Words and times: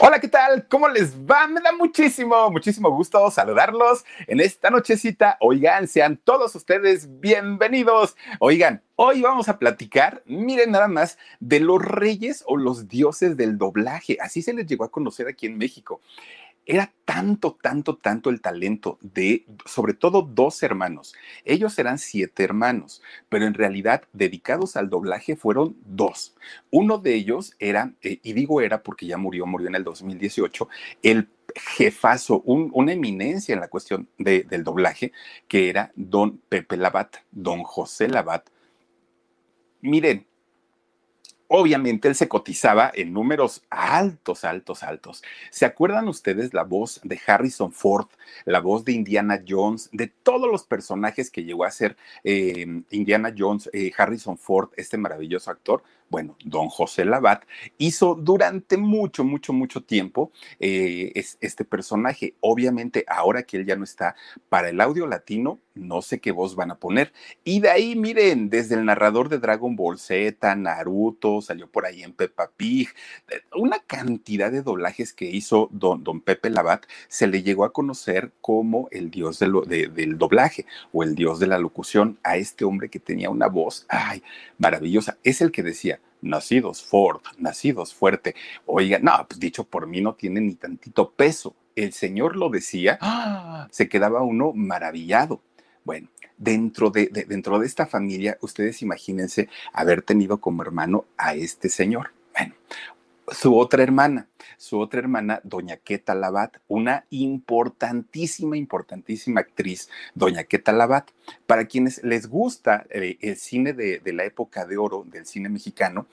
Hola, 0.00 0.20
¿qué 0.20 0.28
tal? 0.28 0.66
¿Cómo 0.68 0.88
les 0.88 1.14
va? 1.16 1.46
Me 1.46 1.60
da 1.60 1.72
muchísimo, 1.72 2.50
muchísimo 2.50 2.90
gusto 2.90 3.30
saludarlos 3.30 4.04
en 4.26 4.40
esta 4.40 4.70
nochecita. 4.70 5.36
Oigan, 5.40 5.88
sean 5.88 6.16
todos 6.16 6.54
ustedes 6.54 7.20
bienvenidos. 7.20 8.16
Oigan, 8.38 8.82
hoy 8.96 9.22
vamos 9.22 9.48
a 9.48 9.58
platicar, 9.58 10.22
miren 10.26 10.72
nada 10.72 10.88
más, 10.88 11.18
de 11.40 11.60
los 11.60 11.82
reyes 11.82 12.44
o 12.46 12.56
los 12.56 12.88
dioses 12.88 13.36
del 13.36 13.56
doblaje. 13.56 14.18
Así 14.20 14.42
se 14.42 14.52
les 14.52 14.66
llegó 14.66 14.84
a 14.84 14.90
conocer 14.90 15.28
aquí 15.28 15.46
en 15.46 15.58
México 15.58 16.00
era 16.68 16.92
tanto, 17.06 17.58
tanto, 17.60 17.96
tanto 17.96 18.28
el 18.28 18.42
talento 18.42 18.98
de, 19.00 19.46
sobre 19.64 19.94
todo, 19.94 20.20
dos 20.20 20.62
hermanos. 20.62 21.14
Ellos 21.46 21.78
eran 21.78 21.98
siete 21.98 22.44
hermanos, 22.44 23.02
pero 23.30 23.46
en 23.46 23.54
realidad 23.54 24.02
dedicados 24.12 24.76
al 24.76 24.90
doblaje 24.90 25.34
fueron 25.34 25.78
dos. 25.86 26.36
Uno 26.70 26.98
de 26.98 27.14
ellos 27.14 27.54
era, 27.58 27.94
eh, 28.02 28.20
y 28.22 28.34
digo 28.34 28.60
era 28.60 28.82
porque 28.82 29.06
ya 29.06 29.16
murió, 29.16 29.46
murió 29.46 29.68
en 29.68 29.76
el 29.76 29.84
2018, 29.84 30.68
el 31.02 31.30
jefazo, 31.56 32.42
una 32.42 32.92
eminencia 32.92 33.54
en 33.54 33.60
la 33.60 33.68
cuestión 33.68 34.06
del 34.18 34.62
doblaje, 34.62 35.12
que 35.48 35.70
era 35.70 35.90
don 35.96 36.36
Pepe 36.50 36.76
Labat, 36.76 37.16
don 37.30 37.62
José 37.62 38.08
Labat. 38.08 38.46
Miren, 39.80 40.27
Obviamente 41.50 42.08
él 42.08 42.14
se 42.14 42.28
cotizaba 42.28 42.92
en 42.94 43.14
números 43.14 43.62
altos, 43.70 44.44
altos, 44.44 44.82
altos. 44.82 45.22
¿Se 45.50 45.64
acuerdan 45.64 46.06
ustedes 46.06 46.52
la 46.52 46.62
voz 46.62 47.00
de 47.04 47.18
Harrison 47.26 47.72
Ford, 47.72 48.08
la 48.44 48.60
voz 48.60 48.84
de 48.84 48.92
Indiana 48.92 49.42
Jones, 49.48 49.88
de 49.92 50.08
todos 50.08 50.50
los 50.50 50.64
personajes 50.64 51.30
que 51.30 51.44
llegó 51.44 51.64
a 51.64 51.70
ser 51.70 51.96
eh, 52.22 52.66
Indiana 52.90 53.34
Jones, 53.36 53.70
eh, 53.72 53.90
Harrison 53.96 54.36
Ford, 54.36 54.70
este 54.76 54.98
maravilloso 54.98 55.50
actor? 55.50 55.82
Bueno, 56.10 56.36
don 56.44 56.68
José 56.68 57.04
Labat 57.04 57.44
hizo 57.76 58.14
durante 58.14 58.78
mucho, 58.78 59.24
mucho, 59.24 59.52
mucho 59.52 59.82
tiempo 59.82 60.32
eh, 60.58 61.12
este 61.14 61.64
personaje. 61.64 62.34
Obviamente, 62.40 63.04
ahora 63.08 63.42
que 63.42 63.58
él 63.58 63.66
ya 63.66 63.76
no 63.76 63.84
está 63.84 64.16
para 64.48 64.70
el 64.70 64.80
audio 64.80 65.06
latino, 65.06 65.58
no 65.74 66.02
sé 66.02 66.18
qué 66.20 66.32
voz 66.32 66.56
van 66.56 66.70
a 66.70 66.76
poner. 66.76 67.12
Y 67.44 67.60
de 67.60 67.70
ahí, 67.70 67.94
miren, 67.94 68.50
desde 68.50 68.74
el 68.74 68.84
narrador 68.84 69.28
de 69.28 69.38
Dragon 69.38 69.76
Ball 69.76 69.98
Z, 69.98 70.54
Naruto, 70.56 71.40
salió 71.40 71.68
por 71.68 71.86
ahí 71.86 72.02
en 72.02 72.12
Peppa 72.12 72.50
Pig, 72.56 72.88
una 73.54 73.78
cantidad 73.80 74.50
de 74.50 74.62
doblajes 74.62 75.12
que 75.12 75.26
hizo 75.26 75.68
don, 75.72 76.04
don 76.04 76.20
Pepe 76.20 76.50
Labat, 76.50 76.84
se 77.08 77.26
le 77.26 77.42
llegó 77.42 77.64
a 77.64 77.72
conocer 77.72 78.32
como 78.40 78.88
el 78.90 79.10
dios 79.10 79.38
del 79.38 80.18
doblaje 80.18 80.66
o 80.92 81.02
el 81.02 81.14
dios 81.14 81.38
de 81.38 81.46
la 81.46 81.58
locución 81.58 82.18
a 82.22 82.36
este 82.36 82.64
hombre 82.64 82.88
que 82.88 82.98
tenía 82.98 83.30
una 83.30 83.46
voz, 83.46 83.86
ay, 83.88 84.22
maravillosa. 84.58 85.18
Es 85.22 85.40
el 85.40 85.52
que 85.52 85.62
decía, 85.62 85.97
nacidos 86.20 86.82
Ford, 86.82 87.22
nacidos 87.38 87.94
fuerte. 87.94 88.34
Oiga, 88.66 88.98
no, 89.00 89.26
pues 89.28 89.40
dicho 89.40 89.64
por 89.64 89.86
mí 89.86 90.00
no 90.00 90.14
tiene 90.14 90.40
ni 90.40 90.54
tantito 90.54 91.10
peso. 91.10 91.54
El 91.76 91.92
Señor 91.92 92.36
lo 92.36 92.48
decía, 92.50 92.98
¡ah! 93.00 93.68
se 93.70 93.88
quedaba 93.88 94.22
uno 94.22 94.52
maravillado. 94.52 95.40
Bueno, 95.84 96.08
dentro 96.36 96.90
de, 96.90 97.06
dentro 97.28 97.58
de 97.58 97.66
esta 97.66 97.86
familia, 97.86 98.38
ustedes 98.40 98.82
imagínense 98.82 99.48
haber 99.72 100.02
tenido 100.02 100.38
como 100.38 100.62
hermano 100.62 101.06
a 101.16 101.34
este 101.34 101.68
señor. 101.68 102.12
Bueno, 102.36 102.54
su 103.32 103.56
otra 103.56 103.82
hermana, 103.82 104.28
su 104.56 104.78
otra 104.78 105.00
hermana, 105.00 105.40
doña 105.44 105.76
Queta 105.76 106.14
Labat, 106.14 106.56
una 106.68 107.04
importantísima, 107.10 108.56
importantísima 108.56 109.40
actriz, 109.40 109.88
doña 110.14 110.44
Queta 110.44 110.72
Labat. 110.72 111.10
Para 111.46 111.66
quienes 111.66 112.02
les 112.02 112.28
gusta 112.28 112.86
eh, 112.90 113.18
el 113.20 113.36
cine 113.36 113.72
de, 113.72 114.00
de 114.00 114.12
la 114.12 114.24
época 114.24 114.66
de 114.66 114.76
oro 114.78 115.04
del 115.06 115.26
cine 115.26 115.48
mexicano, 115.48 116.06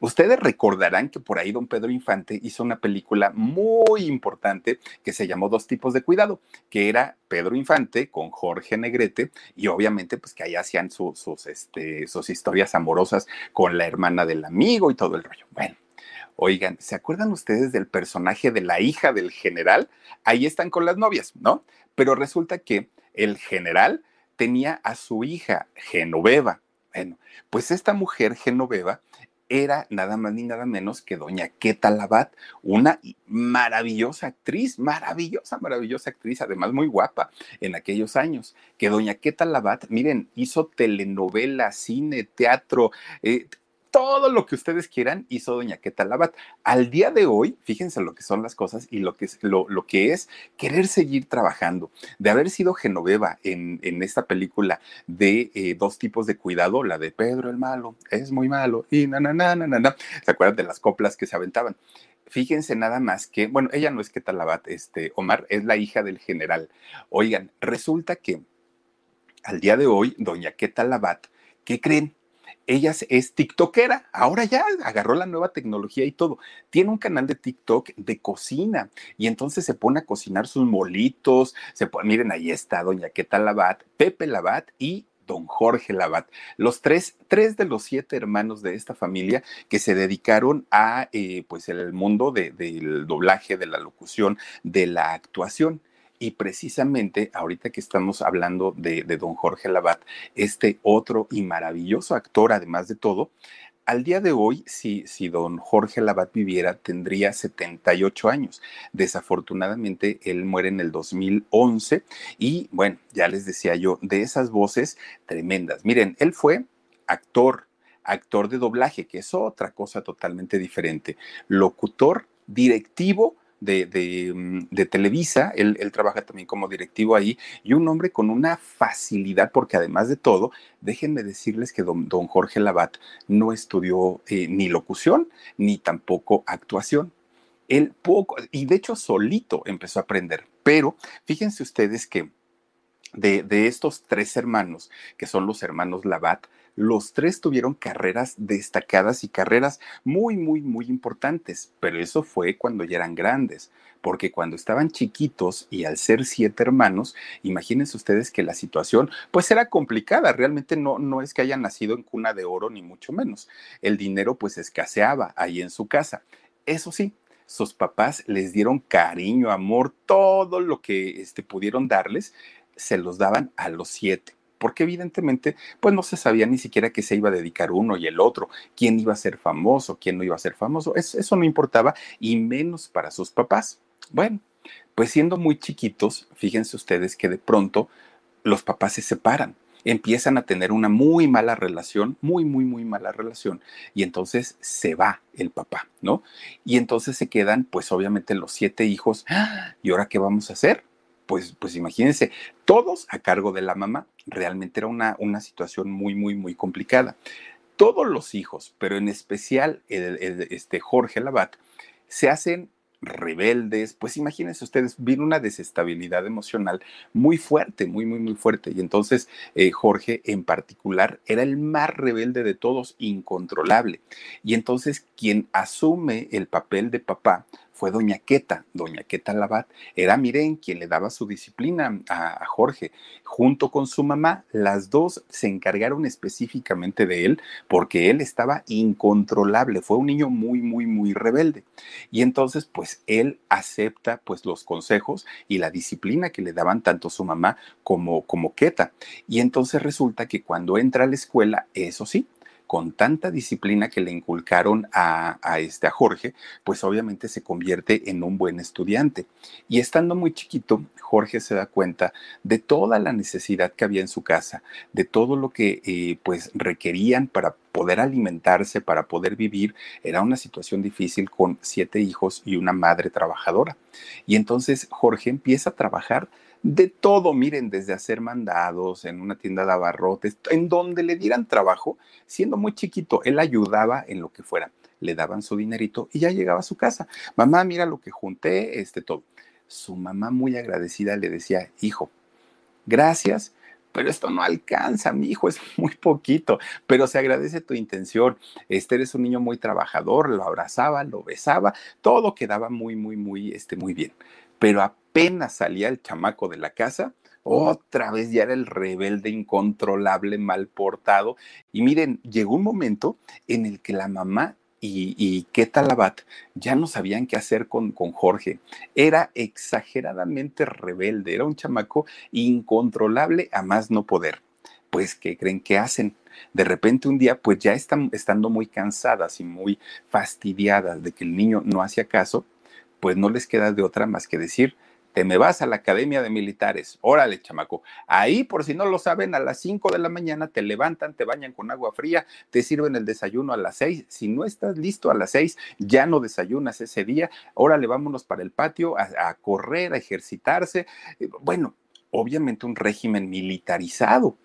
Ustedes 0.00 0.40
recordarán 0.40 1.10
que 1.10 1.20
por 1.20 1.38
ahí 1.38 1.52
don 1.52 1.66
Pedro 1.66 1.90
Infante 1.90 2.40
hizo 2.42 2.62
una 2.62 2.80
película 2.80 3.32
muy 3.34 4.04
importante 4.04 4.80
que 5.04 5.12
se 5.12 5.26
llamó 5.26 5.50
Dos 5.50 5.66
tipos 5.66 5.92
de 5.92 6.02
cuidado, 6.02 6.40
que 6.70 6.88
era 6.88 7.16
Pedro 7.28 7.54
Infante 7.54 8.08
con 8.08 8.30
Jorge 8.30 8.78
Negrete 8.78 9.30
y 9.56 9.66
obviamente 9.66 10.16
pues 10.16 10.32
que 10.32 10.42
ahí 10.42 10.56
hacían 10.56 10.90
sus, 10.90 11.26
este, 11.46 12.06
sus 12.06 12.30
historias 12.30 12.74
amorosas 12.74 13.26
con 13.52 13.76
la 13.76 13.86
hermana 13.86 14.24
del 14.24 14.44
amigo 14.46 14.90
y 14.90 14.94
todo 14.94 15.16
el 15.16 15.22
rollo. 15.22 15.46
Bueno, 15.50 15.76
Oigan, 16.36 16.76
¿se 16.80 16.94
acuerdan 16.94 17.32
ustedes 17.32 17.72
del 17.72 17.86
personaje 17.86 18.50
de 18.50 18.60
la 18.60 18.80
hija 18.80 19.12
del 19.12 19.30
general? 19.30 19.88
Ahí 20.24 20.46
están 20.46 20.70
con 20.70 20.84
las 20.84 20.96
novias, 20.96 21.32
¿no? 21.36 21.64
Pero 21.94 22.14
resulta 22.14 22.58
que 22.58 22.90
el 23.14 23.36
general 23.36 24.04
tenía 24.36 24.80
a 24.84 24.94
su 24.94 25.24
hija, 25.24 25.66
Genoveva. 25.74 26.60
Bueno, 26.94 27.18
pues 27.50 27.70
esta 27.70 27.92
mujer, 27.92 28.34
Genoveva, 28.36 29.00
era 29.50 29.86
nada 29.90 30.16
más 30.16 30.32
ni 30.32 30.44
nada 30.44 30.64
menos 30.64 31.02
que 31.02 31.16
doña 31.16 31.48
Queta 31.48 31.90
Labat, 31.90 32.32
una 32.62 33.00
maravillosa 33.26 34.28
actriz, 34.28 34.78
maravillosa, 34.78 35.58
maravillosa 35.58 36.10
actriz, 36.10 36.40
además 36.40 36.72
muy 36.72 36.86
guapa 36.86 37.30
en 37.60 37.74
aquellos 37.74 38.16
años, 38.16 38.54
que 38.78 38.88
doña 38.88 39.14
Queta 39.14 39.44
Labat, 39.44 39.86
miren, 39.88 40.30
hizo 40.36 40.66
telenovela, 40.74 41.72
cine, 41.72 42.24
teatro, 42.24 42.92
eh, 43.22 43.48
todo 43.90 44.30
lo 44.30 44.46
que 44.46 44.54
ustedes 44.54 44.88
quieran 44.88 45.26
hizo 45.28 45.54
doña 45.54 45.78
Queta 45.78 46.04
Labat. 46.04 46.34
Al 46.64 46.90
día 46.90 47.10
de 47.10 47.26
hoy, 47.26 47.56
fíjense 47.62 48.00
lo 48.00 48.14
que 48.14 48.22
son 48.22 48.42
las 48.42 48.54
cosas 48.54 48.86
y 48.90 49.00
lo 49.00 49.14
que 49.14 49.24
es, 49.24 49.38
lo, 49.42 49.66
que 49.86 50.12
es 50.12 50.28
querer 50.56 50.86
seguir 50.86 51.28
trabajando. 51.28 51.90
De 52.18 52.30
haber 52.30 52.50
sido 52.50 52.74
Genoveva 52.74 53.38
en, 53.42 53.80
esta 54.02 54.26
película 54.26 54.80
de 55.06 55.50
eh, 55.54 55.74
dos 55.74 55.98
tipos 55.98 56.26
de 56.26 56.36
cuidado, 56.36 56.84
la 56.84 56.98
de 56.98 57.10
Pedro 57.10 57.50
el 57.50 57.56
malo, 57.56 57.96
es 58.10 58.30
muy 58.30 58.48
malo, 58.48 58.86
y 58.90 59.06
na, 59.06 59.20
na, 59.20 59.32
na, 59.32 59.54
na, 59.54 59.66
na, 59.66 59.96
¿Se 60.24 60.30
acuerdan 60.30 60.56
de 60.56 60.62
las 60.62 60.80
coplas 60.80 61.16
que 61.16 61.26
se 61.26 61.36
aventaban? 61.36 61.76
Fíjense 62.26 62.76
nada 62.76 63.00
más 63.00 63.26
que, 63.26 63.48
bueno, 63.48 63.70
ella 63.72 63.90
no 63.90 64.00
es 64.00 64.08
Queta 64.08 64.32
Labat, 64.32 64.68
este, 64.68 65.12
Omar, 65.16 65.46
es 65.48 65.64
la 65.64 65.76
hija 65.76 66.02
del 66.02 66.18
general. 66.18 66.68
Oigan, 67.08 67.50
resulta 67.60 68.16
que 68.16 68.42
al 69.42 69.60
día 69.60 69.76
de 69.76 69.86
hoy, 69.86 70.14
doña 70.18 70.52
Queta 70.52 70.84
Labat, 70.84 71.26
¿qué 71.64 71.80
creen? 71.80 72.14
Ella 72.66 72.92
es 73.08 73.34
TikTokera, 73.34 74.08
ahora 74.12 74.44
ya 74.44 74.64
agarró 74.84 75.14
la 75.14 75.26
nueva 75.26 75.52
tecnología 75.52 76.04
y 76.04 76.12
todo. 76.12 76.38
Tiene 76.70 76.90
un 76.90 76.98
canal 76.98 77.26
de 77.26 77.34
TikTok 77.34 77.90
de 77.96 78.20
cocina 78.20 78.90
y 79.16 79.26
entonces 79.26 79.64
se 79.64 79.74
pone 79.74 80.00
a 80.00 80.06
cocinar 80.06 80.46
sus 80.46 80.66
molitos. 80.66 81.54
Se 81.74 81.86
pone, 81.86 82.08
miren, 82.08 82.32
ahí 82.32 82.50
está 82.50 82.82
Doña 82.82 83.10
Queta 83.10 83.38
Labat, 83.38 83.82
Pepe 83.96 84.26
Labat 84.26 84.70
y 84.78 85.06
don 85.26 85.46
Jorge 85.46 85.92
Labat, 85.92 86.28
los 86.56 86.82
tres, 86.82 87.16
tres 87.28 87.56
de 87.56 87.64
los 87.64 87.84
siete 87.84 88.16
hermanos 88.16 88.62
de 88.62 88.74
esta 88.74 88.94
familia 88.94 89.44
que 89.68 89.78
se 89.78 89.94
dedicaron 89.94 90.66
a, 90.72 91.08
eh, 91.12 91.44
pues, 91.48 91.68
el 91.68 91.92
mundo 91.92 92.32
del 92.32 93.06
doblaje, 93.06 93.56
de 93.56 93.66
la 93.66 93.78
locución, 93.78 94.38
de 94.64 94.88
la 94.88 95.12
actuación. 95.12 95.82
Y 96.22 96.32
precisamente 96.32 97.30
ahorita 97.32 97.70
que 97.70 97.80
estamos 97.80 98.20
hablando 98.20 98.74
de, 98.76 99.04
don 99.16 99.34
Jorge 99.34 99.70
Labat, 99.70 100.02
este 100.34 100.78
otro 100.82 101.26
y 101.30 101.40
maravilloso 101.40 102.14
actor, 102.14 102.52
además 102.52 102.88
de 102.88 102.94
todo, 102.94 103.30
al 103.86 104.04
día 104.04 104.20
de 104.20 104.30
hoy, 104.30 104.62
si, 104.66 105.06
si 105.06 105.30
don 105.30 105.56
Jorge 105.56 106.02
Labat 106.02 106.30
viviera, 106.34 106.74
tendría 106.74 107.32
78 107.32 108.28
años. 108.28 108.60
Desafortunadamente, 108.92 110.20
él 110.22 110.44
muere 110.44 110.68
en 110.68 110.80
el 110.80 110.92
2011 110.92 112.04
y 112.38 112.68
bueno, 112.70 112.98
ya 113.14 113.26
les 113.26 113.46
decía 113.46 113.74
yo, 113.76 113.98
de 114.02 114.20
esas 114.20 114.50
voces 114.50 114.98
tremendas. 115.24 115.86
Miren, 115.86 116.16
él 116.18 116.34
fue 116.34 116.66
actor, 117.06 117.66
actor 118.04 118.50
de 118.50 118.58
doblaje, 118.58 119.06
que 119.06 119.20
es 119.20 119.32
otra 119.32 119.70
cosa 119.70 120.02
totalmente 120.02 120.58
diferente, 120.58 121.16
locutor, 121.48 122.26
directivo 122.46 123.36
de, 123.60 124.32
mm, 124.34 124.68
de, 124.70 124.86
Televisa, 124.86 125.52
él, 125.54 125.76
trabaja 125.92 126.22
también 126.22 126.46
como 126.46 126.68
directivo 126.68 127.14
ahí, 127.14 127.38
y 127.62 127.74
un 127.74 127.86
hombre 127.88 128.10
con 128.10 128.30
una 128.30 128.56
facilidad, 128.56 129.52
porque 129.52 129.76
además 129.76 130.08
de 130.08 130.16
todo, 130.16 130.50
déjenme 130.80 131.22
decirles 131.22 131.72
que 131.72 131.82
don, 131.82 132.08
don 132.08 132.26
Jorge 132.26 132.60
Labat 132.60 132.96
no 133.28 133.52
estudió 133.52 134.20
eh, 134.26 134.48
ni 134.48 134.68
locución, 134.68 135.28
ni 135.56 135.78
tampoco 135.78 136.42
actuación. 136.46 137.12
Él 137.68 137.92
poco, 138.02 138.36
y 138.50 138.64
de 138.64 138.74
hecho 138.74 138.96
solito 138.96 139.62
empezó 139.66 140.00
a 140.00 140.02
aprender, 140.02 140.46
pero 140.62 140.96
fíjense 141.24 141.62
ustedes 141.62 142.06
que 142.06 142.30
de, 143.12 143.42
de 143.42 143.66
estos 143.66 144.04
tres 144.04 144.36
hermanos, 144.36 144.90
que 145.16 145.26
son 145.26 145.46
los 145.46 145.62
hermanos 145.62 146.04
Labat, 146.04 146.46
los 146.80 147.12
tres 147.12 147.42
tuvieron 147.42 147.74
carreras 147.74 148.36
destacadas 148.38 149.22
y 149.22 149.28
carreras 149.28 149.80
muy, 150.02 150.38
muy, 150.38 150.62
muy 150.62 150.86
importantes, 150.86 151.74
pero 151.78 151.98
eso 151.98 152.22
fue 152.22 152.56
cuando 152.56 152.84
ya 152.84 152.96
eran 152.96 153.14
grandes, 153.14 153.70
porque 154.00 154.32
cuando 154.32 154.56
estaban 154.56 154.90
chiquitos 154.90 155.66
y 155.68 155.84
al 155.84 155.98
ser 155.98 156.24
siete 156.24 156.62
hermanos, 156.62 157.14
imagínense 157.42 157.98
ustedes 157.98 158.30
que 158.30 158.42
la 158.42 158.54
situación 158.54 159.10
pues 159.30 159.50
era 159.50 159.68
complicada, 159.68 160.32
realmente 160.32 160.74
no, 160.74 160.98
no 160.98 161.20
es 161.20 161.34
que 161.34 161.42
hayan 161.42 161.60
nacido 161.60 161.94
en 161.94 162.02
cuna 162.02 162.32
de 162.32 162.46
oro 162.46 162.70
ni 162.70 162.80
mucho 162.80 163.12
menos, 163.12 163.50
el 163.82 163.98
dinero 163.98 164.36
pues 164.36 164.56
escaseaba 164.56 165.34
ahí 165.36 165.60
en 165.60 165.68
su 165.68 165.86
casa. 165.86 166.22
Eso 166.64 166.92
sí, 166.92 167.12
sus 167.44 167.74
papás 167.74 168.24
les 168.26 168.54
dieron 168.54 168.78
cariño, 168.78 169.50
amor, 169.50 169.94
todo 170.06 170.60
lo 170.60 170.80
que 170.80 171.20
este, 171.20 171.42
pudieron 171.42 171.88
darles, 171.88 172.32
se 172.74 172.96
los 172.96 173.18
daban 173.18 173.52
a 173.58 173.68
los 173.68 173.88
siete 173.88 174.39
porque 174.60 174.84
evidentemente 174.84 175.56
pues 175.80 175.92
no 175.92 176.04
se 176.04 176.16
sabía 176.16 176.46
ni 176.46 176.58
siquiera 176.58 176.90
que 176.90 177.02
se 177.02 177.16
iba 177.16 177.30
a 177.30 177.32
dedicar 177.32 177.72
uno 177.72 177.96
y 177.96 178.06
el 178.06 178.20
otro, 178.20 178.50
quién 178.76 179.00
iba 179.00 179.12
a 179.12 179.16
ser 179.16 179.38
famoso, 179.38 179.98
quién 180.00 180.18
no 180.18 180.22
iba 180.22 180.36
a 180.36 180.38
ser 180.38 180.54
famoso, 180.54 180.94
eso, 180.94 181.34
no 181.34 181.44
importaba 181.44 181.94
y 182.20 182.36
menos 182.36 182.88
para 182.88 183.10
sus 183.10 183.30
papás. 183.30 183.80
Bueno, 184.10 184.38
pues 184.94 185.10
siendo 185.10 185.38
muy 185.38 185.58
chiquitos, 185.58 186.28
fíjense 186.34 186.76
ustedes 186.76 187.16
que 187.16 187.28
de 187.28 187.38
pronto 187.38 187.88
los 188.44 188.62
papás 188.62 188.92
se 188.92 189.02
separan 189.02 189.56
empiezan 189.82 190.36
a 190.36 190.42
tener 190.42 190.72
una 190.72 190.90
muy 190.90 191.26
mala 191.26 191.54
relación, 191.54 192.18
muy, 192.20 192.44
muy, 192.44 192.66
muy 192.66 192.84
mala 192.84 193.12
relación, 193.12 193.62
y 193.94 194.02
entonces 194.02 194.58
se 194.60 194.94
va 194.94 195.22
el 195.32 195.48
papá, 195.48 195.88
¿no? 196.02 196.22
Y 196.66 196.76
entonces 196.76 197.16
se 197.16 197.30
quedan, 197.30 197.64
pues 197.64 197.90
obviamente 197.90 198.34
los 198.34 198.52
siete 198.52 198.84
hijos, 198.84 199.24
¡Ah! 199.26 199.76
¿y 199.82 199.90
ahora 199.90 200.06
qué 200.06 200.18
vamos 200.18 200.50
a 200.50 200.52
hacer? 200.52 200.84
pues, 201.30 201.54
pues 201.56 201.76
imagínense, 201.76 202.32
todos 202.64 203.06
a 203.08 203.20
cargo 203.20 203.52
de 203.52 203.62
la 203.62 203.76
mamá. 203.76 204.08
Realmente 204.30 204.80
era 204.80 204.86
una, 204.86 205.16
una 205.18 205.40
situación 205.40 205.90
muy, 205.90 206.14
muy, 206.14 206.34
muy 206.34 206.54
complicada. 206.54 207.16
Todos 207.76 208.06
los 208.06 208.34
hijos, 208.34 208.74
pero 208.78 208.96
en 208.96 209.08
especial 209.08 209.82
este 209.88 210.80
Jorge 210.80 211.20
Labat, 211.20 211.56
se 212.08 212.28
hacen 212.28 212.68
rebeldes, 213.02 213.94
pues 213.94 214.16
imagínense 214.16 214.64
ustedes, 214.64 214.96
vino 214.98 215.24
una 215.24 215.40
desestabilidad 215.40 216.26
emocional 216.26 216.82
muy 217.12 217.38
fuerte, 217.38 217.86
muy, 217.86 218.04
muy, 218.04 218.18
muy 218.18 218.34
fuerte. 218.34 218.72
Y 218.74 218.80
entonces 218.80 219.28
eh, 219.54 219.70
Jorge 219.70 220.20
en 220.24 220.44
particular 220.44 221.20
era 221.26 221.42
el 221.42 221.56
más 221.56 221.90
rebelde 221.90 222.42
de 222.42 222.54
todos, 222.54 222.96
incontrolable. 222.98 224.00
Y 224.44 224.54
entonces 224.54 225.06
quien 225.16 225.48
asume 225.52 226.28
el 226.32 226.46
papel 226.46 226.90
de 226.90 227.00
papá 227.00 227.46
fue 227.80 227.90
doña 227.90 228.18
Queta, 228.18 228.66
doña 228.74 229.04
Queta 229.04 229.32
Labat, 229.32 229.66
era, 229.96 230.18
miren, 230.18 230.56
quien 230.56 230.80
le 230.80 230.86
daba 230.86 231.08
su 231.08 231.26
disciplina 231.26 231.98
a, 232.10 232.44
Jorge. 232.44 232.92
Junto 233.24 233.70
con 233.70 233.86
su 233.86 234.04
mamá, 234.04 234.44
las 234.52 234.90
dos 234.90 235.24
se 235.30 235.46
encargaron 235.48 236.04
específicamente 236.04 237.06
de 237.06 237.24
él 237.24 237.42
porque 237.68 238.10
él 238.10 238.20
estaba 238.20 238.64
incontrolable, 238.68 239.80
fue 239.80 239.96
un 239.96 240.06
niño 240.06 240.28
muy, 240.28 240.60
muy, 240.60 240.84
muy 240.84 241.14
rebelde. 241.14 241.64
Y 242.10 242.20
entonces, 242.20 242.66
pues 242.66 243.02
él 243.06 243.38
acepta 243.48 244.20
pues 244.24 244.44
los 244.44 244.62
consejos 244.62 245.24
y 245.48 245.56
la 245.56 245.70
disciplina 245.70 246.28
que 246.28 246.42
le 246.42 246.52
daban 246.52 246.82
tanto 246.82 247.08
su 247.08 247.24
mamá 247.24 247.56
como, 247.82 248.26
como 248.26 248.54
Queta. 248.54 248.92
Y 249.26 249.40
entonces 249.40 249.82
resulta 249.82 250.28
que 250.28 250.42
cuando 250.42 250.76
entra 250.76 251.04
a 251.04 251.06
la 251.06 251.14
escuela, 251.14 251.66
eso 251.72 252.04
sí, 252.04 252.26
con 252.70 252.92
tanta 252.92 253.32
disciplina 253.32 253.88
que 253.88 254.00
le 254.00 254.12
inculcaron 254.12 254.86
a, 254.92 255.40
este, 255.58 255.88
a 255.88 255.90
Jorge, 255.90 256.34
pues 256.62 256.84
obviamente 256.84 257.26
se 257.26 257.42
convierte 257.42 258.08
en 258.08 258.22
un 258.22 258.38
buen 258.38 258.60
estudiante. 258.60 259.26
Y 259.68 259.80
estando 259.80 260.14
muy 260.14 260.32
chiquito, 260.32 260.84
Jorge 261.00 261.40
se 261.40 261.56
da 261.56 261.66
cuenta 261.66 262.12
de 262.44 262.60
toda 262.60 263.00
la 263.00 263.12
necesidad 263.12 263.72
que 263.72 263.84
había 263.84 264.02
en 264.02 264.06
su 264.06 264.22
casa, 264.22 264.62
de 264.92 265.02
todo 265.02 265.34
lo 265.34 265.48
que 265.48 265.82
eh, 265.84 266.20
pues 266.22 266.52
requerían 266.54 267.26
para 267.26 267.56
poder 267.72 267.98
alimentarse, 267.98 268.80
para 268.80 269.08
poder 269.08 269.34
vivir. 269.34 269.74
Era 270.04 270.22
una 270.22 270.36
situación 270.36 270.80
difícil 270.80 271.28
con 271.28 271.58
siete 271.62 271.98
hijos 271.98 272.40
y 272.44 272.54
una 272.54 272.72
madre 272.72 273.10
trabajadora. 273.10 273.76
Y 274.26 274.36
entonces 274.36 274.86
Jorge 274.92 275.28
empieza 275.28 275.70
a 275.70 275.74
trabajar 275.74 276.28
de 276.62 276.88
todo, 276.88 277.32
miren, 277.32 277.70
desde 277.70 277.92
hacer 277.92 278.20
mandados 278.20 279.04
en 279.04 279.20
una 279.20 279.36
tienda 279.36 279.64
de 279.64 279.72
abarrotes, 279.72 280.36
en 280.50 280.68
donde 280.68 281.02
le 281.02 281.16
dieran 281.16 281.46
trabajo, 281.46 281.96
siendo 282.26 282.56
muy 282.56 282.74
chiquito, 282.74 283.22
él 283.24 283.38
ayudaba 283.38 284.04
en 284.06 284.20
lo 284.20 284.30
que 284.30 284.42
fuera, 284.42 284.70
le 285.00 285.14
daban 285.14 285.42
su 285.42 285.56
dinerito 285.56 286.08
y 286.12 286.20
ya 286.20 286.30
llegaba 286.30 286.60
a 286.60 286.64
su 286.64 286.76
casa. 286.76 287.08
Mamá, 287.36 287.64
mira 287.64 287.86
lo 287.86 287.98
que 287.98 288.10
junté, 288.10 288.80
este 288.80 289.00
todo. 289.00 289.22
Su 289.66 289.96
mamá 289.96 290.30
muy 290.30 290.56
agradecida 290.56 291.16
le 291.16 291.30
decía, 291.30 291.70
hijo, 291.80 292.10
gracias, 292.84 293.52
pero 293.92 294.10
esto 294.10 294.30
no 294.30 294.42
alcanza, 294.42 295.12
mi 295.12 295.28
hijo, 295.28 295.48
es 295.48 295.58
muy 295.78 295.94
poquito, 295.94 296.58
pero 296.86 297.06
se 297.06 297.18
agradece 297.18 297.60
tu 297.60 297.74
intención. 297.74 298.36
Este 298.68 298.96
eres 298.96 299.14
un 299.14 299.22
niño 299.22 299.40
muy 299.40 299.56
trabajador, 299.56 300.28
lo 300.28 300.44
abrazaba, 300.44 301.04
lo 301.04 301.22
besaba, 301.22 301.72
todo 302.02 302.34
quedaba 302.34 302.68
muy, 302.68 302.96
muy, 302.96 303.16
muy, 303.16 303.52
este, 303.52 303.76
muy 303.76 303.94
bien. 303.94 304.12
Pero 304.60 304.82
apenas 304.82 305.54
salía 305.54 305.88
el 305.88 306.00
chamaco 306.00 306.46
de 306.46 306.58
la 306.58 306.70
casa, 306.70 307.14
otra 307.42 308.12
vez 308.12 308.30
ya 308.30 308.42
era 308.42 308.52
el 308.52 308.66
rebelde 308.66 309.30
incontrolable, 309.30 310.38
mal 310.38 310.68
portado. 310.68 311.36
Y 311.72 311.82
miren, 311.82 312.20
llegó 312.22 312.54
un 312.54 312.62
momento 312.62 313.16
en 313.48 313.66
el 313.66 313.80
que 313.80 313.92
la 313.92 314.08
mamá 314.08 314.56
y, 314.80 315.14
y 315.18 315.44
Ketalabat 315.52 316.20
ya 316.54 316.74
no 316.74 316.86
sabían 316.86 317.26
qué 317.26 317.36
hacer 317.36 317.68
con, 317.68 317.92
con 317.92 318.12
Jorge. 318.12 318.60
Era 318.94 319.30
exageradamente 319.34 320.64
rebelde, 320.64 321.34
era 321.34 321.44
un 321.44 321.56
chamaco 321.56 322.06
incontrolable 322.30 323.48
a 323.52 323.62
más 323.62 323.90
no 323.90 324.04
poder. 324.04 324.42
Pues, 324.90 325.14
¿qué 325.14 325.36
creen 325.36 325.60
que 325.60 325.78
hacen? 325.78 326.14
De 326.52 326.64
repente 326.64 327.08
un 327.08 327.18
día, 327.18 327.40
pues 327.40 327.58
ya 327.58 327.72
están 327.72 328.10
estando 328.12 328.50
muy 328.50 328.66
cansadas 328.66 329.40
y 329.40 329.44
muy 329.44 329.78
fastidiadas 330.08 331.02
de 331.02 331.12
que 331.12 331.24
el 331.24 331.36
niño 331.36 331.62
no 331.64 331.82
hacía 331.82 332.04
caso, 332.04 332.44
pues 333.00 333.16
no 333.16 333.30
les 333.30 333.46
queda 333.46 333.72
de 333.72 333.82
otra 333.82 334.06
más 334.06 334.28
que 334.28 334.38
decir, 334.38 334.76
te 335.12 335.24
me 335.24 335.38
vas 335.38 335.60
a 335.60 335.66
la 335.66 335.76
Academia 335.76 336.22
de 336.22 336.30
Militares. 336.30 336.98
Órale, 337.00 337.42
chamaco. 337.42 337.82
Ahí, 338.06 338.44
por 338.44 338.64
si 338.64 338.74
no 338.74 338.86
lo 338.86 338.98
saben, 338.98 339.34
a 339.34 339.40
las 339.40 339.60
5 339.60 339.90
de 339.90 339.98
la 339.98 340.08
mañana 340.08 340.48
te 340.48 340.62
levantan, 340.62 341.14
te 341.14 341.24
bañan 341.24 341.52
con 341.52 341.70
agua 341.70 341.92
fría, 341.92 342.26
te 342.50 342.62
sirven 342.62 342.94
el 342.94 343.04
desayuno 343.04 343.52
a 343.52 343.56
las 343.56 343.76
6. 343.76 344.04
Si 344.08 344.28
no 344.28 344.44
estás 344.44 344.78
listo 344.78 345.10
a 345.10 345.14
las 345.14 345.30
6, 345.32 345.58
ya 345.78 346.06
no 346.06 346.20
desayunas 346.20 346.80
ese 346.80 347.04
día. 347.04 347.30
Órale, 347.54 347.86
vámonos 347.86 348.24
para 348.24 348.42
el 348.42 348.52
patio 348.52 348.96
a, 348.98 349.08
a 349.18 349.34
correr, 349.34 349.94
a 349.94 349.96
ejercitarse. 349.96 350.86
Eh, 351.18 351.28
bueno, 351.40 351.74
obviamente 352.10 352.66
un 352.66 352.76
régimen 352.76 353.28
militarizado 353.28 354.36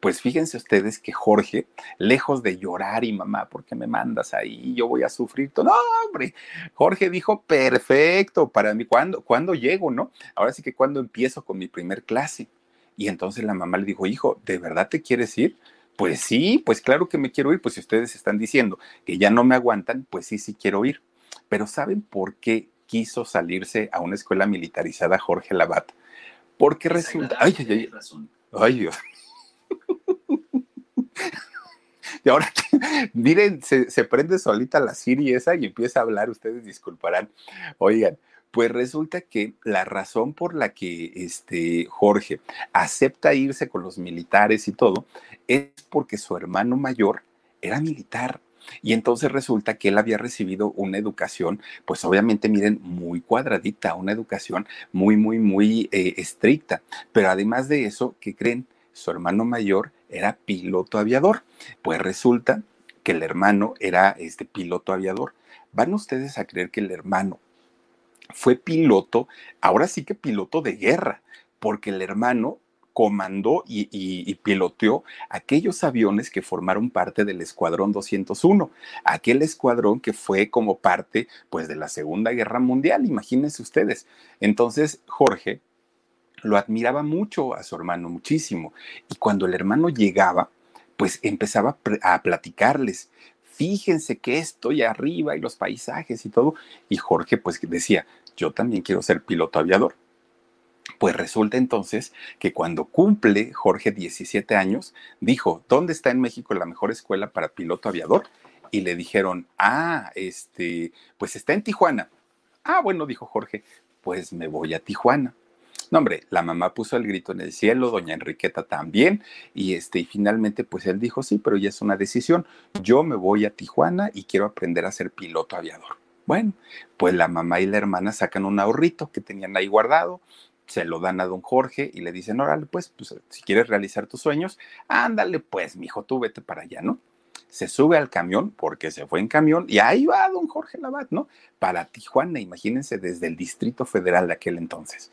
pues 0.00 0.20
fíjense 0.20 0.56
ustedes 0.56 0.98
que 0.98 1.12
Jorge, 1.12 1.66
lejos 1.98 2.42
de 2.42 2.58
llorar 2.58 3.04
y 3.04 3.12
mamá, 3.12 3.48
¿por 3.48 3.64
qué 3.64 3.74
me 3.74 3.86
mandas 3.86 4.34
ahí? 4.34 4.74
Yo 4.74 4.88
voy 4.88 5.02
a 5.02 5.08
sufrir 5.08 5.50
todo. 5.50 5.66
No, 5.66 5.72
hombre, 6.06 6.34
Jorge 6.74 7.10
dijo, 7.10 7.42
perfecto, 7.42 8.48
para 8.48 8.74
mí, 8.74 8.84
¿cuándo, 8.84 9.22
¿cuándo 9.22 9.54
llego, 9.54 9.90
no? 9.90 10.10
Ahora 10.34 10.52
sí 10.52 10.62
que 10.62 10.74
cuando 10.74 11.00
empiezo 11.00 11.44
con 11.44 11.58
mi 11.58 11.68
primer 11.68 12.04
clase. 12.04 12.48
Y 12.96 13.08
entonces 13.08 13.44
la 13.44 13.54
mamá 13.54 13.78
le 13.78 13.84
dijo, 13.84 14.06
hijo, 14.06 14.40
¿de 14.44 14.58
verdad 14.58 14.88
te 14.88 15.02
quieres 15.02 15.36
ir? 15.38 15.56
Pues 15.96 16.20
sí, 16.20 16.62
pues 16.64 16.80
claro 16.80 17.08
que 17.08 17.18
me 17.18 17.32
quiero 17.32 17.52
ir, 17.52 17.60
pues 17.60 17.74
si 17.74 17.80
ustedes 17.80 18.14
están 18.14 18.38
diciendo 18.38 18.78
que 19.04 19.18
ya 19.18 19.30
no 19.30 19.44
me 19.44 19.54
aguantan, 19.54 20.06
pues 20.08 20.26
sí, 20.26 20.38
sí 20.38 20.54
quiero 20.54 20.84
ir. 20.84 21.02
Pero 21.48 21.66
¿saben 21.66 22.02
por 22.02 22.34
qué 22.34 22.68
quiso 22.86 23.24
salirse 23.24 23.88
a 23.92 24.00
una 24.00 24.14
escuela 24.14 24.46
militarizada 24.46 25.18
Jorge 25.18 25.54
Labat? 25.54 25.92
Porque 26.58 26.88
resulta... 26.88 27.36
Ay, 27.38 27.54
ay, 27.58 27.66
ay, 27.70 27.90
ay, 28.52 28.78
Dios. 28.78 28.96
Y 32.24 32.28
ahora, 32.28 32.52
miren, 33.12 33.62
se, 33.62 34.04
prende 34.04 34.38
solita 34.38 34.80
la 34.80 34.94
Siri 34.94 35.34
esa 35.34 35.54
y 35.54 35.66
empieza 35.66 36.00
a 36.00 36.02
hablar, 36.02 36.30
ustedes 36.30 36.64
disculparán. 36.64 37.28
Oigan, 37.78 38.18
pues 38.50 38.70
resulta 38.70 39.20
que 39.20 39.54
la 39.64 39.84
razón 39.84 40.32
por 40.32 40.54
la 40.54 40.70
que 40.70 41.12
este 41.14 41.86
Jorge 41.90 42.40
acepta 42.72 43.34
irse 43.34 43.68
con 43.68 43.82
los 43.82 43.98
militares 43.98 44.66
y 44.68 44.72
todo 44.72 45.04
es 45.46 45.68
porque 45.90 46.16
su 46.16 46.36
hermano 46.36 46.76
mayor 46.76 47.22
era 47.60 47.80
militar. 47.80 48.40
Y 48.82 48.92
entonces 48.94 49.30
resulta 49.30 49.74
que 49.74 49.88
él 49.88 49.98
había 49.98 50.18
recibido 50.18 50.72
una 50.72 50.98
educación, 50.98 51.60
pues 51.84 52.04
obviamente 52.04 52.48
miren, 52.48 52.80
muy 52.82 53.20
cuadradita, 53.20 53.94
una 53.94 54.12
educación 54.12 54.66
muy, 54.92 55.16
muy, 55.16 55.38
muy 55.38 55.88
eh, 55.92 56.14
estricta. 56.16 56.82
Pero 57.12 57.30
además 57.30 57.68
de 57.68 57.84
eso, 57.84 58.16
¿qué 58.20 58.34
creen? 58.34 58.66
Su 58.92 59.10
hermano 59.10 59.44
mayor 59.44 59.92
era 60.08 60.36
piloto 60.44 60.98
aviador. 60.98 61.42
Pues 61.82 62.00
resulta 62.00 62.62
que 63.02 63.12
el 63.12 63.22
hermano 63.22 63.74
era 63.80 64.10
este 64.10 64.44
piloto 64.44 64.92
aviador. 64.92 65.34
¿Van 65.72 65.94
ustedes 65.94 66.38
a 66.38 66.44
creer 66.44 66.70
que 66.70 66.80
el 66.80 66.90
hermano 66.90 67.38
fue 68.34 68.56
piloto, 68.56 69.28
ahora 69.60 69.86
sí 69.86 70.04
que 70.04 70.14
piloto 70.14 70.62
de 70.62 70.72
guerra, 70.72 71.22
porque 71.60 71.90
el 71.90 72.02
hermano 72.02 72.58
comandó 72.92 73.62
y, 73.66 74.34
piloteó 74.36 75.04
aquellos 75.28 75.84
aviones 75.84 76.30
que 76.30 76.40
formaron 76.40 76.88
parte 76.88 77.26
del 77.26 77.42
Escuadrón 77.42 77.92
201, 77.92 78.70
aquel 79.04 79.42
escuadrón 79.42 80.00
que 80.00 80.14
fue 80.14 80.48
como 80.48 80.78
parte 80.78 81.28
pues 81.50 81.68
de 81.68 81.76
la 81.76 81.88
Segunda 81.88 82.30
Guerra 82.30 82.58
Mundial, 82.58 83.04
imagínense 83.04 83.60
ustedes. 83.60 84.06
Entonces 84.40 85.00
Jorge 85.06 85.60
lo 86.42 86.56
admiraba 86.56 87.02
mucho 87.02 87.54
a 87.54 87.62
su 87.62 87.76
hermano, 87.76 88.08
muchísimo, 88.08 88.72
y 89.08 89.16
cuando 89.16 89.46
el 89.46 89.54
hermano 89.54 89.88
llegaba, 89.88 90.50
pues 90.96 91.18
empezaba 91.22 91.76
a 92.02 92.22
platicarles, 92.22 93.10
fíjense 93.42 94.18
que 94.18 94.38
estoy 94.38 94.82
arriba 94.82 95.36
y 95.36 95.40
los 95.40 95.56
paisajes 95.56 96.26
y 96.26 96.28
todo, 96.28 96.54
y 96.88 96.96
Jorge 96.96 97.38
pues 97.38 97.60
decía, 97.62 98.06
yo 98.36 98.52
también 98.52 98.82
quiero 98.82 99.02
ser 99.02 99.22
piloto 99.22 99.58
aviador. 99.58 99.96
Pues 100.98 101.16
resulta 101.16 101.56
entonces 101.56 102.12
que 102.38 102.52
cuando 102.52 102.84
cumple 102.84 103.52
Jorge 103.52 103.90
17 103.90 104.54
años, 104.54 104.94
dijo, 105.20 105.62
¿dónde 105.68 105.92
está 105.92 106.10
en 106.10 106.20
México 106.20 106.54
la 106.54 106.64
mejor 106.64 106.90
escuela 106.90 107.32
para 107.32 107.48
piloto 107.48 107.88
aviador? 107.88 108.24
Y 108.70 108.82
le 108.82 108.94
dijeron, 108.94 109.46
ah, 109.58 110.10
este, 110.14 110.92
pues 111.18 111.36
está 111.36 111.52
en 111.54 111.62
Tijuana. 111.62 112.08
Ah, 112.62 112.80
bueno, 112.82 113.04
dijo 113.06 113.26
Jorge, 113.26 113.64
pues 114.00 114.32
me 114.32 114.48
voy 114.48 114.74
a 114.74 114.80
Tijuana. 114.80 115.34
No, 115.90 115.98
hombre, 115.98 116.24
la 116.30 116.42
mamá 116.42 116.74
puso 116.74 116.96
el 116.96 117.06
grito 117.06 117.32
en 117.32 117.40
el 117.40 117.52
cielo, 117.52 117.90
doña 117.90 118.14
Enriqueta 118.14 118.64
también, 118.64 119.22
y 119.54 119.74
este, 119.74 120.00
y 120.00 120.04
finalmente, 120.04 120.64
pues 120.64 120.86
él 120.86 120.98
dijo, 120.98 121.22
sí, 121.22 121.38
pero 121.38 121.56
ya 121.56 121.68
es 121.68 121.80
una 121.80 121.96
decisión. 121.96 122.46
Yo 122.82 123.02
me 123.04 123.14
voy 123.14 123.44
a 123.44 123.50
Tijuana 123.50 124.10
y 124.12 124.24
quiero 124.24 124.46
aprender 124.46 124.84
a 124.84 124.92
ser 124.92 125.10
piloto 125.10 125.56
aviador. 125.56 125.96
Bueno, 126.26 126.54
pues 126.96 127.14
la 127.14 127.28
mamá 127.28 127.60
y 127.60 127.66
la 127.66 127.78
hermana 127.78 128.10
sacan 128.12 128.44
un 128.44 128.58
ahorrito 128.58 129.12
que 129.12 129.20
tenían 129.20 129.56
ahí 129.56 129.68
guardado, 129.68 130.20
se 130.66 130.84
lo 130.84 130.98
dan 130.98 131.20
a 131.20 131.26
don 131.26 131.40
Jorge 131.40 131.90
y 131.94 132.00
le 132.00 132.10
dicen, 132.10 132.40
órale, 132.40 132.66
pues, 132.66 132.88
pues 132.88 133.14
si 133.28 133.42
quieres 133.42 133.68
realizar 133.68 134.08
tus 134.08 134.22
sueños, 134.22 134.58
ándale, 134.88 135.38
pues, 135.38 135.76
mijo, 135.76 136.02
tú 136.02 136.18
vete 136.18 136.40
para 136.40 136.62
allá, 136.62 136.82
¿no? 136.82 136.98
Se 137.48 137.68
sube 137.68 137.96
al 137.96 138.10
camión, 138.10 138.50
porque 138.50 138.90
se 138.90 139.06
fue 139.06 139.20
en 139.20 139.28
camión, 139.28 139.66
y 139.68 139.78
ahí 139.78 140.04
va 140.06 140.28
don 140.28 140.48
Jorge 140.48 140.78
Labat, 140.78 141.08
¿no? 141.10 141.28
Para 141.60 141.84
Tijuana, 141.84 142.40
imagínense, 142.40 142.98
desde 142.98 143.28
el 143.28 143.36
Distrito 143.36 143.84
Federal 143.84 144.26
de 144.26 144.34
aquel 144.34 144.58
entonces. 144.58 145.12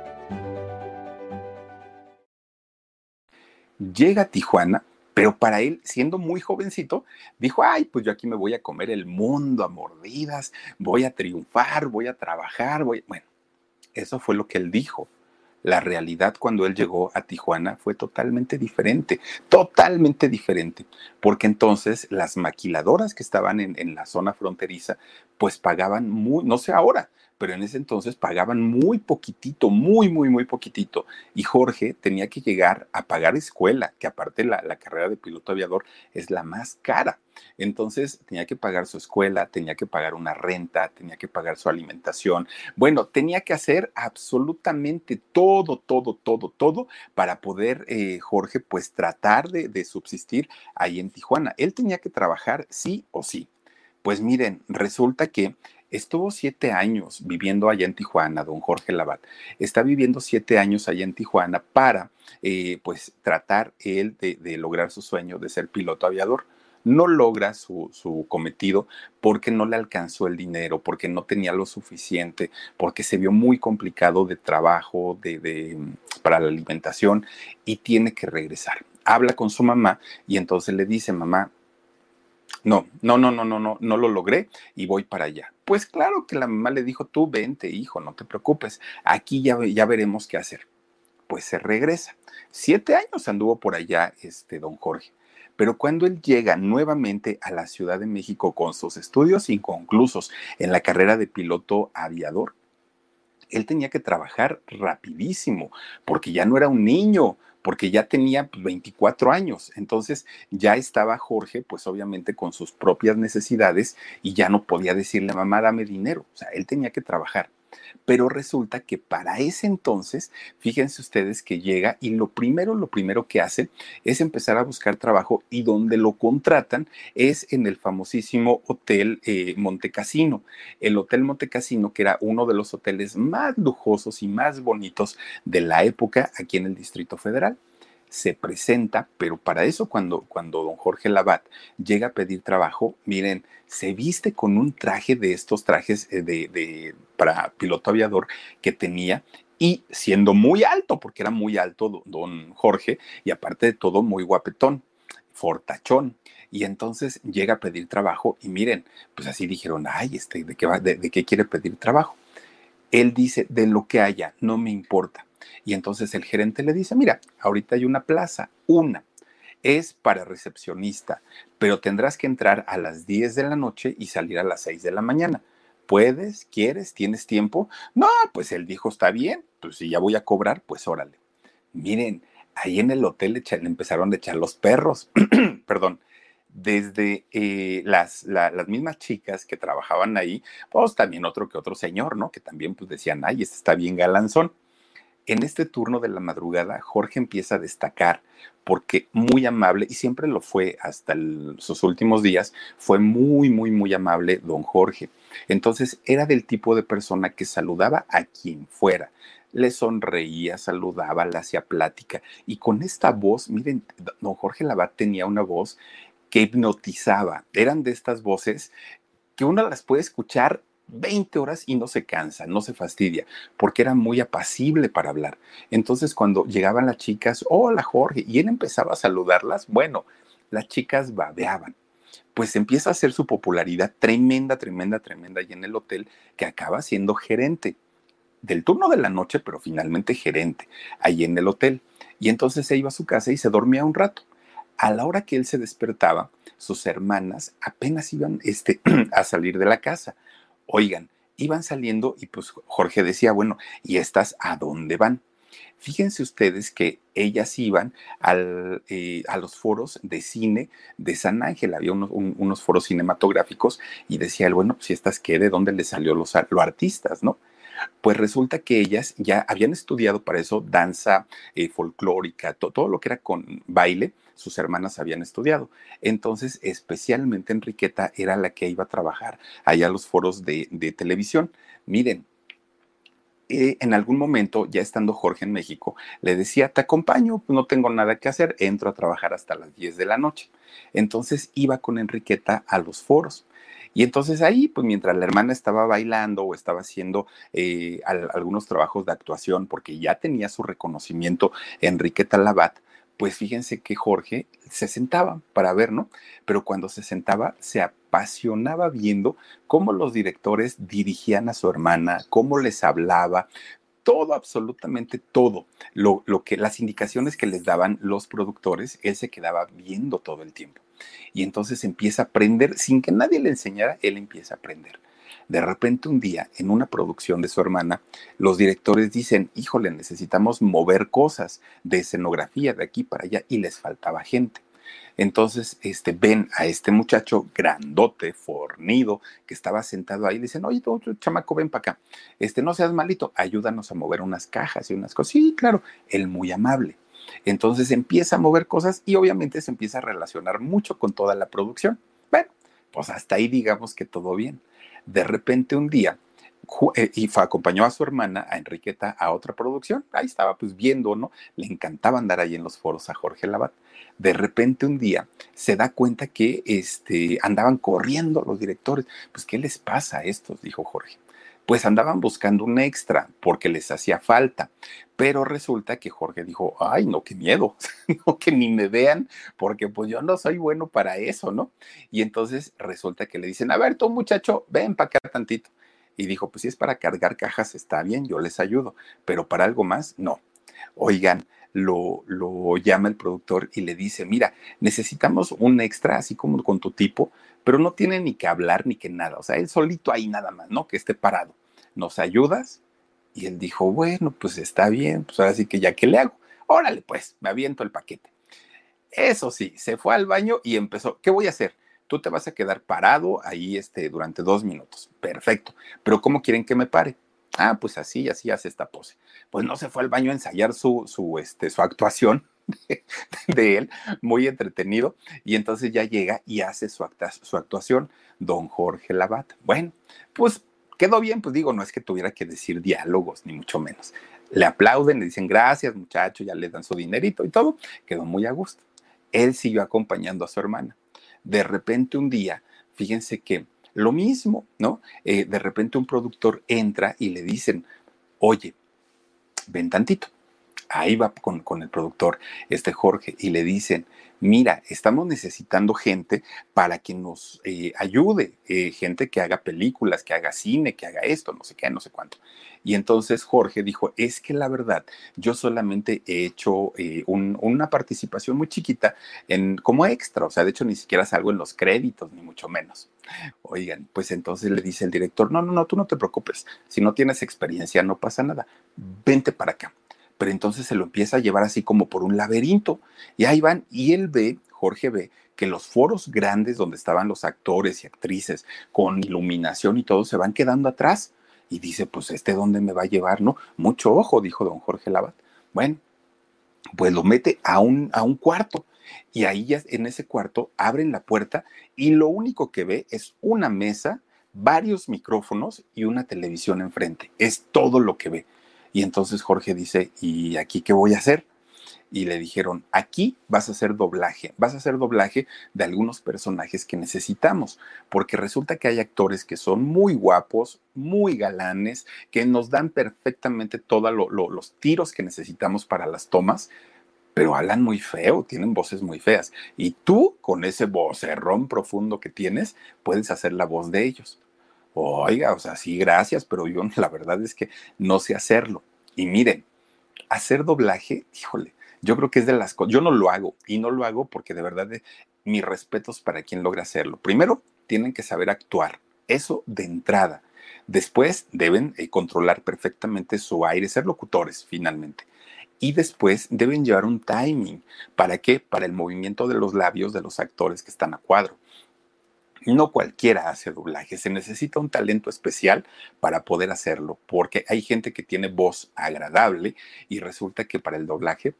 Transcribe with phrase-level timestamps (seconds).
[3.81, 4.83] Llega a Tijuana,
[5.15, 7.03] pero para él, siendo muy jovencito,
[7.39, 11.15] dijo, ay, pues yo aquí me voy a comer el mundo a mordidas, voy a
[11.15, 13.03] triunfar, voy a trabajar, voy...
[13.07, 13.25] Bueno,
[13.95, 15.07] eso fue lo que él dijo.
[15.63, 19.19] La realidad cuando él llegó a Tijuana fue totalmente diferente,
[19.49, 20.85] totalmente diferente,
[21.19, 24.97] porque entonces las maquiladoras que estaban en, la zona fronteriza,
[25.37, 27.09] pues pagaban muy, no sé ahora,
[27.41, 31.07] pero en ese entonces pagaban muy poquitito, muy, muy, muy poquitito.
[31.33, 35.51] Y Jorge tenía que llegar a pagar escuela, que aparte la, la carrera de piloto
[35.51, 35.83] aviador
[36.13, 37.17] es la más cara.
[37.57, 41.67] Entonces tenía que pagar su escuela, tenía que pagar una renta, tenía que pagar su
[41.67, 42.47] alimentación.
[42.75, 49.49] Bueno, tenía que hacer absolutamente todo, todo, todo, todo para poder eh, Jorge pues tratar
[49.49, 51.55] de, de subsistir ahí en Tijuana.
[51.57, 53.47] Él tenía que trabajar sí o sí.
[54.03, 55.55] Pues miren, resulta que
[55.91, 59.19] Estuvo siete años viviendo allá en Tijuana, don Jorge Labat.
[59.59, 65.01] Está viviendo siete años allá en Tijuana para, eh, pues, tratar él de, lograr su
[65.01, 66.45] sueño de ser piloto aviador
[66.83, 68.87] no logra su, su, cometido
[69.19, 73.59] porque no le alcanzó el dinero, porque no tenía lo suficiente, porque se vio muy
[73.59, 75.77] complicado de trabajo, de, de,
[76.23, 77.27] para la alimentación
[77.65, 78.83] y tiene que regresar.
[79.05, 81.51] Habla con su mamá y entonces le dice, mamá,
[82.63, 85.51] no, no, no, no, no, no, no lo logré y voy para allá.
[85.71, 89.57] Pues claro que la mamá le dijo, tú vente, hijo, no te preocupes, aquí ya,
[89.65, 90.67] ya veremos qué hacer.
[91.27, 92.17] Pues se regresa.
[92.49, 95.13] Siete años anduvo por allá este don Jorge.
[95.55, 100.73] Pero cuando él llega nuevamente a la Ciudad de México con sus estudios inconclusos en
[100.73, 102.53] la carrera de piloto aviador,
[103.49, 105.71] él tenía que trabajar rapidísimo,
[106.03, 109.71] porque ya no era un niño, porque ya tenía 24 pues, años.
[109.75, 115.33] Entonces ya estaba Jorge, pues obviamente con sus propias necesidades y ya no podía decirle,
[115.33, 116.25] mamá, dame dinero.
[116.33, 117.49] O sea, él tenía que trabajar.
[118.05, 123.27] Pero resulta que para ese entonces, fíjense ustedes que llega y lo primero, lo primero
[123.27, 123.69] que hace
[124.03, 129.53] es empezar a buscar trabajo y donde lo contratan es en el famosísimo Hotel eh,
[129.57, 130.43] Montecasino.
[130.79, 135.61] El Hotel Montecasino, que era uno de los hoteles más lujosos y más bonitos de
[135.61, 137.57] la época aquí en el Distrito Federal
[138.11, 141.43] se presenta, pero para eso cuando, cuando don Jorge Labat
[141.81, 146.93] llega a pedir trabajo, miren, se viste con un traje de estos trajes eh, de,
[147.21, 148.27] para piloto aviador
[148.61, 149.23] que tenía
[149.59, 154.23] y siendo muy alto, porque era muy alto don Jorge y aparte de todo muy
[154.23, 154.81] guapetón,
[155.31, 156.15] fortachón.
[156.49, 160.65] Y entonces llega a pedir trabajo y miren, pues así dijeron, ay, este, ¿de qué,
[160.65, 162.15] va, de qué quiere pedir trabajo?
[162.89, 165.25] Él dice, de lo que haya, no me importa
[165.65, 169.03] y entonces el gerente le dice, mira, ahorita hay una plaza, una.
[169.63, 171.21] Es para recepcionista,
[171.59, 174.81] pero tendrás que entrar a las 10 de la noche y salir a las 6
[174.81, 175.41] de la mañana.
[175.87, 176.45] ¿Puedes?
[176.45, 176.93] ¿Quieres?
[176.93, 177.69] ¿Tienes tiempo?
[177.93, 181.19] No, pues él dijo, está bien, pues si ya voy a cobrar, pues órale.
[181.73, 182.23] Miren,
[182.55, 185.09] ahí en el hotel le, empezaron a echar los perros,
[185.65, 185.99] perdón,
[186.49, 192.17] desde eh, las, las mismas chicas que trabajaban ahí, pues también otro que otro señor,
[192.17, 192.31] ¿no?
[192.31, 194.53] Que también pues decían, ay, este está bien galanzón.
[195.27, 198.21] En este turno de la madrugada, Jorge empieza a destacar
[198.63, 201.15] porque muy amable, y siempre lo fue hasta
[201.57, 205.09] sus últimos días, fue muy, muy, muy amable don Jorge.
[205.47, 209.11] Entonces era del tipo de persona que saludaba a quien fuera,
[209.51, 213.83] le sonreía, saludaba, le hacía plática, y con esta voz, miren,
[214.19, 215.77] don Jorge Labat tenía una voz
[216.29, 218.71] que hipnotizaba, eran de estas voces
[219.35, 220.61] que uno las puede escuchar
[220.91, 223.25] 20 horas y no se cansa, no se fastidia,
[223.57, 225.37] porque era muy apacible para hablar.
[225.71, 230.05] Entonces, cuando llegaban las chicas, hola Jorge, y él empezaba a saludarlas, bueno,
[230.49, 231.75] las chicas babeaban.
[232.33, 236.81] Pues empieza a hacer su popularidad tremenda, tremenda, tremenda y en el hotel que acaba
[236.81, 237.75] siendo gerente
[238.41, 240.67] del turno de la noche, pero finalmente gerente
[240.99, 241.81] ahí en el hotel.
[242.19, 244.23] Y entonces se iba a su casa y se dormía un rato.
[244.77, 248.79] A la hora que él se despertaba, sus hermanas apenas iban este,
[249.11, 250.15] a salir de la casa.
[250.73, 255.21] Oigan, iban saliendo y pues Jorge decía, bueno, ¿y estas a dónde van?
[255.77, 261.73] Fíjense ustedes que ellas iban al, eh, a los foros de cine de San Ángel,
[261.73, 265.73] había unos, unos foros cinematográficos y decía él, bueno, pues si estas qué, ¿de dónde
[265.73, 267.37] les salió los, los artistas, no?
[268.01, 273.09] Pues resulta que ellas ya habían estudiado para eso danza eh, folclórica, todo lo que
[273.09, 275.69] era con baile, sus hermanas habían estudiado.
[276.01, 281.51] Entonces, especialmente Enriqueta era la que iba a trabajar allá a los foros de, televisión.
[281.85, 282.25] Miren,
[283.49, 287.65] eh, en algún momento, ya estando Jorge en México, le decía, te acompaño, pues no
[287.65, 290.49] tengo nada que hacer, entro a trabajar hasta las 10 de la noche.
[290.93, 293.45] Entonces iba con Enriqueta a los foros.
[293.93, 299.05] Y entonces ahí, pues mientras la hermana estaba bailando o estaba haciendo eh, algunos trabajos
[299.05, 302.79] de actuación, porque ya tenía su reconocimiento Enriqueta Labat,
[303.17, 306.09] pues fíjense que Jorge se sentaba para ver, ¿no?
[306.45, 312.57] Pero cuando se sentaba se apasionaba viendo cómo los directores dirigían a su hermana, cómo
[312.57, 313.47] les hablaba,
[314.03, 319.29] todo, absolutamente todo, lo, lo, que las indicaciones que les daban los productores, él se
[319.29, 320.81] quedaba viendo todo el tiempo.
[321.33, 324.99] Y entonces empieza a aprender, sin que nadie le enseñara, él empieza a aprender.
[325.47, 328.01] De repente un día, en una producción de su hermana,
[328.37, 333.79] los directores dicen, híjole, necesitamos mover cosas de escenografía de aquí para allá y les
[333.79, 334.61] faltaba gente.
[335.17, 340.99] Entonces, este, ven a este muchacho grandote, fornido, que estaba sentado ahí, dicen, oye, tú,
[341.19, 341.99] chamaco, ven para acá,
[342.39, 345.31] este, no seas malito, ayúdanos a mover unas cajas y unas cosas.
[345.31, 346.97] Sí, claro, él muy amable.
[347.45, 351.49] Entonces empieza a mover cosas y obviamente se empieza a relacionar mucho con toda la
[351.49, 351.99] producción.
[352.31, 352.49] Bueno,
[352.91, 354.59] pues hasta ahí digamos que todo bien
[355.05, 356.17] de repente un día,
[356.95, 360.05] eh, y acompañó a su hermana, a Enriqueta, a otra producción.
[360.11, 361.31] Ahí estaba pues viendo, ¿no?
[361.55, 363.73] Le encantaba andar ahí en los foros a Jorge Labat.
[364.21, 369.07] De repente un día se da cuenta que este, andaban corriendo los directores.
[369.31, 370.61] Pues, ¿qué les pasa a estos?
[370.61, 371.17] Dijo Jorge.
[371.65, 374.69] Pues andaban buscando un extra porque les hacía falta.
[375.15, 377.75] Pero resulta que Jorge dijo, ay, no, qué miedo,
[378.27, 381.71] no, que ni me vean, porque pues yo no soy bueno para eso, ¿no?
[382.11, 385.71] Y entonces resulta que le dicen, a ver, tú muchacho, ven para acá tantito.
[386.15, 388.93] Y dijo, pues si es para cargar cajas, está bien, yo les ayudo,
[389.25, 390.41] pero para algo más, no.
[390.95, 396.79] Oigan, lo, llama el productor y le dice, mira, necesitamos un extra así como con
[396.79, 397.31] tu tipo,
[397.63, 400.51] pero no tiene ni que hablar ni que nada, o sea, él solito ahí nada
[400.51, 400.87] más, ¿no?
[400.87, 401.55] Que esté parado.
[401.93, 402.81] ¿Nos ayudas?
[403.33, 406.33] Y él dijo, bueno, pues está bien, pues ahora sí que ya que le hago.
[406.67, 408.29] Órale, pues, me aviento el paquete.
[409.11, 411.75] Eso sí, se fue al baño y empezó, ¿qué voy a hacer?
[412.07, 415.09] Tú te vas a quedar parado ahí este, durante dos minutos.
[415.19, 415.75] Perfecto.
[416.03, 417.15] Pero ¿cómo quieren que me pare?
[417.57, 419.15] Ah, pues así, así hace esta pose.
[419.49, 422.45] Pues no se fue al baño a ensayar su, su, este, su actuación
[423.47, 423.89] de, él,
[424.21, 427.05] muy entretenido, y entonces ya llega y hace su,
[427.41, 428.09] su actuación,
[428.39, 429.53] don Jorge Labat.
[429.63, 429.91] Bueno,
[430.33, 430.63] pues
[430.97, 434.13] quedó bien, pues digo, no es que tuviera que decir diálogos, ni mucho menos.
[434.51, 438.45] Le aplauden, le dicen gracias, muchacho, ya le dan su dinerito y todo, quedó muy
[438.45, 438.83] a gusto.
[439.31, 440.95] Él siguió acompañando a su hermana.
[441.43, 445.01] De repente un día, fíjense que lo mismo, ¿no?
[445.23, 447.85] Eh, de repente un productor entra y le dicen,
[448.39, 448.73] oye,
[449.67, 450.27] ven tantito.
[450.93, 454.05] Ahí va con, el productor, este Jorge, y le dicen,
[454.41, 460.33] mira, estamos necesitando gente para que nos eh, ayude, eh, gente que haga películas, que
[460.33, 462.39] haga cine, que haga esto, no sé qué, no sé cuánto.
[462.83, 465.05] Y entonces Jorge dijo, es que la verdad,
[465.37, 469.15] yo solamente he hecho eh, una participación muy chiquita
[469.47, 472.67] en, como extra, o sea, de hecho ni siquiera salgo en los créditos, ni mucho
[472.67, 473.09] menos.
[473.61, 476.99] Oigan, pues entonces le dice el director, no, no, no, tú no te preocupes, si
[476.99, 478.67] no tienes experiencia no pasa nada,
[479.23, 479.93] vente para acá
[480.41, 482.99] pero entonces se lo empieza a llevar así como por un laberinto.
[483.37, 487.43] Y ahí van, y él ve, Jorge ve que los foros grandes donde estaban los
[487.43, 491.31] actores y actrices con iluminación y todo se van quedando atrás.
[491.69, 493.55] Y dice, pues este dónde me va a llevar, ¿no?
[493.77, 495.35] Mucho ojo, dijo don Jorge Labat.
[495.73, 495.97] Bueno,
[496.97, 498.83] pues lo mete a un, a un cuarto.
[499.33, 503.35] Y ahí ya en ese cuarto abren la puerta y lo único que ve es
[503.41, 504.21] una mesa,
[504.53, 507.29] varios micrófonos y una televisión enfrente.
[507.37, 508.45] Es todo lo que ve.
[508.93, 511.45] Y entonces Jorge dice, ¿y aquí qué voy a hacer?
[512.11, 516.85] y le dijeron, aquí vas a hacer doblaje, vas a hacer doblaje de algunos personajes
[516.85, 522.69] que necesitamos, porque resulta que hay actores que son muy guapos, muy galanes, que nos
[522.69, 526.69] dan perfectamente todos los tiros que necesitamos para las tomas,
[527.33, 529.53] pero hablan muy feo, tienen voces muy feas.
[529.77, 534.37] Y tú, con ese vocerrón profundo que tienes, puedes hacer la voz de ellos.
[534.93, 538.83] Oiga, o sea, sí, gracias, pero yo la verdad es que no sé hacerlo.
[539.15, 539.63] Y miren,
[540.29, 543.77] hacer doblaje, híjole, yo creo que es de las cosas, yo no lo hago y
[543.77, 545.03] no lo hago porque de verdad eh,
[545.45, 547.17] mis respetos para quien logra hacerlo.
[547.17, 550.41] Primero, tienen que saber actuar, eso de entrada.
[550.87, 555.25] Después deben eh, controlar perfectamente su aire, ser locutores finalmente.
[555.79, 557.83] Y después deben llevar un timing.
[558.15, 558.59] ¿Para qué?
[558.59, 561.57] Para el movimiento de los labios de los actores que están a cuadro.
[562.65, 565.83] No cualquiera hace doblaje, se necesita un talento especial
[566.19, 569.75] para poder hacerlo, porque hay gente que tiene voz agradable
[570.07, 571.55] y resulta que para el doblaje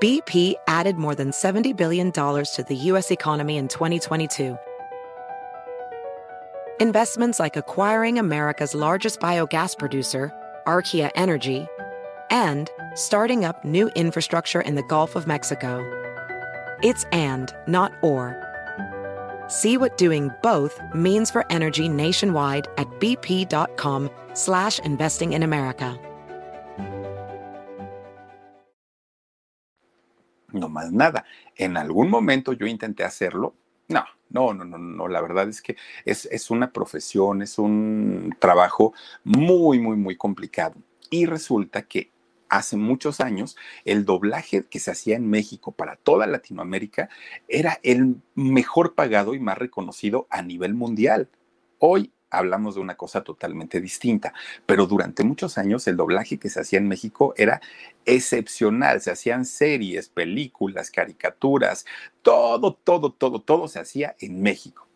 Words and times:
BP 0.00 0.54
added 0.66 0.96
more 0.96 1.14
than 1.14 1.30
$70 1.30 1.76
billion 1.76 2.10
to 2.10 2.64
the 2.66 2.74
U.S. 2.74 3.10
economy 3.10 3.58
in 3.58 3.68
2022. 3.68 4.56
Investments 6.80 7.38
like 7.38 7.58
acquiring 7.58 8.18
America's 8.18 8.74
largest 8.74 9.20
biogas 9.20 9.76
producer, 9.76 10.32
Archaea 10.66 11.10
Energy, 11.16 11.66
and 12.30 12.70
starting 12.94 13.44
up 13.44 13.62
new 13.62 13.88
infrastructure 13.90 14.62
in 14.62 14.74
the 14.74 14.82
Gulf 14.84 15.16
of 15.16 15.26
Mexico. 15.26 15.84
It's 16.82 17.04
and, 17.12 17.54
not 17.66 17.92
or. 18.00 18.49
See 19.50 19.76
what 19.76 19.98
doing 19.98 20.30
both 20.42 20.80
means 20.94 21.30
for 21.30 21.44
energy 21.50 21.86
nationwide 21.88 22.66
at 22.78 22.88
bp.com 23.00 24.08
slash 24.32 24.78
investing 24.78 25.34
in 25.34 25.42
America. 25.42 25.98
no 30.52 30.68
más 30.68 30.92
nada. 30.92 31.24
En 31.56 31.76
algún 31.76 32.10
momento 32.10 32.52
yo 32.52 32.66
intenté 32.66 33.04
hacerlo. 33.04 33.54
No, 33.88 34.04
no, 34.30 34.54
no, 34.54 34.64
no, 34.64 34.78
no. 34.78 35.08
La 35.08 35.20
verdad 35.20 35.48
es 35.48 35.60
que 35.60 35.76
es, 36.04 36.26
es 36.26 36.50
una 36.50 36.72
profesión, 36.72 37.42
es 37.42 37.58
un 37.58 38.34
trabajo 38.38 38.92
muy, 39.24 39.80
muy, 39.80 39.96
muy 39.96 40.16
complicado. 40.16 40.76
Y 41.10 41.26
resulta 41.26 41.82
que 41.82 42.10
hace 42.50 42.76
muchos 42.76 43.20
años, 43.20 43.56
el 43.84 44.04
doblaje 44.04 44.66
que 44.66 44.78
se 44.78 44.90
hacía 44.90 45.16
en 45.16 45.30
México 45.30 45.72
para 45.72 45.96
toda 45.96 46.26
Latinoamérica 46.26 47.08
era 47.48 47.78
el 47.82 48.16
mejor 48.34 48.94
pagado 48.94 49.34
y 49.34 49.40
más 49.40 49.56
reconocido 49.56 50.26
a 50.28 50.42
nivel 50.42 50.74
mundial. 50.74 51.30
Hoy 51.78 52.12
hablamos 52.30 52.74
de 52.74 52.80
una 52.80 52.96
cosa 52.96 53.22
totalmente 53.22 53.80
distinta, 53.80 54.32
pero 54.66 54.86
durante 54.86 55.24
muchos 55.24 55.58
años 55.58 55.86
el 55.88 55.96
doblaje 55.96 56.38
que 56.38 56.48
se 56.48 56.60
hacía 56.60 56.78
en 56.78 56.88
México 56.88 57.34
era 57.36 57.60
excepcional, 58.04 59.00
se 59.00 59.10
hacían 59.10 59.44
series, 59.44 60.08
películas, 60.08 60.90
caricaturas, 60.90 61.86
todo, 62.22 62.74
todo, 62.74 63.12
todo, 63.12 63.40
todo 63.40 63.68
se 63.68 63.80
hacía 63.80 64.16
en 64.20 64.42
México. 64.42 64.89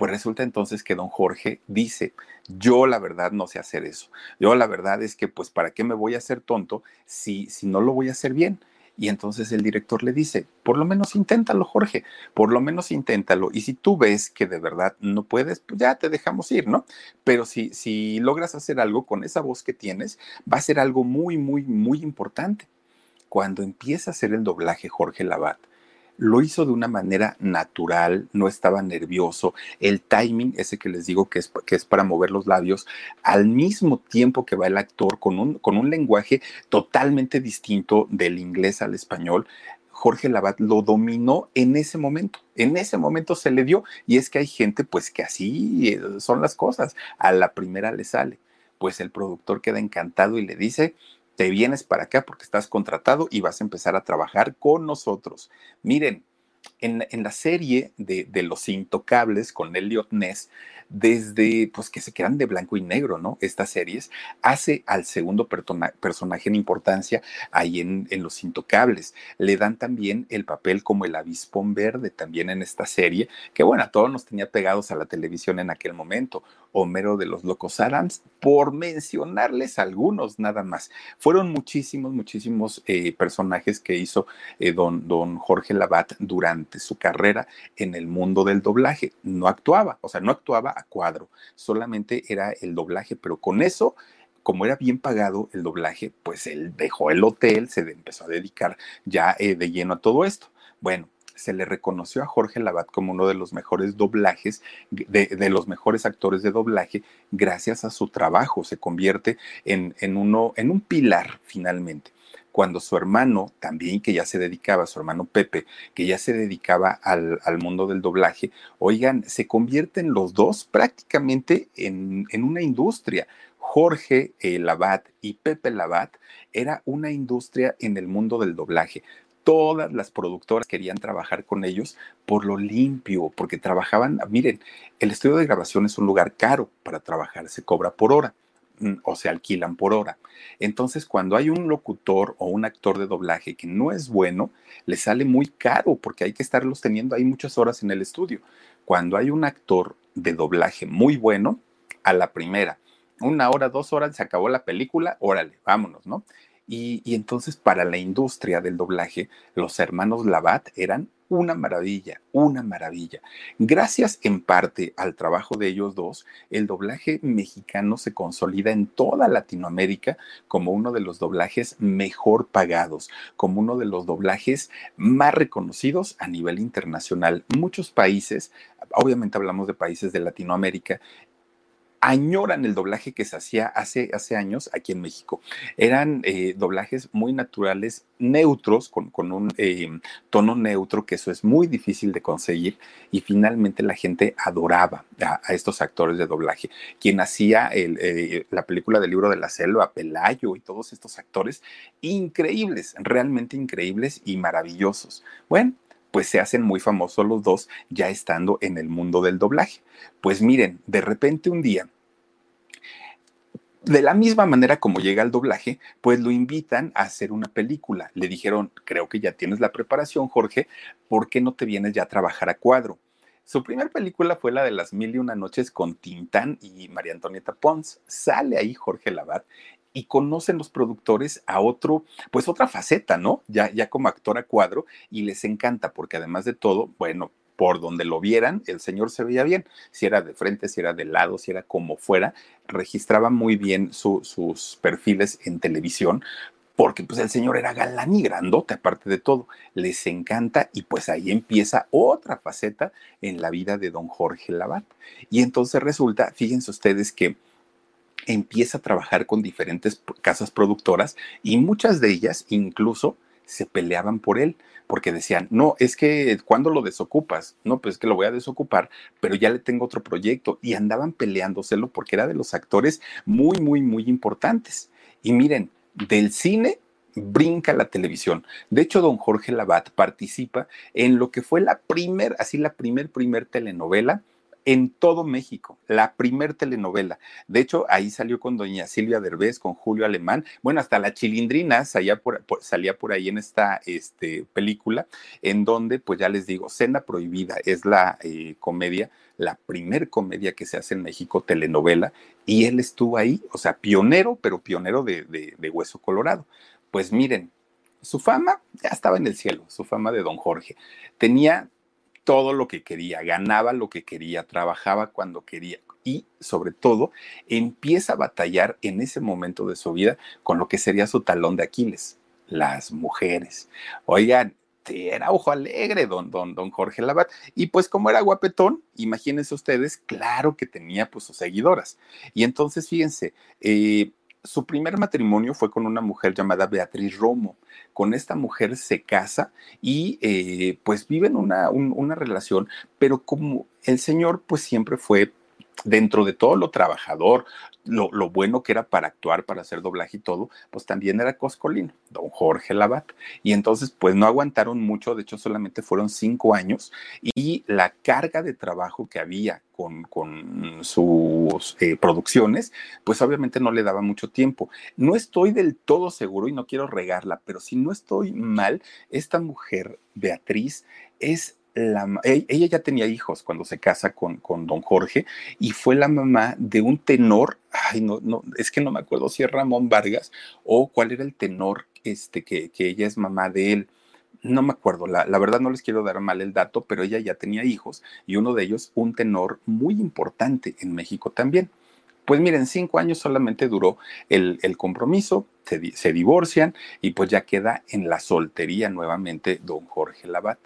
Pues 0.00 0.12
resulta 0.12 0.42
entonces 0.42 0.82
que 0.82 0.94
don 0.94 1.10
Jorge 1.10 1.60
dice, 1.66 2.14
yo 2.48 2.86
la 2.86 2.98
verdad 2.98 3.32
no 3.32 3.46
sé 3.46 3.58
hacer 3.58 3.84
eso. 3.84 4.08
Yo 4.38 4.54
la 4.54 4.66
verdad 4.66 5.02
es 5.02 5.14
que 5.14 5.28
pues 5.28 5.50
para 5.50 5.72
qué 5.72 5.84
me 5.84 5.94
voy 5.94 6.14
a 6.14 6.16
hacer 6.16 6.40
tonto 6.40 6.82
si, 7.04 7.44
si 7.50 7.66
no 7.66 7.82
lo 7.82 7.92
voy 7.92 8.08
a 8.08 8.12
hacer 8.12 8.32
bien. 8.32 8.60
Y 8.96 9.10
entonces 9.10 9.52
el 9.52 9.60
director 9.60 10.02
le 10.02 10.14
dice, 10.14 10.46
por 10.62 10.78
lo 10.78 10.86
menos 10.86 11.14
inténtalo, 11.16 11.66
Jorge, 11.66 12.04
por 12.32 12.50
lo 12.50 12.62
menos 12.62 12.90
inténtalo. 12.92 13.50
Y 13.52 13.60
si 13.60 13.74
tú 13.74 13.98
ves 13.98 14.30
que 14.30 14.46
de 14.46 14.58
verdad 14.58 14.96
no 15.00 15.24
puedes, 15.24 15.60
pues 15.60 15.78
ya 15.78 15.96
te 15.96 16.08
dejamos 16.08 16.50
ir, 16.50 16.66
¿no? 16.66 16.86
Pero 17.22 17.44
si, 17.44 17.74
si 17.74 18.20
logras 18.20 18.54
hacer 18.54 18.80
algo 18.80 19.04
con 19.04 19.22
esa 19.22 19.42
voz 19.42 19.62
que 19.62 19.74
tienes, 19.74 20.18
va 20.50 20.56
a 20.56 20.62
ser 20.62 20.80
algo 20.80 21.04
muy, 21.04 21.36
muy, 21.36 21.62
muy 21.64 21.98
importante. 22.02 22.68
Cuando 23.28 23.62
empieza 23.62 24.10
a 24.10 24.12
hacer 24.12 24.32
el 24.32 24.44
doblaje 24.44 24.88
Jorge 24.88 25.24
Labat, 25.24 25.58
lo 26.20 26.42
hizo 26.42 26.66
de 26.66 26.72
una 26.72 26.86
manera 26.86 27.36
natural, 27.40 28.28
no 28.32 28.46
estaba 28.46 28.82
nervioso. 28.82 29.54
El 29.80 30.02
timing, 30.02 30.54
ese 30.56 30.78
que 30.78 30.90
les 30.90 31.06
digo 31.06 31.28
que 31.30 31.38
es, 31.38 31.50
que 31.64 31.74
es 31.74 31.84
para 31.86 32.04
mover 32.04 32.30
los 32.30 32.46
labios, 32.46 32.86
al 33.22 33.48
mismo 33.48 33.98
tiempo 33.98 34.44
que 34.44 34.54
va 34.54 34.66
el 34.66 34.76
actor 34.76 35.18
con 35.18 35.38
un, 35.38 35.54
con 35.54 35.78
un 35.78 35.88
lenguaje 35.88 36.42
totalmente 36.68 37.40
distinto 37.40 38.06
del 38.10 38.38
inglés 38.38 38.82
al 38.82 38.94
español, 38.94 39.46
Jorge 39.90 40.28
Labat 40.28 40.60
lo 40.60 40.82
dominó 40.82 41.48
en 41.54 41.76
ese 41.76 41.98
momento. 41.98 42.40
En 42.54 42.76
ese 42.76 42.98
momento 42.98 43.34
se 43.34 43.50
le 43.50 43.64
dio. 43.64 43.84
Y 44.06 44.18
es 44.18 44.30
que 44.30 44.38
hay 44.38 44.46
gente, 44.46 44.84
pues 44.84 45.10
que 45.10 45.22
así 45.22 45.88
eh, 45.88 46.00
son 46.20 46.40
las 46.40 46.54
cosas. 46.54 46.96
A 47.18 47.32
la 47.32 47.52
primera 47.52 47.92
le 47.92 48.04
sale. 48.04 48.38
Pues 48.78 49.00
el 49.00 49.10
productor 49.10 49.60
queda 49.60 49.78
encantado 49.78 50.38
y 50.38 50.46
le 50.46 50.56
dice, 50.56 50.94
te 51.40 51.48
vienes 51.48 51.84
para 51.84 52.02
acá 52.02 52.26
porque 52.26 52.44
estás 52.44 52.68
contratado 52.68 53.26
y 53.30 53.40
vas 53.40 53.62
a 53.62 53.64
empezar 53.64 53.96
a 53.96 54.04
trabajar 54.04 54.56
con 54.56 54.84
nosotros. 54.84 55.50
Miren, 55.82 56.22
en, 56.80 57.22
la 57.22 57.30
serie 57.30 57.92
de, 57.96 58.24
de, 58.24 58.42
Los 58.42 58.68
Intocables 58.68 59.52
con 59.52 59.76
Elliot 59.76 60.08
Ness, 60.12 60.48
desde 60.90 61.70
pues 61.72 61.88
que 61.88 62.00
se 62.00 62.12
quedan 62.12 62.36
de 62.36 62.46
blanco 62.46 62.76
y 62.76 62.82
negro, 62.82 63.18
¿no? 63.18 63.38
Estas 63.40 63.70
series, 63.70 64.10
hace 64.42 64.82
al 64.86 65.04
segundo 65.04 65.48
personaje 65.48 66.48
en 66.48 66.56
importancia 66.56 67.22
ahí 67.52 67.80
en, 67.80 68.08
en, 68.10 68.22
Los 68.22 68.42
Intocables. 68.42 69.14
Le 69.38 69.56
dan 69.56 69.76
también 69.76 70.26
el 70.30 70.44
papel 70.44 70.82
como 70.82 71.04
el 71.04 71.14
avispón 71.14 71.74
verde 71.74 72.10
también 72.10 72.50
en 72.50 72.60
esta 72.60 72.86
serie, 72.86 73.28
que 73.54 73.62
bueno, 73.62 73.84
a 73.84 73.90
todos 73.90 74.10
nos 74.10 74.24
tenía 74.24 74.50
pegados 74.50 74.90
a 74.90 74.96
la 74.96 75.06
televisión 75.06 75.60
en 75.60 75.70
aquel 75.70 75.94
momento. 75.94 76.42
Homero 76.72 77.16
de 77.16 77.26
los 77.26 77.42
Locos 77.42 77.80
Adams, 77.80 78.22
por 78.38 78.72
mencionarles 78.72 79.80
algunos 79.80 80.38
nada 80.38 80.62
más. 80.62 80.90
Fueron 81.18 81.50
muchísimos, 81.50 82.12
muchísimos 82.12 82.82
eh, 82.86 83.12
personajes 83.12 83.80
que 83.80 83.96
hizo 83.96 84.26
eh, 84.60 84.72
don, 84.72 85.08
don 85.08 85.36
Jorge 85.36 85.74
Labat 85.74 86.12
durante 86.20 86.49
su 86.78 86.98
carrera 86.98 87.46
en 87.76 87.94
el 87.94 88.06
mundo 88.06 88.44
del 88.44 88.62
doblaje. 88.62 89.12
No 89.22 89.48
actuaba, 89.48 89.98
o 90.00 90.08
sea, 90.08 90.20
no 90.20 90.30
actuaba 90.30 90.74
a 90.76 90.84
cuadro, 90.84 91.28
solamente 91.54 92.24
era 92.28 92.52
el 92.60 92.74
doblaje, 92.74 93.16
pero 93.16 93.36
con 93.36 93.62
eso 93.62 93.94
como 94.42 94.64
era 94.64 94.76
bien 94.76 94.98
pagado 94.98 95.48
el 95.52 95.62
doblaje, 95.62 96.12
pues 96.22 96.46
él 96.46 96.74
dejó 96.76 97.10
el 97.10 97.22
hotel, 97.22 97.68
se 97.68 97.80
empezó 97.80 98.24
a 98.24 98.28
dedicar 98.28 98.78
ya 99.04 99.36
eh, 99.38 99.54
de 99.54 99.70
lleno 99.70 99.94
a 99.94 100.00
todo 100.00 100.24
esto. 100.24 100.48
Bueno, 100.80 101.08
se 101.34 101.52
le 101.52 101.64
reconoció 101.64 102.22
a 102.22 102.26
Jorge 102.26 102.60
Labat 102.60 102.86
como 102.86 103.12
uno 103.12 103.26
de 103.26 103.34
los 103.34 103.52
mejores 103.52 103.96
doblajes, 103.96 104.62
de, 104.90 105.50
los 105.50 105.68
mejores 105.68 106.04
actores 106.04 106.42
de 106.42 106.50
doblaje, 106.50 107.02
gracias 107.30 107.84
a 107.84 107.90
su 107.90 108.08
trabajo. 108.08 108.62
Se 108.64 108.76
convierte 108.76 109.38
en, 109.64 109.94
en, 110.00 110.16
uno, 110.16 110.52
en 110.56 110.70
un 110.70 110.80
pilar 110.80 111.40
finalmente 111.44 112.12
cuando 112.52 112.80
su 112.80 112.96
hermano 112.96 113.52
también, 113.60 114.00
que 114.00 114.12
ya 114.12 114.24
se 114.26 114.38
dedicaba, 114.38 114.86
su 114.86 114.98
hermano 114.98 115.24
Pepe, 115.24 115.66
que 115.94 116.06
ya 116.06 116.18
se 116.18 116.32
dedicaba 116.32 116.90
al, 116.90 117.40
al 117.44 117.58
mundo 117.58 117.86
del 117.86 118.02
doblaje, 118.02 118.50
oigan, 118.78 119.24
se 119.26 119.46
convierten 119.46 120.12
los 120.12 120.34
dos 120.34 120.64
prácticamente 120.64 121.68
en, 121.76 122.26
en 122.30 122.44
una 122.44 122.62
industria. 122.62 123.26
Jorge 123.58 124.32
eh, 124.40 124.58
Labat 124.58 125.06
y 125.20 125.34
Pepe 125.34 125.70
Labat 125.70 126.16
era 126.52 126.82
una 126.86 127.10
industria 127.10 127.76
en 127.78 127.96
el 127.96 128.08
mundo 128.08 128.38
del 128.38 128.56
doblaje 128.56 129.04
todas 129.44 129.92
las 129.92 130.10
productoras 130.10 130.66
querían 130.66 130.98
trabajar 130.98 131.44
con 131.44 131.64
ellos 131.64 131.96
por 132.26 132.44
lo 132.44 132.56
limpio, 132.56 133.32
porque 133.34 133.58
trabajaban, 133.58 134.20
miren, 134.28 134.60
el 134.98 135.10
estudio 135.10 135.36
de 135.36 135.46
grabación 135.46 135.86
es 135.86 135.98
un 135.98 136.06
lugar 136.06 136.34
caro 136.36 136.70
para 136.82 137.00
trabajar, 137.00 137.48
se 137.48 137.62
cobra 137.62 137.90
por 137.90 138.12
hora. 138.12 138.34
O 139.02 139.16
se 139.16 139.28
alquilan 139.28 139.76
por 139.76 139.94
hora. 139.94 140.18
Entonces, 140.58 141.06
cuando 141.06 141.36
hay 141.36 141.50
un 141.50 141.68
locutor 141.68 142.34
o 142.38 142.46
un 142.46 142.64
actor 142.64 142.98
de 142.98 143.06
doblaje 143.06 143.54
que 143.54 143.66
no 143.66 143.92
es 143.92 144.08
bueno, 144.08 144.50
le 144.86 144.96
sale 144.96 145.24
muy 145.24 145.46
caro 145.46 145.96
porque 145.96 146.24
hay 146.24 146.32
que 146.32 146.42
estarlos 146.42 146.80
teniendo 146.80 147.14
ahí 147.14 147.24
muchas 147.24 147.58
horas 147.58 147.82
en 147.82 147.90
el 147.90 148.02
estudio. 148.02 148.40
Cuando 148.84 149.16
hay 149.16 149.30
un 149.30 149.44
actor 149.44 149.96
de 150.14 150.32
doblaje 150.32 150.86
muy 150.86 151.16
bueno, 151.16 151.60
a 152.02 152.12
la 152.12 152.32
primera, 152.32 152.78
una 153.20 153.50
hora, 153.50 153.68
dos 153.68 153.92
horas, 153.92 154.16
se 154.16 154.22
acabó 154.22 154.48
la 154.48 154.64
película, 154.64 155.16
órale, 155.20 155.58
vámonos, 155.64 156.06
¿no? 156.06 156.24
Y, 156.66 157.02
y 157.04 157.14
entonces 157.14 157.56
para 157.56 157.84
la 157.84 157.98
industria 157.98 158.60
del 158.60 158.76
doblaje, 158.76 159.28
los 159.54 159.78
hermanos 159.80 160.24
Labat 160.24 160.68
eran 160.76 161.08
una 161.30 161.54
maravilla, 161.54 162.20
una 162.32 162.62
maravilla. 162.62 163.20
Gracias 163.58 164.18
en 164.22 164.42
parte 164.42 164.92
al 164.96 165.14
trabajo 165.14 165.56
de 165.56 165.68
ellos 165.68 165.94
dos, 165.94 166.26
el 166.50 166.66
doblaje 166.66 167.20
mexicano 167.22 167.96
se 167.96 168.12
consolida 168.12 168.72
en 168.72 168.86
toda 168.86 169.28
Latinoamérica 169.28 170.18
como 170.48 170.72
uno 170.72 170.92
de 170.92 171.00
los 171.00 171.18
doblajes 171.18 171.76
mejor 171.78 172.48
pagados, 172.48 173.08
como 173.36 173.60
uno 173.60 173.78
de 173.78 173.86
los 173.86 174.06
doblajes 174.06 174.70
más 174.96 175.32
reconocidos 175.32 176.16
a 176.18 176.26
nivel 176.26 176.58
internacional. 176.58 177.44
Muchos 177.56 177.92
países, 177.92 178.50
obviamente 178.92 179.38
hablamos 179.38 179.68
de 179.68 179.74
países 179.74 180.12
de 180.12 180.20
Latinoamérica, 180.20 181.00
añoran 182.00 182.64
el 182.64 182.74
doblaje 182.74 183.12
que 183.12 183.24
se 183.24 183.36
hacía 183.36 183.66
hace, 183.66 184.10
hace 184.12 184.36
años 184.36 184.70
aquí 184.72 184.92
en 184.92 185.00
México. 185.00 185.40
Eran 185.76 186.22
eh, 186.24 186.54
doblajes 186.56 187.08
muy 187.12 187.32
naturales, 187.32 188.06
neutros, 188.18 188.88
con, 188.88 189.10
con 189.10 189.32
un 189.32 189.52
eh, 189.58 189.88
tono 190.30 190.54
neutro, 190.54 191.04
que 191.04 191.16
eso 191.16 191.30
es 191.30 191.44
muy 191.44 191.66
difícil 191.66 192.12
de 192.12 192.22
conseguir, 192.22 192.78
y 193.10 193.20
finalmente 193.20 193.82
la 193.82 193.94
gente 193.94 194.34
adoraba 194.38 195.04
a, 195.20 195.52
estos 195.52 195.82
actores 195.82 196.16
de 196.16 196.26
doblaje. 196.26 196.70
Quien 196.98 197.20
hacía 197.20 197.70
eh, 197.72 198.46
la 198.50 198.62
película 198.62 198.98
del 198.98 199.10
libro 199.10 199.28
de 199.28 199.36
la 199.36 199.48
selva, 199.48 199.92
Pelayo 199.92 200.56
y 200.56 200.60
todos 200.60 200.92
estos 200.92 201.18
actores, 201.18 201.62
increíbles, 202.00 202.94
realmente 202.98 203.56
increíbles 203.56 204.22
y 204.24 204.36
maravillosos. 204.38 205.22
Bueno, 205.48 205.74
pues 206.10 206.28
se 206.28 206.40
hacen 206.40 206.62
muy 206.62 206.80
famosos 206.80 207.26
los 207.26 207.42
dos 207.42 207.68
ya 207.88 208.08
estando 208.08 208.58
en 208.60 208.78
el 208.78 208.88
mundo 208.88 209.22
del 209.22 209.38
doblaje. 209.38 209.80
Pues 210.20 210.42
miren, 210.42 210.80
de 210.86 211.00
repente 211.00 211.50
un 211.50 211.62
día, 211.62 211.88
de 213.82 214.02
la 214.02 214.14
misma 214.14 214.46
manera 214.46 214.78
como 214.78 215.00
llega 215.00 215.22
al 215.22 215.30
doblaje, 215.30 215.78
pues 216.00 216.20
lo 216.20 216.30
invitan 216.30 216.92
a 216.94 217.02
hacer 217.02 217.32
una 217.32 217.48
película. 217.48 218.10
Le 218.14 218.28
dijeron, 218.28 218.70
creo 218.84 219.08
que 219.08 219.20
ya 219.20 219.32
tienes 219.32 219.60
la 219.60 219.72
preparación, 219.72 220.28
Jorge, 220.28 220.68
¿por 221.08 221.28
qué 221.28 221.40
no 221.40 221.54
te 221.54 221.64
vienes 221.64 221.92
ya 221.92 222.02
a 222.02 222.08
trabajar 222.08 222.48
a 222.50 222.58
cuadro? 222.58 222.98
Su 223.44 223.64
primera 223.64 223.88
película 223.88 224.36
fue 224.36 224.52
la 224.52 224.62
de 224.62 224.70
Las 224.70 224.92
Mil 224.92 225.14
y 225.14 225.18
Una 225.18 225.34
Noches 225.34 225.70
con 225.70 225.96
Tintán 225.96 226.58
y 226.60 226.88
María 226.88 227.12
Antonieta 227.12 227.52
Pons. 227.52 228.00
Sale 228.06 228.58
ahí 228.58 228.74
Jorge 228.74 229.10
Labat 229.10 229.44
y 229.92 230.04
conocen 230.04 230.58
los 230.58 230.70
productores 230.70 231.42
a 231.46 231.60
otro, 231.60 232.04
pues 232.30 232.48
otra 232.48 232.68
faceta, 232.68 233.16
¿no? 233.16 233.42
Ya, 233.48 233.70
ya 233.72 233.90
como 233.90 234.08
actor 234.08 234.38
a 234.38 234.44
cuadro 234.44 234.86
y 235.10 235.22
les 235.22 235.44
encanta 235.44 235.92
porque 235.92 236.16
además 236.16 236.44
de 236.44 236.52
todo, 236.52 236.90
bueno, 236.98 237.30
por 237.56 237.78
donde 237.80 238.06
lo 238.06 238.20
vieran, 238.20 238.62
el 238.66 238.80
señor 238.80 239.10
se 239.10 239.22
veía 239.22 239.44
bien, 239.44 239.66
si 239.90 240.06
era 240.06 240.22
de 240.22 240.32
frente, 240.32 240.66
si 240.66 240.80
era 240.80 240.94
de 240.94 241.04
lado, 241.04 241.36
si 241.36 241.50
era 241.50 241.62
como 241.62 241.98
fuera, 241.98 242.32
registraba 242.66 243.28
muy 243.28 243.56
bien 243.56 243.92
sus 243.92 244.78
perfiles 244.80 245.38
en 245.44 245.60
televisión, 245.60 246.24
porque 246.74 247.04
pues 247.04 247.20
el 247.20 247.28
señor 247.28 247.58
era 247.58 247.74
galán 247.74 248.14
y 248.14 248.22
grandote 248.22 248.72
aparte 248.72 249.10
de 249.10 249.18
todo, 249.18 249.46
les 249.74 250.06
encanta 250.06 250.70
y 250.72 250.84
pues 250.84 251.10
ahí 251.10 251.30
empieza 251.30 251.86
otra 251.90 252.38
faceta 252.38 252.92
en 253.20 253.42
la 253.42 253.50
vida 253.50 253.76
de 253.76 253.90
don 253.90 254.08
Jorge 254.08 254.52
Labat. 254.52 254.84
Y 255.28 255.42
entonces 255.42 255.82
resulta, 255.82 256.32
fíjense 256.34 256.70
ustedes 256.70 257.12
que 257.12 257.36
empieza 258.26 258.78
a 258.78 258.82
trabajar 258.82 259.26
con 259.26 259.42
diferentes 259.42 260.02
casas 260.22 260.50
productoras 260.50 261.16
y 261.42 261.58
muchas 261.58 262.00
de 262.00 262.10
ellas 262.10 262.46
incluso 262.48 263.16
se 263.44 263.66
peleaban 263.66 264.18
por 264.18 264.38
él 264.38 264.56
porque 264.86 265.12
decían, 265.12 265.46
no, 265.50 265.76
es 265.78 265.94
que 265.94 266.36
cuando 266.44 266.68
lo 266.68 266.82
desocupas, 266.82 267.54
no, 267.62 267.78
pues 267.78 267.94
es 267.94 267.98
que 267.98 268.08
lo 268.08 268.16
voy 268.16 268.26
a 268.26 268.32
desocupar, 268.32 268.90
pero 269.20 269.36
ya 269.36 269.48
le 269.50 269.60
tengo 269.60 269.84
otro 269.84 270.02
proyecto 270.02 270.58
y 270.62 270.74
andaban 270.74 271.12
peleándoselo 271.12 271.86
porque 271.88 272.16
era 272.16 272.26
de 272.26 272.34
los 272.34 272.54
actores 272.54 273.00
muy, 273.24 273.60
muy, 273.60 273.82
muy 273.82 274.08
importantes. 274.08 274.90
Y 275.22 275.32
miren, 275.32 275.70
del 275.94 276.32
cine 276.32 276.80
brinca 277.14 277.72
la 277.72 277.84
televisión. 277.84 278.44
De 278.70 278.82
hecho, 278.82 279.00
don 279.00 279.16
Jorge 279.16 279.52
Labat 279.52 279.90
participa 279.90 280.66
en 280.92 281.18
lo 281.18 281.30
que 281.30 281.42
fue 281.42 281.60
la 281.60 281.78
primer, 281.78 282.34
así 282.40 282.58
la 282.58 282.72
primer, 282.72 283.10
primer 283.10 283.46
telenovela 283.46 284.22
en 284.64 284.90
todo 284.90 285.24
México, 285.24 285.78
la 285.86 286.14
primer 286.14 286.54
telenovela. 286.54 287.18
De 287.48 287.60
hecho, 287.60 287.86
ahí 287.88 288.10
salió 288.10 288.38
con 288.40 288.56
doña 288.56 288.86
Silvia 288.86 289.20
Derbez, 289.20 289.58
con 289.58 289.74
Julio 289.74 290.04
Alemán. 290.04 290.44
Bueno, 290.62 290.80
hasta 290.80 290.98
la 290.98 291.14
chilindrina 291.14 291.84
salía 291.84 292.20
por, 292.20 292.42
ahí 293.12 293.28
en 293.28 293.38
esta 293.38 293.80
este, 293.86 294.44
película, 294.52 295.06
en 295.42 295.64
donde, 295.64 295.98
pues 295.98 296.18
ya 296.18 296.28
les 296.28 296.46
digo, 296.46 296.68
Cena 296.68 297.00
Prohibida 297.00 297.56
es 297.64 297.84
la 297.84 298.18
eh, 298.22 298.56
comedia, 298.58 299.10
la 299.36 299.54
primer 299.54 300.10
comedia 300.10 300.52
que 300.52 300.66
se 300.66 300.76
hace 300.76 300.94
en 300.94 301.02
México, 301.02 301.42
telenovela, 301.42 302.12
y 302.44 302.66
él 302.66 302.80
estuvo 302.80 303.16
ahí, 303.16 303.42
o 303.52 303.58
sea, 303.58 303.78
pionero, 303.78 304.36
pero 304.36 304.58
pionero 304.58 305.02
de, 305.02 305.22
de 305.24 305.70
Hueso 305.70 305.98
Colorado. 305.98 306.46
Pues 306.90 307.12
miren, 307.12 307.50
su 308.02 308.18
fama 308.18 308.60
ya 308.82 308.90
estaba 308.90 309.16
en 309.16 309.26
el 309.26 309.36
cielo, 309.36 309.64
su 309.68 309.84
fama 309.84 310.12
de 310.12 310.22
don 310.22 310.36
Jorge. 310.36 310.76
Tenía 311.18 311.68
todo 312.24 312.52
lo 312.52 312.68
que 312.68 312.82
quería, 312.82 313.22
ganaba 313.22 313.72
lo 313.72 313.88
que 313.88 314.04
quería, 314.04 314.46
trabajaba 314.46 315.08
cuando 315.08 315.44
quería 315.44 315.80
y 316.04 316.26
sobre 316.40 316.72
todo 316.72 317.12
empieza 317.48 318.14
a 318.14 318.16
batallar 318.16 318.78
en 318.82 319.00
ese 319.00 319.20
momento 319.20 319.66
de 319.66 319.76
su 319.76 319.92
vida 319.92 320.16
con 320.42 320.58
lo 320.58 320.68
que 320.68 320.78
sería 320.78 321.06
su 321.06 321.20
talón 321.20 321.56
de 321.56 321.64
Aquiles, 321.64 322.18
las 322.46 322.92
mujeres. 322.92 323.68
Oigan, 324.06 324.54
era 324.86 325.30
ojo 325.30 325.50
alegre 325.50 326.06
don, 326.06 326.30
don, 326.30 326.54
don 326.54 326.70
Jorge 326.70 327.02
Labat. 327.02 327.30
Y 327.54 327.68
pues 327.68 327.88
como 327.88 328.10
era 328.10 328.20
guapetón, 328.20 328.82
imagínense 328.96 329.54
ustedes, 329.54 329.98
claro 329.98 330.56
que 330.56 330.66
tenía 330.66 331.10
pues 331.10 331.24
sus 331.24 331.36
seguidoras. 331.36 331.98
Y 332.34 332.44
entonces 332.44 332.88
fíjense, 332.88 333.34
eh, 333.60 334.12
su 334.42 334.64
primer 334.64 334.98
matrimonio 334.98 335.54
fue 335.54 335.70
con 335.70 335.86
una 335.86 336.00
mujer 336.00 336.34
llamada 336.34 336.66
Beatriz 336.66 337.16
Romo. 337.18 337.56
Con 337.92 338.14
esta 338.14 338.34
mujer 338.34 338.76
se 338.76 339.02
casa 339.02 339.52
y 339.80 340.18
eh, 340.22 340.78
pues 340.82 341.06
viven 341.06 341.36
una, 341.36 341.70
una 341.70 342.14
relación, 342.14 342.68
pero 342.98 343.22
como 343.22 343.66
el 343.82 343.98
señor 343.98 344.42
pues 344.46 344.62
siempre 344.62 344.96
fue 344.96 345.32
dentro 345.84 346.24
de 346.24 346.32
todo 346.32 346.56
lo 346.56 346.70
trabajador, 346.70 347.44
lo, 347.84 348.30
bueno 348.30 348.62
que 348.62 348.72
era 348.72 348.84
para 348.84 349.08
actuar, 349.08 349.44
para 349.44 349.62
hacer 349.62 349.82
doblaje 349.82 350.18
y 350.18 350.20
todo, 350.20 350.50
pues 350.70 350.86
también 350.86 351.20
era 351.20 351.38
Coscolino, 351.38 351.92
don 352.10 352.28
Jorge 352.28 352.74
Labat. 352.74 353.06
Y 353.42 353.52
entonces, 353.52 353.90
pues 353.90 354.14
no 354.14 354.26
aguantaron 354.26 354.80
mucho, 354.80 355.14
de 355.14 355.22
hecho 355.22 355.38
solamente 355.38 355.82
fueron 355.82 356.08
cinco 356.08 356.54
años, 356.54 356.92
y 357.22 357.64
la 357.66 357.90
carga 357.90 358.42
de 358.42 358.54
trabajo 358.54 359.08
que 359.08 359.18
había 359.18 359.62
con, 359.72 360.02
con 360.04 360.80
sus 360.82 361.76
eh, 361.80 361.96
producciones, 361.96 362.72
pues 363.04 363.22
obviamente 363.22 363.60
no 363.60 363.72
le 363.72 363.82
daba 363.82 364.02
mucho 364.02 364.28
tiempo. 364.28 364.68
No 364.96 365.16
estoy 365.16 365.52
del 365.52 365.76
todo 365.76 366.10
seguro 366.10 366.48
y 366.48 366.52
no 366.52 366.66
quiero 366.66 366.86
regarla, 366.86 367.40
pero 367.44 367.60
si 367.60 367.76
no 367.76 367.90
estoy 367.90 368.32
mal, 368.32 368.82
esta 369.08 369.40
mujer, 369.40 369.98
Beatriz, 370.14 370.84
es 371.18 371.59
e, 371.74 372.46
ella 372.48 372.66
ya 372.66 372.78
tenía 372.80 373.06
hijos 373.06 373.42
cuando 373.42 373.64
se 373.64 373.78
casa 373.78 374.12
con, 374.12 374.36
con, 374.36 374.66
don 374.66 374.82
Jorge 374.82 375.26
y 375.58 375.70
fue 375.70 375.94
la 375.94 376.08
mamá 376.08 376.54
de 376.58 376.80
un 376.80 376.98
tenor, 376.98 377.58
ay, 377.70 378.00
no, 378.00 378.20
no, 378.22 378.42
es 378.56 378.70
que 378.70 378.80
no 378.80 378.90
me 378.90 379.00
acuerdo 379.00 379.28
si 379.28 379.42
es 379.42 379.50
Ramón 379.50 379.88
Vargas 379.88 380.32
o 380.64 380.88
cuál 380.88 381.12
era 381.12 381.22
el 381.22 381.34
tenor 381.34 381.86
este, 382.04 382.42
que, 382.42 382.70
que 382.70 382.88
ella 382.88 383.06
es 383.06 383.16
mamá 383.16 383.50
de 383.50 383.72
él. 383.72 383.88
No 384.42 384.62
me 384.62 384.72
acuerdo, 384.72 385.06
la, 385.06 385.26
la, 385.26 385.38
verdad 385.38 385.60
no 385.60 385.70
les 385.70 385.82
quiero 385.82 386.02
dar 386.02 386.20
mal 386.20 386.40
el 386.40 386.54
dato, 386.54 386.82
pero 386.82 387.02
ella 387.02 387.18
ya 387.18 387.34
tenía 387.34 387.62
hijos 387.64 388.02
y 388.26 388.36
uno 388.36 388.54
de 388.54 388.62
ellos 388.62 388.90
un 388.94 389.14
tenor 389.14 389.60
muy 389.66 389.94
importante 389.94 390.76
en 390.80 390.94
México 390.94 391.30
también. 391.30 391.70
Pues 392.24 392.40
miren, 392.40 392.66
cinco 392.66 392.98
años 392.98 393.18
solamente 393.18 393.68
duró 393.68 393.98
el, 394.28 394.58
el 394.62 394.76
compromiso, 394.76 395.46
se, 395.64 395.92
se, 395.92 396.12
divorcian 396.12 396.74
y 397.02 397.10
pues 397.10 397.28
ya 397.28 397.42
queda 397.42 397.82
en 397.88 398.08
la 398.08 398.20
soltería 398.20 398.88
nuevamente 398.88 399.60
don 399.62 399.84
Jorge 399.86 400.28
Labat 400.28 400.58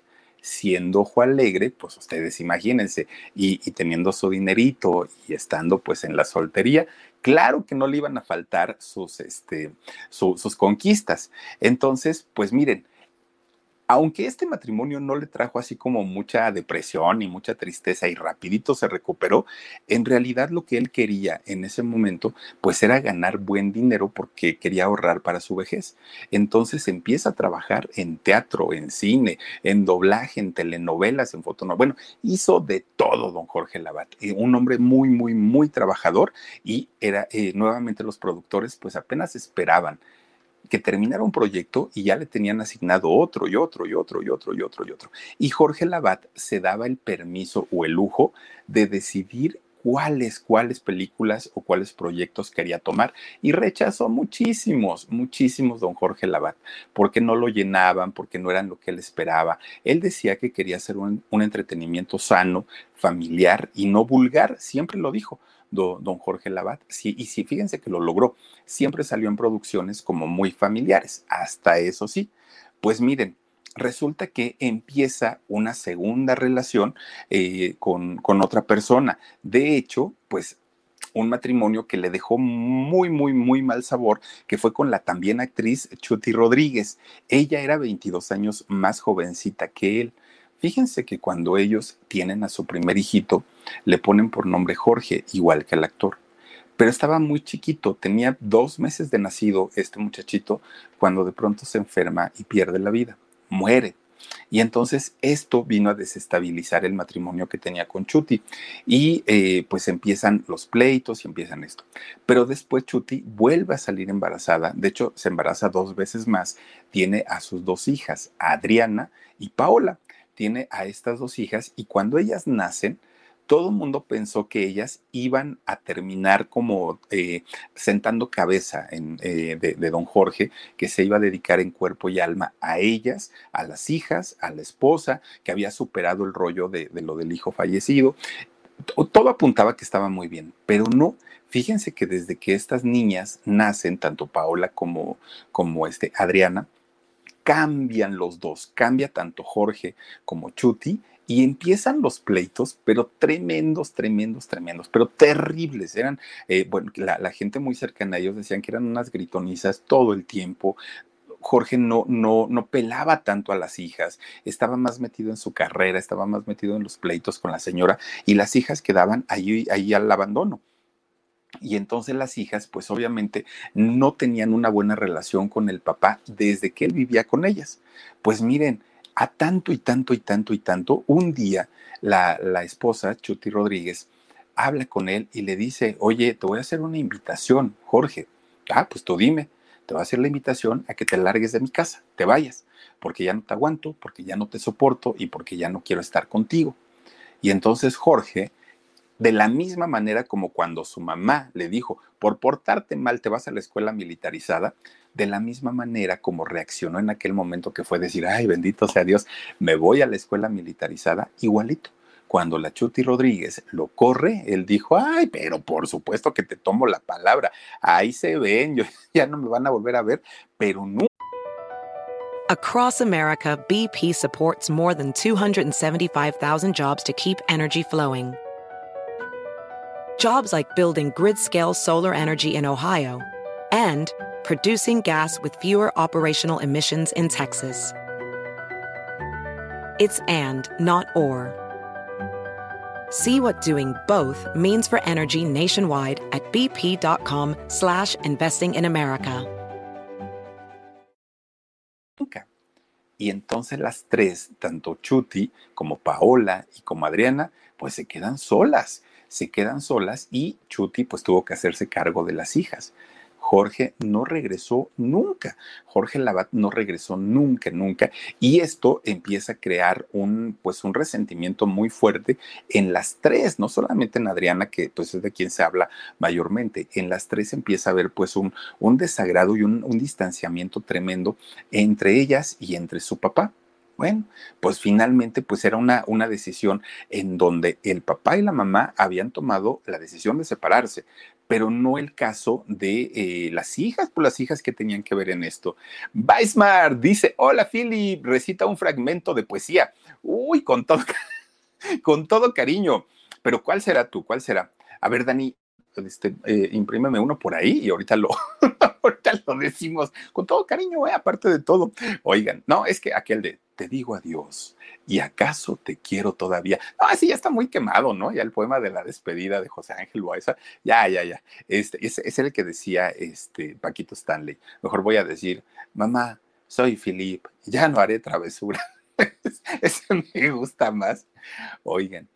siendo 0.45 1.01
ojo 1.01 1.23
alegre, 1.23 1.71
pues 1.71 1.97
ustedes 1.97 2.39
imagínense, 2.39 3.09
y, 3.35 3.57
teniendo 3.71 4.13
su 4.13 4.29
dinerito 4.29 5.09
y 5.27 5.33
estando 5.33 5.79
pues 5.79 6.05
en 6.05 6.17
la 6.17 6.25
soltería, 6.27 6.87
claro 7.23 7.65
que 7.65 7.75
no 7.75 7.87
le 7.87 7.97
iban 7.97 8.19
a 8.19 8.21
faltar 8.21 8.77
sus, 8.79 9.21
este, 9.21 9.73
sus 10.11 10.55
conquistas. 10.55 11.31
Entonces, 11.61 12.27
pues 12.35 12.53
miren, 12.53 12.85
aunque 13.87 14.27
este 14.27 14.47
matrimonio 14.47 15.01
no 15.01 15.15
le 15.17 15.27
trajo 15.27 15.59
así 15.59 15.77
como 15.77 16.05
mucha 16.05 16.51
depresión 16.53 17.23
y 17.23 17.29
mucha 17.29 17.55
tristeza 17.55 18.09
y 18.09 18.15
rapidito 18.15 18.75
se 18.75 18.89
recuperó, 18.89 19.47
en 19.89 20.05
realidad 20.05 20.51
lo 20.51 20.65
que 20.65 20.79
él 20.79 20.91
quería 20.91 21.43
en 21.47 21.65
ese 21.65 21.83
momento 21.83 22.35
pues 22.61 22.83
era 22.83 23.01
ganar 23.01 23.39
buen 23.39 23.73
dinero 23.73 24.09
porque 24.09 24.59
quería 24.59 24.85
ahorrar 24.85 25.21
para 25.21 25.41
su 25.41 25.55
vejez. 25.55 25.97
Entonces 26.31 26.89
empieza 26.89 27.31
a 27.31 27.35
trabajar 27.35 27.91
en 27.97 28.17
teatro, 28.19 28.73
en 28.73 28.91
cine, 28.91 29.39
en 29.63 29.85
doblaje, 29.85 30.41
en 30.41 30.53
telenovelas, 30.53 31.35
en 31.35 31.43
fotonovelas. 31.43 31.79
Bueno, 31.79 31.97
hizo 32.23 32.61
de 32.61 32.85
todo 32.97 33.33
don 33.33 33.47
Jorge 33.47 33.79
Labat, 33.79 34.09
eh, 34.21 34.33
un 34.33 34.55
hombre 34.55 34.79
muy, 34.79 35.09
muy, 35.09 35.35
muy 35.35 35.69
trabajador 35.69 36.33
y 36.63 36.89
era 37.01 37.29
eh, 37.31 37.53
nuevamente 37.55 38.05
los 38.05 38.19
productores 38.19 38.77
pues 38.77 38.97
apenas 38.97 39.37
esperaban 39.37 39.99
que 40.69 40.79
terminara 40.79 41.23
un 41.23 41.33
proyecto 41.33 41.91
y 41.95 42.05
ya 42.05 42.17
le 42.17 42.27
tenían 42.27 42.61
asignado 42.61 43.11
otro 43.11 43.49
y 43.49 43.57
otro 43.57 43.87
y 43.87 43.95
otro 43.95 44.23
y 44.23 44.29
otro 44.29 44.55
y 44.55 44.63
otro 44.63 44.87
y 44.87 44.91
otro. 44.91 45.11
Y 45.39 45.51
Jorge 45.51 45.87
Labat 45.87 46.27
se 46.35 46.61
daba 46.61 46.87
el 46.87 46.97
permiso 46.97 47.69
o 47.71 47.85
el 47.85 47.93
lujo 47.93 48.33
de 48.67 48.87
decidir 48.87 49.61
cuáles, 49.85 50.41
cuáles 50.41 50.81
películas 50.81 51.51
o 51.53 51.61
cuáles 51.61 51.93
proyectos 51.93 52.51
quería 52.51 52.79
tomar 52.79 53.13
y 53.43 53.53
rechazó 53.53 54.09
muchísimos, 54.09 55.11
muchísimos 55.11 55.81
don 55.81 55.93
Jorge 55.93 56.27
Labat, 56.27 56.57
porque 56.95 57.21
no 57.21 57.37
lo 57.37 57.49
llenaban, 57.49 58.13
porque 58.13 58.39
no 58.39 58.51
eran 58.51 58.71
lo 58.71 58.81
que 58.81 58.91
él 58.91 58.99
esperaba. 58.99 59.59
Él 59.85 60.01
decía 60.01 60.37
que 60.37 60.53
quería 60.53 60.79
hacer 60.79 60.97
un, 60.97 61.23
un 61.29 61.43
entretenimiento 61.43 62.19
sano, 62.19 62.67
familiar 62.95 63.69
y 63.75 63.85
no 63.85 64.07
vulgar, 64.07 64.57
siempre 64.59 64.99
lo 64.99 65.13
dijo 65.13 65.39
don 65.75 66.19
Jorge 66.19 66.51
Labat. 66.51 66.81
Sí, 66.89 67.15
y 67.19 67.27
sí, 67.27 67.45
fíjense 67.45 67.81
que 67.81 67.91
lo 67.91 68.01
logró. 68.01 68.37
Siempre 68.65 69.05
salió 69.05 69.29
en 69.29 69.37
producciones 69.37 70.03
como 70.03 70.27
muy 70.27 70.51
familiares, 70.51 71.25
hasta 71.29 71.79
eso 71.79 72.09
sí. 72.09 72.31
Pues 72.81 73.01
miren, 73.01 73.37
resulta 73.75 74.29
que 74.29 74.57
empieza 74.59 75.41
una 75.49 75.75
segunda 75.75 76.35
relación 76.35 76.95
eh, 77.31 77.77
con, 77.79 78.17
con 78.17 78.43
otra 78.43 78.63
persona. 78.63 79.19
De 79.43 79.77
hecho, 79.77 80.15
pues 80.29 80.59
un 81.15 81.29
matrimonio 81.29 81.87
que 81.87 81.97
le 81.97 82.11
dejó 82.11 82.39
muy, 82.39 83.09
muy, 83.09 83.33
muy 83.33 83.63
mal 83.63 83.83
sabor, 83.83 84.21
que 84.47 84.59
fue 84.59 84.73
con 84.73 84.91
la 84.91 84.99
también 84.99 85.41
actriz 85.41 85.89
Chuti 86.01 86.33
Rodríguez. 86.33 86.99
Ella 87.29 87.61
era 87.61 87.79
22 87.79 88.33
años 88.33 88.65
más 88.69 89.01
jovencita 89.01 89.69
que 89.69 90.01
él. 90.01 90.13
Fíjense 90.59 91.05
que 91.05 91.19
cuando 91.19 91.57
ellos 91.59 91.99
tienen 92.09 92.45
a 92.45 92.49
su 92.49 92.65
primer 92.65 92.97
hijito, 92.97 93.45
le 93.85 93.99
ponen 93.99 94.31
por 94.31 94.47
nombre 94.47 94.75
Jorge, 94.75 95.25
igual 95.33 95.65
que 95.67 95.75
el 95.75 95.85
actor. 95.85 96.19
Pero 96.77 96.91
estaba 96.91 97.19
muy 97.19 97.41
chiquito, 97.41 97.95
tenía 97.95 98.37
dos 98.41 98.79
meses 98.81 99.11
de 99.11 99.19
nacido 99.19 99.71
este 99.77 100.01
muchachito, 100.01 100.61
cuando 100.99 101.25
de 101.25 101.33
pronto 101.33 101.65
se 101.65 101.79
enferma 101.79 102.33
y 102.39 102.45
pierde 102.45 102.79
la 102.79 102.91
vida, 102.91 103.17
muere. 103.49 103.95
Y 104.51 104.61
entonces 104.61 105.15
esto 105.21 105.65
vino 105.65 105.91
a 105.91 105.95
desestabilizar 105.95 106.85
el 106.85 106.95
matrimonio 106.95 107.49
que 107.49 107.59
tenía 107.59 107.87
con 107.87 108.07
Chuti. 108.07 108.43
Y 108.87 109.23
eh, 109.27 109.67
pues 109.69 109.89
empiezan 109.89 110.45
los 110.49 110.67
pleitos 110.67 111.25
y 111.25 111.29
empiezan 111.29 111.65
esto. 111.65 111.85
Pero 112.27 112.47
después 112.47 112.85
Chuti 112.85 113.23
vuelve 113.27 113.75
a 113.75 113.79
salir 113.79 114.11
embarazada. 114.11 114.73
De 114.75 114.89
hecho, 114.89 115.13
se 115.17 115.29
embaraza 115.29 115.69
dos 115.69 115.95
veces 115.95 116.27
más. 116.27 116.57
Tiene 116.91 117.25
a 117.29 117.41
sus 117.41 117.65
dos 117.65 117.89
hijas, 117.89 118.33
Adriana 118.39 119.11
y 119.39 119.51
Paola 119.51 119.99
tiene 120.35 120.69
a 120.71 120.87
estas 120.87 121.19
dos 121.19 121.39
hijas 121.39 121.73
y 121.77 121.85
cuando 121.85 122.19
ellas 122.19 122.47
nacen, 122.47 122.99
todo 123.47 123.69
el 123.69 123.75
mundo 123.75 124.05
pensó 124.05 124.49
que 124.49 124.65
ellas 124.65 125.03
iban 125.13 125.59
a 125.67 125.77
terminar 125.77 126.49
como 126.49 127.01
eh, 127.11 127.43
sentando 127.75 128.31
cabeza 128.31 128.87
en, 128.91 129.19
eh, 129.23 129.57
de, 129.61 129.91
don 129.91 130.05
Jorge, 130.05 130.51
que 130.77 130.89
se 130.89 131.05
iba 131.05 131.19
a 131.19 131.21
dedicar 131.21 131.61
en 131.61 131.71
cuerpo 131.71 132.09
y 132.09 132.21
alma 132.21 132.55
a 132.61 132.79
ellas, 132.79 133.33
a 133.53 133.65
las 133.65 133.91
hijas, 133.91 134.37
a 134.41 134.51
la 134.51 134.63
esposa, 134.63 135.21
que 135.43 135.53
había 135.53 135.71
superado 135.71 136.25
el 136.25 136.33
rollo 136.33 136.69
de, 136.69 136.89
lo 136.95 137.17
del 137.17 137.33
hijo 137.33 137.53
fallecido. 137.53 138.17
Todo 139.13 139.29
apuntaba 139.29 139.77
que 139.77 139.85
estaba 139.85 140.09
muy 140.09 140.29
bien, 140.29 140.53
pero 140.67 140.85
no. 140.85 141.17
Fíjense 141.49 141.93
que 141.93 142.07
desde 142.07 142.37
que 142.37 142.55
estas 142.55 142.83
niñas 142.83 143.41
nacen, 143.45 143.99
tanto 143.99 144.27
Paola 144.27 144.69
como, 144.69 145.19
como 145.53 145.87
este, 145.87 146.13
Adriana, 146.17 146.67
cambian 147.45 148.17
los 148.17 148.41
dos, 148.41 148.73
cambia 148.75 149.09
tanto 149.09 149.45
Jorge 149.45 149.95
como 150.25 150.51
Chuti 150.51 151.01
y 151.27 151.45
empiezan 151.45 152.03
los 152.03 152.21
pleitos, 152.21 152.79
pero 152.85 153.11
tremendos, 153.19 153.93
tremendos, 153.93 154.49
tremendos, 154.49 154.89
pero 154.89 155.07
terribles. 155.09 155.97
Eran, 155.97 156.21
eh, 156.49 156.67
bueno, 156.69 156.93
la, 156.97 157.31
gente 157.31 157.61
muy 157.61 157.75
cercana 157.75 158.17
a 158.17 158.21
ellos 158.21 158.37
decían 158.37 158.63
que 158.63 158.73
eran 158.73 158.85
unas 158.85 159.11
gritonizas 159.11 159.83
todo 159.87 160.13
el 160.13 160.25
tiempo. 160.25 160.77
Jorge 161.41 161.77
no, 161.79 162.05
no, 162.09 162.47
no 162.49 162.67
pelaba 162.67 163.23
tanto 163.23 163.53
a 163.53 163.57
las 163.57 163.79
hijas, 163.79 164.19
estaba 164.47 164.79
más 164.79 164.99
metido 165.01 165.31
en 165.31 165.37
su 165.37 165.53
carrera, 165.53 165.99
estaba 165.99 166.27
más 166.27 166.47
metido 166.47 166.77
en 166.77 166.83
los 166.83 166.97
pleitos 166.97 167.39
con 167.39 167.53
la 167.53 167.59
señora 167.59 167.99
y 168.25 168.35
las 168.35 168.57
hijas 168.57 168.81
quedaban 168.81 169.27
ahí, 169.29 169.67
ahí 169.71 169.93
al 169.93 170.11
abandono. 170.11 170.61
Y 171.61 171.77
entonces 171.77 172.15
las 172.15 172.39
hijas, 172.39 172.67
pues 172.67 172.91
obviamente 172.91 173.45
no 173.75 174.15
tenían 174.15 174.53
una 174.53 174.69
buena 174.69 174.97
relación 174.97 175.49
con 175.49 175.69
el 175.69 175.81
papá 175.81 176.21
desde 176.27 176.73
que 176.73 176.85
él 176.85 176.93
vivía 176.93 177.25
con 177.25 177.45
ellas. 177.45 177.81
Pues 178.23 178.43
miren, 178.43 178.83
a 179.15 179.29
tanto 179.29 179.73
y 179.73 179.79
tanto 179.79 180.15
y 180.15 180.19
tanto 180.19 180.55
y 180.55 180.59
tanto, 180.59 181.05
un 181.07 181.33
día 181.33 181.69
la, 182.01 182.39
la 182.43 182.65
esposa, 182.65 183.17
Chuti 183.17 183.51
Rodríguez, 183.51 184.09
habla 184.57 184.87
con 184.87 185.09
él 185.09 185.29
y 185.33 185.43
le 185.43 185.57
dice, 185.57 185.97
oye, 186.01 186.35
te 186.35 186.47
voy 186.47 186.59
a 186.59 186.63
hacer 186.63 186.81
una 186.81 186.99
invitación, 186.99 187.75
Jorge. 187.85 188.27
Ah, 188.71 188.89
pues 188.89 189.05
tú 189.05 189.17
dime, 189.17 189.49
te 189.87 189.95
voy 189.95 190.01
a 190.01 190.03
hacer 190.03 190.19
la 190.19 190.27
invitación 190.27 190.85
a 190.89 190.95
que 190.95 191.05
te 191.05 191.17
largues 191.17 191.53
de 191.53 191.61
mi 191.61 191.69
casa, 191.69 192.03
te 192.17 192.25
vayas, 192.25 192.65
porque 193.01 193.25
ya 193.25 193.35
no 193.35 193.43
te 193.43 193.55
aguanto, 193.55 193.95
porque 194.01 194.25
ya 194.25 194.37
no 194.37 194.47
te 194.47 194.59
soporto 194.59 195.15
y 195.19 195.27
porque 195.27 195.57
ya 195.57 195.69
no 195.69 195.83
quiero 195.85 196.01
estar 196.01 196.29
contigo. 196.29 196.75
Y 197.43 197.51
entonces 197.51 197.97
Jorge 197.97 198.51
de 199.19 199.33
la 199.33 199.49
misma 199.49 199.87
manera 199.87 200.25
como 200.25 200.51
cuando 200.51 200.85
su 200.85 201.01
mamá 201.01 201.51
le 201.55 201.69
dijo, 201.69 201.99
por 202.19 202.39
portarte 202.39 202.97
mal 202.97 203.21
te 203.21 203.29
vas 203.29 203.49
a 203.49 203.53
la 203.53 203.61
escuela 203.61 203.93
militarizada, 203.93 204.75
de 205.15 205.27
la 205.27 205.41
misma 205.41 205.73
manera 205.73 206.21
como 206.21 206.45
reaccionó 206.45 206.99
en 206.99 207.11
aquel 207.11 207.33
momento 207.33 207.73
que 207.73 207.85
fue 207.85 207.99
decir, 207.99 208.27
ay, 208.27 208.47
bendito 208.47 208.89
sea 208.89 209.05
Dios, 209.05 209.27
me 209.59 209.77
voy 209.77 210.03
a 210.03 210.07
la 210.07 210.17
escuela 210.17 210.49
militarizada, 210.49 211.31
igualito. 211.41 211.91
Cuando 212.27 212.59
la 212.59 212.73
Chuti 212.73 213.05
Rodríguez 213.05 213.63
lo 213.71 213.87
corre, 213.87 214.43
él 214.47 214.67
dijo, 214.67 214.97
ay, 214.97 215.29
pero 215.29 215.61
por 215.61 215.87
supuesto 215.87 216.35
que 216.35 216.43
te 216.43 216.57
tomo 216.57 216.87
la 216.87 216.99
palabra, 216.99 217.53
ahí 217.81 218.13
se 218.13 218.39
ven, 218.39 218.77
yo, 218.77 218.85
ya 219.15 219.27
no 219.27 219.37
me 219.37 219.49
van 219.49 219.67
a 219.67 219.71
volver 219.71 219.95
a 219.95 220.03
ver, 220.03 220.21
pero 220.57 220.85
no. 220.85 221.07
Across 222.51 223.01
America, 223.01 223.57
BP 223.69 224.15
supports 224.15 224.69
more 224.69 224.95
than 224.95 225.13
275,000 225.13 226.75
jobs 226.75 227.03
to 227.05 227.13
keep 227.15 227.39
energy 227.49 227.83
flowing. 227.85 228.35
Jobs 230.19 230.53
like 230.53 230.75
building 230.75 231.13
grid 231.15 231.39
scale 231.39 231.75
solar 231.75 232.15
energy 232.15 232.55
in 232.55 232.65
Ohio 232.65 233.21
and 233.73 234.13
producing 234.43 235.01
gas 235.01 235.41
with 235.41 235.55
fewer 235.57 235.93
operational 235.99 236.59
emissions 236.59 237.13
in 237.13 237.29
Texas. 237.29 237.93
It's 240.01 240.21
and, 240.27 240.69
not 240.81 241.07
or. 241.15 241.53
See 243.11 243.39
what 243.39 243.61
doing 243.61 243.95
both 244.09 244.49
means 244.57 244.89
for 244.89 245.03
energy 245.05 245.45
nationwide 245.45 246.21
at 246.33 246.43
bp.com 246.53 247.57
slash 247.69 248.15
investing 248.17 248.75
in 248.75 248.85
America. 248.85 249.51
Y 253.17 253.31
entonces 253.31 253.79
las 253.79 254.07
tres, 254.09 254.51
tanto 254.59 254.97
Chuti 254.97 255.51
como 255.75 255.97
Paola 255.97 256.67
y 256.77 256.83
como 256.83 257.07
Adriana, 257.07 257.53
pues 257.77 257.95
se 257.95 258.07
quedan 258.07 258.39
solas 258.39 259.03
se 259.35 259.51
quedan 259.51 259.81
solas 259.81 260.29
y 260.31 260.59
Chuti 260.69 261.03
pues 261.03 261.25
tuvo 261.25 261.45
que 261.45 261.55
hacerse 261.55 261.89
cargo 261.89 262.25
de 262.25 262.35
las 262.35 262.55
hijas. 262.55 262.93
Jorge 263.39 263.95
no 263.99 264.25
regresó 264.25 264.91
nunca. 264.97 265.57
Jorge 265.87 266.21
Labat 266.21 266.51
no 266.53 266.71
regresó 266.71 267.17
nunca, 267.17 267.73
nunca. 267.73 268.13
Y 268.39 268.61
esto 268.61 269.03
empieza 269.05 269.53
a 269.53 269.57
crear 269.57 270.07
un, 270.13 270.57
pues, 270.63 270.85
un 270.85 270.95
resentimiento 270.95 271.67
muy 271.67 271.91
fuerte 271.91 272.39
en 272.69 272.93
las 272.93 273.17
tres, 273.21 273.59
no 273.59 273.69
solamente 273.69 274.21
en 274.21 274.29
Adriana, 274.29 274.71
que 274.71 274.89
pues 274.89 275.13
es 275.17 275.23
de 275.23 275.33
quien 275.33 275.51
se 275.51 275.65
habla 275.65 275.91
mayormente. 276.21 276.87
En 276.93 277.09
las 277.09 277.27
tres 277.27 277.53
empieza 277.53 277.91
a 277.91 277.93
haber 277.93 278.11
pues 278.11 278.37
un, 278.37 278.55
un 278.79 278.97
desagrado 278.97 279.57
y 279.57 279.63
un, 279.63 279.83
un 279.83 279.99
distanciamiento 279.99 280.81
tremendo 280.81 281.37
entre 281.73 282.21
ellas 282.21 282.57
y 282.61 282.77
entre 282.77 283.01
su 283.01 283.19
papá. 283.19 283.53
Bueno, 283.97 284.25
pues 284.59 284.81
finalmente 284.81 285.41
pues 285.43 285.65
era 285.65 285.77
una, 285.77 286.03
una 286.09 286.29
decisión 286.29 286.83
en 287.11 287.39
donde 287.39 287.79
el 287.85 288.03
papá 288.03 288.37
y 288.37 288.43
la 288.43 288.51
mamá 288.51 288.93
habían 288.97 289.31
tomado 289.31 289.83
la 289.87 289.99
decisión 290.01 290.39
de 290.39 290.45
separarse, 290.45 291.05
pero 291.47 291.71
no 291.71 291.99
el 291.99 292.15
caso 292.15 292.65
de 292.67 293.13
eh, 293.15 293.51
las 293.53 293.79
hijas, 293.79 294.11
pues 294.13 294.25
las 294.25 294.41
hijas 294.41 294.63
que 294.63 294.73
tenían 294.73 295.03
que 295.05 295.15
ver 295.15 295.31
en 295.31 295.45
esto. 295.45 295.77
Weismar 296.13 296.99
dice, 296.99 297.35
hola 297.37 297.69
Philip, 297.71 298.25
recita 298.25 298.67
un 298.67 298.77
fragmento 298.77 299.33
de 299.33 299.45
poesía. 299.45 299.93
Uy, 300.23 300.65
con 300.65 300.85
todo, 300.85 301.05
con 302.03 302.27
todo 302.27 302.53
cariño. 302.53 303.07
Pero 303.43 303.63
¿cuál 303.63 303.81
será 303.81 304.09
tú? 304.09 304.25
¿Cuál 304.25 304.41
será? 304.41 304.73
A 305.01 305.09
ver, 305.09 305.25
Dani, 305.25 305.55
este, 305.97 306.35
eh, 306.47 306.71
imprímeme 306.73 307.21
uno 307.21 307.39
por 307.39 307.55
ahí 307.55 307.81
y 307.85 307.91
ahorita 307.91 308.17
lo, 308.17 308.31
ahorita 309.03 309.43
lo 309.47 309.55
decimos 309.59 310.13
con 310.33 310.47
todo 310.47 310.67
cariño, 310.67 311.07
eh, 311.07 311.13
aparte 311.13 311.49
de 311.49 311.59
todo. 311.61 311.93
Oigan, 312.23 312.65
no, 312.67 312.87
es 312.87 313.01
que 313.01 313.15
aquel 313.15 313.43
de 313.43 313.61
te 313.77 313.89
digo 313.89 314.15
adiós. 314.15 314.77
¿Y 315.07 315.19
acaso 315.21 315.77
te 315.77 315.97
quiero 315.97 316.33
todavía? 316.33 316.79
Ah, 316.99 317.17
sí, 317.17 317.29
ya 317.29 317.35
está 317.35 317.51
muy 317.51 317.69
quemado, 317.69 318.15
¿no? 318.15 318.33
Ya 318.33 318.43
el 318.43 318.53
poema 318.53 318.81
de 318.81 318.91
la 318.91 319.03
despedida 319.05 319.61
de 319.61 319.69
José 319.69 319.93
Ángel 319.95 320.23
Loaiza, 320.23 320.57
ya, 320.83 321.07
ya, 321.09 321.25
ya. 321.25 321.43
Este, 321.69 322.05
es, 322.05 322.19
es 322.19 322.39
el 322.39 322.53
que 322.53 322.65
decía 322.65 323.09
este, 323.11 323.77
Paquito 323.77 324.15
Stanley. 324.15 324.59
Mejor 324.83 325.03
voy 325.03 325.17
a 325.17 325.25
decir, 325.25 325.63
mamá, 325.95 326.41
soy 326.67 326.97
Philip, 326.97 327.47
ya 327.65 327.89
no 327.89 328.01
haré 328.01 328.19
travesura. 328.19 328.81
Ese 329.83 330.25
me 330.35 330.51
gusta 330.51 330.91
más. 330.91 331.27
Oigan, 331.83 332.29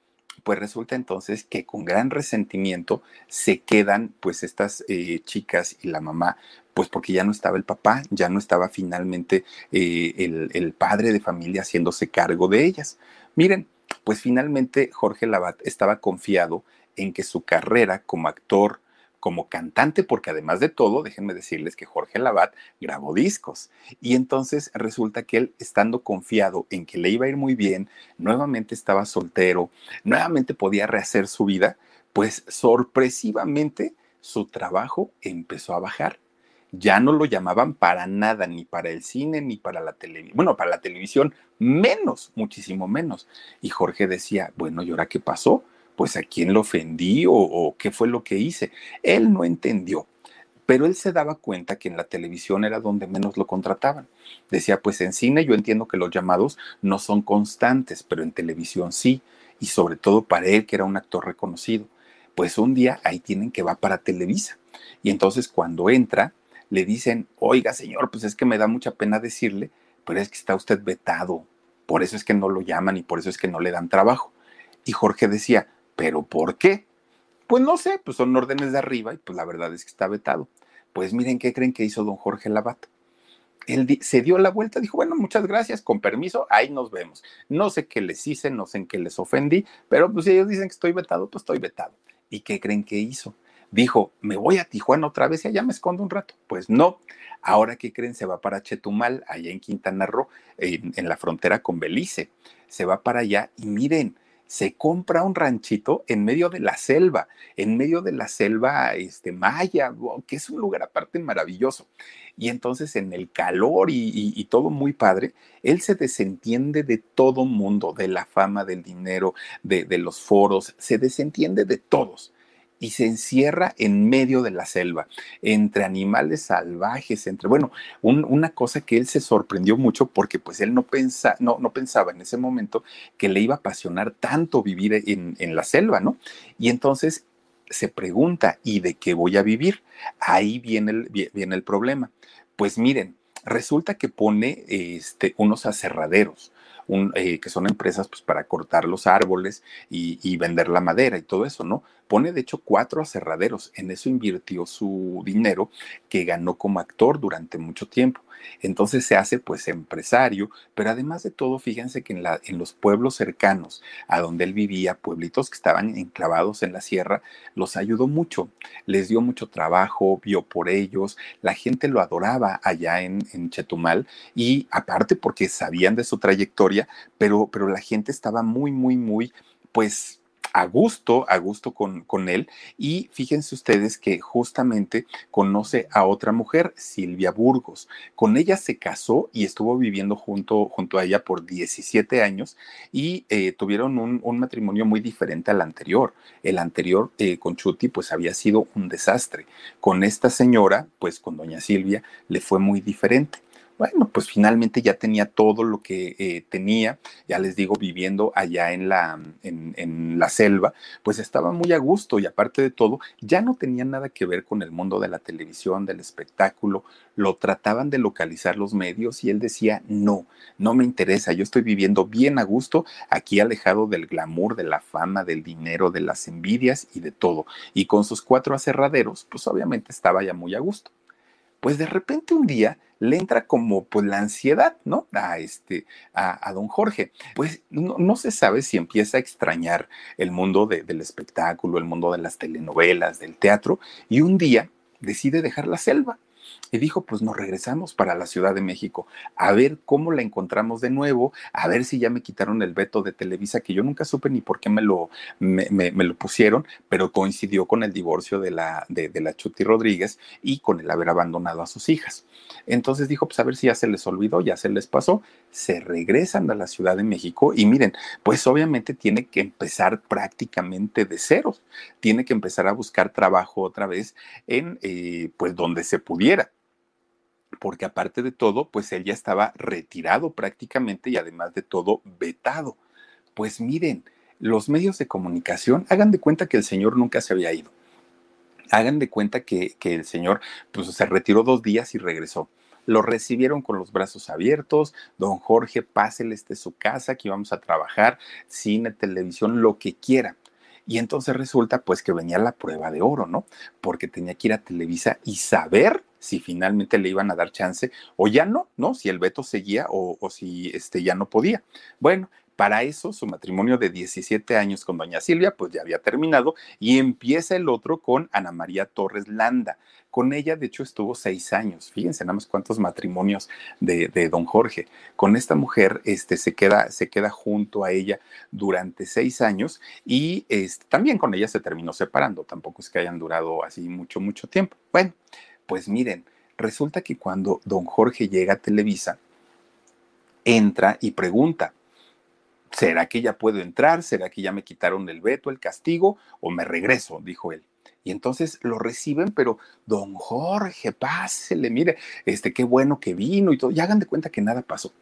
pues 0.48 0.60
resulta 0.60 0.96
entonces 0.96 1.44
que 1.44 1.66
con 1.66 1.84
gran 1.84 2.08
resentimiento 2.08 3.02
se 3.26 3.60
quedan 3.60 4.14
pues 4.18 4.42
estas 4.42 4.82
eh, 4.88 5.20
chicas 5.22 5.76
y 5.82 5.88
la 5.88 6.00
mamá, 6.00 6.38
pues 6.72 6.88
porque 6.88 7.12
ya 7.12 7.22
no 7.22 7.32
estaba 7.32 7.58
el 7.58 7.64
papá, 7.64 8.00
ya 8.08 8.30
no 8.30 8.38
estaba 8.38 8.70
finalmente 8.70 9.44
eh, 9.72 10.14
el, 10.16 10.50
el 10.54 10.72
padre 10.72 11.12
de 11.12 11.20
familia 11.20 11.60
haciéndose 11.60 12.08
cargo 12.08 12.48
de 12.48 12.64
ellas. 12.64 12.96
Miren, 13.34 13.66
pues 14.04 14.22
finalmente 14.22 14.88
Jorge 14.90 15.26
Labat 15.26 15.60
estaba 15.66 16.00
confiado 16.00 16.64
en 16.96 17.12
que 17.12 17.24
su 17.24 17.42
carrera 17.42 18.00
como 18.06 18.28
actor, 18.28 18.80
como 19.20 19.48
cantante, 19.48 20.04
porque 20.04 20.30
además 20.30 20.60
de 20.60 20.68
todo, 20.68 21.02
déjenme 21.02 21.34
decirles 21.34 21.76
que 21.76 21.86
Jorge 21.86 22.18
Labat 22.18 22.54
grabó 22.80 23.14
discos. 23.14 23.70
Y 24.00 24.14
entonces 24.14 24.70
resulta 24.74 25.24
que 25.24 25.36
él, 25.38 25.54
estando 25.58 26.02
confiado 26.02 26.66
en 26.70 26.86
que 26.86 26.98
le 26.98 27.10
iba 27.10 27.26
a 27.26 27.28
ir 27.28 27.36
muy 27.36 27.54
bien, 27.54 27.88
nuevamente 28.16 28.74
estaba 28.74 29.04
soltero, 29.06 29.70
nuevamente 30.04 30.54
podía 30.54 30.86
rehacer 30.86 31.26
su 31.26 31.44
vida, 31.44 31.76
pues 32.12 32.44
sorpresivamente 32.48 33.94
su 34.20 34.46
trabajo 34.46 35.10
empezó 35.20 35.74
a 35.74 35.80
bajar. 35.80 36.18
Ya 36.70 37.00
no 37.00 37.12
lo 37.12 37.24
llamaban 37.24 37.72
para 37.72 38.06
nada, 38.06 38.46
ni 38.46 38.64
para 38.64 38.90
el 38.90 39.02
cine, 39.02 39.40
ni 39.40 39.56
para 39.56 39.80
la 39.80 39.94
televisión. 39.94 40.36
Bueno, 40.36 40.56
para 40.56 40.70
la 40.70 40.80
televisión, 40.80 41.34
menos, 41.58 42.30
muchísimo 42.34 42.86
menos. 42.86 43.26
Y 43.62 43.70
Jorge 43.70 44.06
decía, 44.06 44.52
bueno, 44.56 44.82
¿y 44.82 44.90
ahora 44.90 45.06
qué 45.06 45.18
pasó? 45.18 45.64
Pues 45.98 46.16
a 46.16 46.22
quién 46.22 46.54
lo 46.54 46.60
ofendí 46.60 47.24
o, 47.28 47.74
qué 47.76 47.90
fue 47.90 48.06
lo 48.06 48.22
que 48.22 48.38
hice. 48.38 48.70
Él 49.02 49.32
no 49.32 49.42
entendió, 49.42 50.06
pero 50.64 50.86
él 50.86 50.94
se 50.94 51.10
daba 51.10 51.34
cuenta 51.34 51.76
que 51.76 51.88
en 51.88 51.96
la 51.96 52.04
televisión 52.04 52.64
era 52.64 52.78
donde 52.78 53.08
menos 53.08 53.36
lo 53.36 53.48
contrataban. 53.48 54.06
Decía, 54.48 54.80
pues 54.80 55.00
en 55.00 55.12
cine 55.12 55.44
yo 55.44 55.54
entiendo 55.54 55.88
que 55.88 55.96
los 55.96 56.10
llamados 56.10 56.56
no 56.82 57.00
son 57.00 57.20
constantes, 57.20 58.04
pero 58.04 58.22
en 58.22 58.30
televisión 58.30 58.92
sí, 58.92 59.22
y 59.58 59.66
sobre 59.66 59.96
todo 59.96 60.22
para 60.22 60.46
él 60.46 60.66
que 60.66 60.76
era 60.76 60.84
un 60.84 60.96
actor 60.96 61.26
reconocido. 61.26 61.88
Pues 62.36 62.58
un 62.58 62.74
día 62.74 63.00
ahí 63.02 63.18
tienen 63.18 63.50
que 63.50 63.64
va 63.64 63.74
para 63.74 63.98
Televisa. 63.98 64.56
Y 65.02 65.10
entonces 65.10 65.48
cuando 65.48 65.90
entra, 65.90 66.32
le 66.70 66.84
dicen, 66.84 67.26
oiga 67.40 67.72
señor, 67.72 68.12
pues 68.12 68.22
es 68.22 68.36
que 68.36 68.44
me 68.44 68.56
da 68.56 68.68
mucha 68.68 68.92
pena 68.92 69.18
decirle, 69.18 69.72
pero 70.04 70.20
es 70.20 70.28
que 70.28 70.38
está 70.38 70.54
usted 70.54 70.80
vetado, 70.80 71.44
por 71.86 72.04
eso 72.04 72.14
es 72.14 72.22
que 72.22 72.34
no 72.34 72.48
lo 72.48 72.60
llaman 72.60 72.98
y 72.98 73.02
por 73.02 73.18
eso 73.18 73.30
es 73.30 73.36
que 73.36 73.48
no 73.48 73.58
le 73.58 73.72
dan 73.72 73.88
trabajo. 73.88 74.32
Y 74.84 74.92
Jorge 74.92 75.26
decía, 75.26 75.66
¿Pero 75.98 76.22
por 76.22 76.58
qué? 76.58 76.86
Pues 77.48 77.60
no 77.60 77.76
sé, 77.76 78.00
pues 78.04 78.16
son 78.16 78.36
órdenes 78.36 78.70
de 78.70 78.78
arriba 78.78 79.12
y 79.14 79.16
pues 79.16 79.36
la 79.36 79.44
verdad 79.44 79.74
es 79.74 79.84
que 79.84 79.90
está 79.90 80.06
vetado. 80.06 80.46
Pues 80.92 81.12
miren 81.12 81.40
qué 81.40 81.52
creen 81.52 81.72
que 81.72 81.84
hizo 81.84 82.04
don 82.04 82.14
Jorge 82.14 82.48
Labat. 82.48 82.86
Él 83.66 83.98
se 84.00 84.22
dio 84.22 84.38
la 84.38 84.50
vuelta, 84.50 84.78
dijo, 84.78 84.96
bueno, 84.96 85.16
muchas 85.16 85.44
gracias, 85.48 85.82
con 85.82 86.00
permiso, 86.00 86.46
ahí 86.50 86.70
nos 86.70 86.92
vemos. 86.92 87.24
No 87.48 87.68
sé 87.68 87.86
qué 87.86 88.00
les 88.00 88.24
hice, 88.28 88.48
no 88.48 88.64
sé 88.66 88.78
en 88.78 88.86
qué 88.86 89.00
les 89.00 89.18
ofendí, 89.18 89.66
pero 89.88 90.10
pues 90.12 90.26
si 90.26 90.30
ellos 90.30 90.46
dicen 90.46 90.68
que 90.68 90.72
estoy 90.72 90.92
vetado, 90.92 91.28
pues 91.28 91.42
estoy 91.42 91.58
vetado. 91.58 91.94
¿Y 92.30 92.40
qué 92.40 92.60
creen 92.60 92.84
que 92.84 92.94
hizo? 92.94 93.34
Dijo, 93.72 94.12
me 94.20 94.36
voy 94.36 94.58
a 94.58 94.66
Tijuana 94.66 95.08
otra 95.08 95.26
vez 95.26 95.44
y 95.44 95.48
allá 95.48 95.64
me 95.64 95.72
escondo 95.72 96.04
un 96.04 96.10
rato. 96.10 96.34
Pues 96.46 96.70
no, 96.70 97.00
ahora 97.42 97.74
¿qué 97.74 97.92
creen? 97.92 98.14
Se 98.14 98.24
va 98.24 98.40
para 98.40 98.62
Chetumal, 98.62 99.24
allá 99.26 99.50
en 99.50 99.58
Quintana 99.58 100.06
Roo, 100.06 100.28
en, 100.58 100.92
en 100.94 101.08
la 101.08 101.16
frontera 101.16 101.60
con 101.60 101.80
Belice. 101.80 102.30
Se 102.68 102.84
va 102.84 103.02
para 103.02 103.20
allá 103.20 103.50
y 103.56 103.66
miren, 103.66 104.16
se 104.48 104.74
compra 104.74 105.22
un 105.22 105.34
ranchito 105.34 106.04
en 106.08 106.24
medio 106.24 106.48
de 106.48 106.58
la 106.58 106.76
selva, 106.76 107.28
en 107.56 107.76
medio 107.76 108.00
de 108.00 108.12
la 108.12 108.28
selva 108.28 108.94
este, 108.94 109.30
maya, 109.30 109.94
que 110.26 110.36
es 110.36 110.50
un 110.50 110.60
lugar 110.60 110.82
aparte 110.82 111.18
maravilloso. 111.18 111.86
Y 112.36 112.48
entonces 112.48 112.96
en 112.96 113.12
el 113.12 113.30
calor 113.30 113.90
y, 113.90 114.44
todo 114.50 114.70
muy 114.70 114.94
padre, 114.94 115.34
él 115.62 115.82
se 115.82 115.94
desentiende 115.94 116.82
de 116.82 116.98
todo 116.98 117.44
mundo, 117.44 117.92
de 117.92 118.08
la 118.08 118.24
fama, 118.24 118.64
del 118.64 118.82
dinero, 118.82 119.34
de, 119.62 119.84
de 119.84 119.98
los 119.98 120.20
foros, 120.20 120.74
se 120.78 120.98
desentiende 120.98 121.64
de 121.64 121.76
todos 121.78 122.32
y 122.80 122.90
se 122.90 123.06
encierra 123.06 123.74
en 123.78 124.08
medio 124.08 124.42
de 124.42 124.50
la 124.50 124.66
selva, 124.66 125.08
entre 125.42 125.84
animales 125.84 126.42
salvajes, 126.42 127.26
entre, 127.26 127.48
bueno, 127.48 127.72
una 128.02 128.50
cosa 128.50 128.80
que 128.80 128.96
él 128.96 129.06
se 129.06 129.20
sorprendió 129.20 129.76
mucho 129.76 130.06
porque 130.06 130.38
pues 130.38 130.60
él 130.60 130.74
no, 130.74 130.82
pensa, 130.82 131.36
no, 131.40 131.58
no 131.60 131.72
pensaba 131.72 132.12
en 132.12 132.20
ese 132.20 132.36
momento 132.36 132.84
que 133.16 133.28
le 133.28 133.40
iba 133.40 133.54
a 133.54 133.58
apasionar 133.58 134.12
tanto 134.12 134.62
vivir 134.62 134.94
en, 134.94 135.36
en 135.38 135.56
la 135.56 135.64
selva, 135.64 136.00
¿no? 136.00 136.16
Y 136.58 136.68
entonces 136.70 137.24
se 137.70 137.88
pregunta, 137.88 138.58
¿y 138.62 138.80
de 138.80 138.94
qué 138.94 139.14
voy 139.14 139.36
a 139.36 139.42
vivir? 139.42 139.82
Ahí 140.20 140.58
viene 140.58 140.92
el, 140.92 141.30
viene 141.32 141.54
el 141.54 141.62
problema. 141.62 142.10
Pues 142.56 142.78
miren, 142.78 143.16
resulta 143.44 143.94
que 143.94 144.08
pone 144.08 144.64
este, 144.68 145.34
unos 145.36 145.66
aserraderos, 145.66 146.52
eh, 147.14 147.38
que 147.40 147.50
son 147.50 147.68
empresas 147.68 148.08
pues, 148.08 148.22
para 148.22 148.44
cortar 148.44 148.86
los 148.86 149.06
árboles 149.06 149.62
y, 149.90 150.36
vender 150.38 150.68
la 150.68 150.80
madera 150.80 151.18
y 151.18 151.22
todo 151.22 151.44
eso, 151.44 151.64
¿no? 151.64 151.82
Pone 152.08 152.32
de 152.32 152.40
hecho 152.40 152.58
cuatro 152.58 153.02
aserraderos, 153.02 153.72
en 153.74 153.90
eso 153.90 154.08
invirtió 154.08 154.66
su 154.66 155.22
dinero 155.24 155.70
que 156.08 156.24
ganó 156.24 156.54
como 156.54 156.80
actor 156.80 157.20
durante 157.20 157.58
mucho 157.58 157.86
tiempo. 157.86 158.22
Entonces 158.60 159.04
se 159.06 159.16
hace 159.16 159.38
pues 159.38 159.68
empresario, 159.68 160.50
pero 160.74 160.90
además 160.90 161.22
de 161.22 161.30
todo, 161.30 161.58
fíjense 161.58 162.02
que 162.02 162.12
en, 162.12 162.22
la, 162.22 162.40
en 162.44 162.58
los 162.58 162.72
pueblos 162.72 163.16
cercanos 163.16 163.82
a 164.06 164.20
donde 164.20 164.44
él 164.44 164.52
vivía, 164.52 164.94
pueblitos 164.94 165.50
que 165.50 165.56
estaban 165.56 165.96
enclavados 165.96 166.62
en 166.62 166.72
la 166.72 166.80
sierra, 166.80 167.22
los 167.54 167.76
ayudó 167.76 168.06
mucho, 168.06 168.48
les 168.86 169.08
dio 169.08 169.20
mucho 169.20 169.48
trabajo, 169.48 170.20
vio 170.24 170.42
por 170.42 170.68
ellos, 170.68 171.16
la 171.42 171.54
gente 171.54 171.88
lo 171.88 172.00
adoraba 172.00 172.60
allá 172.62 173.02
en, 173.02 173.26
en 173.32 173.50
Chetumal 173.50 174.06
y 174.34 174.66
aparte 174.70 175.16
porque 175.16 175.48
sabían 175.48 175.96
de 175.96 176.04
su 176.04 176.18
trayectoria, 176.18 176.88
pero, 177.18 177.48
pero 177.52 177.68
la 177.68 177.80
gente 177.80 178.12
estaba 178.12 178.42
muy, 178.42 178.70
muy, 178.70 178.96
muy, 178.96 179.32
pues 179.72 180.17
a 180.58 180.66
gusto, 180.66 181.24
a 181.28 181.38
gusto 181.38 181.72
con, 181.72 182.02
con, 182.02 182.28
él. 182.28 182.48
Y 182.76 183.08
fíjense 183.12 183.54
ustedes 183.54 183.96
que 183.96 184.18
justamente 184.18 185.06
conoce 185.30 185.86
a 185.92 186.04
otra 186.04 186.32
mujer, 186.32 186.74
Silvia 186.76 187.30
Burgos. 187.30 187.88
Con 188.16 188.36
ella 188.36 188.56
se 188.56 188.76
casó 188.76 189.30
y 189.32 189.44
estuvo 189.44 189.78
viviendo 189.78 190.16
junto, 190.16 190.66
junto 190.66 190.98
a 190.98 191.04
ella 191.04 191.24
por 191.24 191.46
17 191.46 192.22
años 192.22 192.56
y 192.90 193.24
eh, 193.28 193.52
tuvieron 193.52 193.98
un, 193.98 194.38
matrimonio 194.38 194.84
muy 194.84 195.00
diferente 195.00 195.50
al 195.52 195.60
anterior. 195.60 196.12
El 196.42 196.58
anterior 196.58 197.10
eh, 197.18 197.38
con 197.38 197.54
Chuti 197.54 197.88
pues 197.88 198.12
había 198.12 198.34
sido 198.34 198.66
un 198.74 198.88
desastre. 198.88 199.46
Con 199.80 200.02
esta 200.02 200.28
señora, 200.28 200.88
pues 200.98 201.20
con 201.20 201.36
doña 201.36 201.60
Silvia, 201.60 202.02
le 202.28 202.40
fue 202.40 202.58
muy 202.58 202.80
diferente. 202.80 203.38
Bueno, 203.78 204.08
pues 204.12 204.28
finalmente 204.28 204.82
ya 204.82 204.94
tenía 204.94 205.26
todo 205.26 205.62
lo 205.62 205.82
que 205.82 206.16
eh, 206.18 206.44
tenía, 206.48 206.98
ya 207.28 207.38
les 207.38 207.54
digo, 207.54 207.76
viviendo 207.76 208.32
allá 208.34 208.72
en 208.72 208.88
la, 208.88 209.20
en, 209.44 209.72
en, 209.76 210.18
la 210.18 210.28
selva, 210.30 210.74
pues 211.04 211.20
estaba 211.20 211.52
muy 211.52 211.72
a 211.72 211.78
gusto 211.78 212.18
y 212.18 212.26
aparte 212.26 212.60
de 212.60 212.70
todo, 212.72 212.98
ya 213.20 213.40
no 213.40 213.54
tenía 213.54 213.84
nada 213.84 214.08
que 214.08 214.26
ver 214.26 214.44
con 214.44 214.62
el 214.62 214.72
mundo 214.72 214.98
de 214.98 215.06
la 215.06 215.20
televisión, 215.20 215.86
del 215.86 216.00
espectáculo, 216.00 216.82
lo 217.14 217.36
trataban 217.36 217.88
de 217.88 217.98
localizar 217.98 218.56
los 218.56 218.74
medios 218.74 219.22
y 219.22 219.30
él 219.30 219.38
decía, 219.38 219.82
no, 219.86 220.26
no 220.58 220.74
me 220.74 220.84
interesa, 220.84 221.32
yo 221.32 221.44
estoy 221.44 221.62
viviendo 221.62 222.04
bien 222.04 222.40
a 222.40 222.42
gusto, 222.42 222.84
aquí 223.10 223.38
alejado 223.38 223.86
del 223.86 224.08
glamour, 224.08 224.56
de 224.56 224.64
la 224.64 224.80
fama, 224.80 225.22
del 225.22 225.44
dinero, 225.44 225.92
de 225.92 226.00
las 226.00 226.26
envidias 226.26 226.88
y 226.94 227.00
de 227.00 227.12
todo. 227.12 227.46
Y 227.74 227.86
con 227.86 228.02
sus 228.02 228.22
cuatro 228.22 228.56
aserraderos, 228.56 229.24
pues 229.30 229.46
obviamente 229.46 229.92
estaba 229.92 230.24
ya 230.24 230.34
muy 230.34 230.56
a 230.56 230.58
gusto. 230.58 230.90
Pues 231.60 231.78
de 231.78 231.86
repente 231.86 232.34
un 232.34 232.46
día 232.46 232.78
le 233.00 233.16
entra 233.16 233.46
como 233.46 233.84
pues 233.84 234.06
la 234.06 234.18
ansiedad, 234.18 234.76
¿no? 234.84 235.06
A 235.12 235.38
este, 235.38 235.86
a, 236.12 236.52
don 236.52 236.68
Jorge. 236.68 237.12
Pues 237.34 237.62
no, 237.70 238.16
se 238.16 238.30
sabe 238.30 238.62
si 238.62 238.76
empieza 238.76 239.16
a 239.16 239.20
extrañar 239.20 239.88
el 240.16 240.30
mundo 240.30 240.66
de, 240.66 240.82
del 240.82 241.00
espectáculo, 241.00 241.78
el 241.78 241.84
mundo 241.84 242.12
de 242.12 242.18
las 242.18 242.38
telenovelas, 242.38 243.20
del 243.20 243.36
teatro, 243.36 243.78
y 244.08 244.20
un 244.20 244.38
día 244.38 244.70
decide 245.00 245.42
dejar 245.42 245.68
la 245.68 245.78
selva 245.78 246.18
y 246.70 246.78
dijo, 246.78 247.02
pues 247.02 247.22
nos 247.22 247.36
regresamos 247.36 247.94
para 247.94 248.14
la 248.14 248.26
Ciudad 248.26 248.54
de 248.54 248.60
México, 248.60 249.06
a 249.36 249.52
ver 249.52 249.78
cómo 249.84 250.12
la 250.12 250.22
encontramos 250.22 250.80
de 250.80 250.90
nuevo, 250.90 251.32
a 251.52 251.68
ver 251.68 251.84
si 251.84 251.98
ya 251.98 252.10
me 252.10 252.22
quitaron 252.22 252.62
el 252.62 252.74
veto 252.74 253.02
de 253.02 253.12
Televisa, 253.12 253.60
que 253.60 253.74
yo 253.74 253.82
nunca 253.82 254.04
supe 254.04 254.30
ni 254.30 254.40
por 254.40 254.60
qué 254.60 254.68
me 254.68 254.82
lo, 254.82 255.10
me, 255.38 255.90
lo 255.90 256.14
pusieron, 256.14 256.66
pero 256.88 257.12
coincidió 257.12 257.66
con 257.66 257.82
el 257.82 257.92
divorcio 257.92 258.40
de 258.40 258.50
la, 258.50 258.86
de, 258.88 259.08
de 259.08 259.20
la 259.20 259.34
Chuti 259.34 259.64
Rodríguez 259.64 260.18
y 260.42 260.58
con 260.60 260.80
el 260.80 260.90
haber 260.90 261.08
abandonado 261.08 261.62
a 261.62 261.66
sus 261.66 261.88
hijas. 261.88 262.24
Entonces 262.66 263.08
dijo, 263.08 263.26
pues 263.26 263.38
a 263.38 263.44
ver 263.44 263.56
si 263.56 263.66
ya 263.66 263.74
se 263.74 263.86
les 263.86 264.06
olvidó, 264.06 264.40
ya 264.40 264.56
se 264.56 264.68
les 264.68 264.86
pasó, 264.86 265.22
se 265.50 265.80
regresan 265.80 266.50
a 266.50 266.54
la 266.54 266.66
Ciudad 266.66 266.96
de 266.96 267.04
México 267.04 267.52
y 267.54 267.66
miren, 267.66 267.92
pues 268.22 268.46
obviamente 268.46 268.94
tiene 268.94 269.26
que 269.26 269.40
empezar 269.40 270.02
prácticamente 270.02 271.04
de 271.04 271.18
ceros, 271.18 271.62
tiene 272.00 272.24
que 272.24 272.34
empezar 272.34 272.68
a 272.68 272.72
buscar 272.72 273.12
trabajo 273.12 273.62
otra 273.62 273.86
vez 273.86 274.14
en, 274.46 274.78
eh, 274.82 275.30
pues 275.36 275.54
donde 275.54 275.84
se 275.84 275.98
pudiera 275.98 276.52
porque 277.58 277.84
aparte 277.84 278.22
de 278.22 278.32
todo, 278.32 278.68
pues 278.68 278.92
él 278.92 279.04
ya 279.04 279.12
estaba 279.12 279.52
retirado 279.56 280.32
prácticamente 280.32 281.10
y 281.10 281.16
además 281.16 281.54
de 281.54 281.62
todo 281.62 282.02
vetado. 282.18 282.76
Pues 283.34 283.60
miren, 283.60 284.04
los 284.38 284.68
medios 284.68 284.98
de 284.98 285.06
comunicación, 285.06 285.86
hagan 285.88 286.10
de 286.10 286.20
cuenta 286.20 286.46
que 286.46 286.56
el 286.56 286.64
señor 286.64 286.96
nunca 286.96 287.20
se 287.20 287.32
había 287.32 287.52
ido. 287.52 287.70
Hagan 288.70 288.98
de 288.98 289.08
cuenta 289.08 289.40
que, 289.40 289.74
que 289.78 289.94
el 289.94 290.04
señor 290.04 290.40
pues, 290.72 290.88
se 290.88 291.06
retiró 291.06 291.42
dos 291.42 291.62
días 291.62 291.94
y 291.94 291.98
regresó. 291.98 292.48
Lo 292.88 293.02
recibieron 293.02 293.60
con 293.60 293.78
los 293.78 293.92
brazos 293.92 294.30
abiertos. 294.30 294.94
Don 295.18 295.38
Jorge, 295.38 295.82
pásele 295.82 296.34
este 296.34 296.56
su 296.56 296.74
casa, 296.74 297.12
aquí 297.12 297.28
vamos 297.28 297.52
a 297.52 297.60
trabajar, 297.60 298.18
cine, 298.46 298.92
televisión, 298.92 299.60
lo 299.60 299.78
que 299.78 299.94
quiera. 299.94 300.36
Y 300.86 300.96
entonces 300.96 301.36
resulta 301.36 301.82
pues 301.82 302.02
que 302.02 302.14
venía 302.14 302.38
la 302.38 302.52
prueba 302.52 302.90
de 302.90 303.02
oro, 303.02 303.26
¿no? 303.26 303.44
Porque 303.82 304.08
tenía 304.08 304.34
que 304.34 304.48
ir 304.48 304.54
a 304.54 304.64
Televisa 304.64 305.18
y 305.22 305.36
saber 305.36 306.02
si 306.18 306.40
finalmente 306.40 306.96
le 306.96 307.10
iban 307.10 307.30
a 307.30 307.34
dar 307.34 307.52
chance 307.52 307.92
o 308.16 308.26
ya 308.26 308.46
no, 308.46 308.70
¿no? 308.78 308.94
Si 308.94 309.10
el 309.10 309.18
veto 309.18 309.42
seguía 309.42 309.84
o, 309.90 310.16
o 310.18 310.30
si 310.30 310.70
este, 310.70 311.02
ya 311.02 311.14
no 311.14 311.28
podía. 311.28 311.62
Bueno, 312.00 312.30
para 312.58 312.82
eso, 312.82 313.12
su 313.12 313.24
matrimonio 313.24 313.78
de 313.78 313.88
17 313.88 314.56
años 314.56 314.84
con 314.84 314.98
doña 314.98 315.20
Silvia, 315.20 315.54
pues 315.54 315.70
ya 315.70 315.80
había 315.80 316.00
terminado 316.00 316.56
y 316.80 316.98
empieza 316.98 317.54
el 317.54 317.68
otro 317.68 317.98
con 317.98 318.28
Ana 318.32 318.50
María 318.50 318.86
Torres 318.86 319.28
Landa. 319.28 319.78
Con 320.10 320.32
ella, 320.32 320.56
de 320.56 320.66
hecho, 320.66 320.82
estuvo 320.82 321.14
seis 321.14 321.52
años. 321.52 321.92
Fíjense 321.92 322.24
nada 322.24 322.32
más 322.32 322.46
cuántos 322.46 322.80
matrimonios 322.80 323.48
de, 323.78 324.28
don 324.28 324.44
Jorge. 324.44 324.88
Con 325.14 325.36
esta 325.36 325.54
mujer 325.54 326.00
este, 326.04 326.36
se, 326.36 326.56
queda, 326.56 326.90
se 326.90 327.08
queda 327.08 327.30
junto 327.30 327.84
a 327.84 327.92
ella 327.92 328.18
durante 328.50 329.06
seis 329.06 329.40
años 329.40 329.80
y 330.04 330.44
este, 330.48 330.84
también 330.88 331.16
con 331.16 331.32
ella 331.34 331.46
se 331.46 331.60
terminó 331.60 331.92
separando. 331.92 332.42
Tampoco 332.42 332.82
es 332.82 332.90
que 332.90 332.98
hayan 332.98 333.20
durado 333.20 333.64
así 333.64 333.88
mucho, 333.88 334.18
mucho 334.18 334.48
tiempo. 334.48 334.76
Bueno, 334.90 335.12
pues 335.64 335.88
miren, 335.88 336.24
resulta 336.56 337.02
que 337.02 337.16
cuando 337.16 337.60
don 337.64 337.84
Jorge 337.84 338.28
llega 338.28 338.54
a 338.54 338.56
Televisa, 338.56 339.16
entra 340.44 340.98
y 341.00 341.12
pregunta, 341.12 341.72
¿será 342.72 343.06
que 343.06 343.20
ya 343.22 343.38
puedo 343.38 343.60
entrar? 343.60 344.02
¿Será 344.02 344.30
que 344.30 344.42
ya 344.42 344.52
me 344.52 344.64
quitaron 344.64 345.08
el 345.08 345.20
veto, 345.20 345.50
el 345.50 345.60
castigo? 345.60 346.18
¿O 346.40 346.50
me 346.50 346.64
regreso? 346.64 347.20
dijo 347.22 347.52
él. 347.52 347.62
Y 348.04 348.10
entonces 348.10 348.58
lo 348.62 348.78
reciben, 348.78 349.32
pero 349.32 349.58
don 349.84 350.14
Jorge, 350.14 350.92
pásele, 350.92 351.68
mire, 351.68 351.98
este, 352.24 352.52
qué 352.52 352.64
bueno 352.64 353.00
que 353.00 353.14
vino 353.14 353.52
y 353.52 353.58
todo. 353.58 353.70
Y 353.70 353.80
hagan 353.80 353.98
de 353.98 354.06
cuenta 354.06 354.30
que 354.30 354.40
nada 354.40 354.62
pasó. 354.62 354.92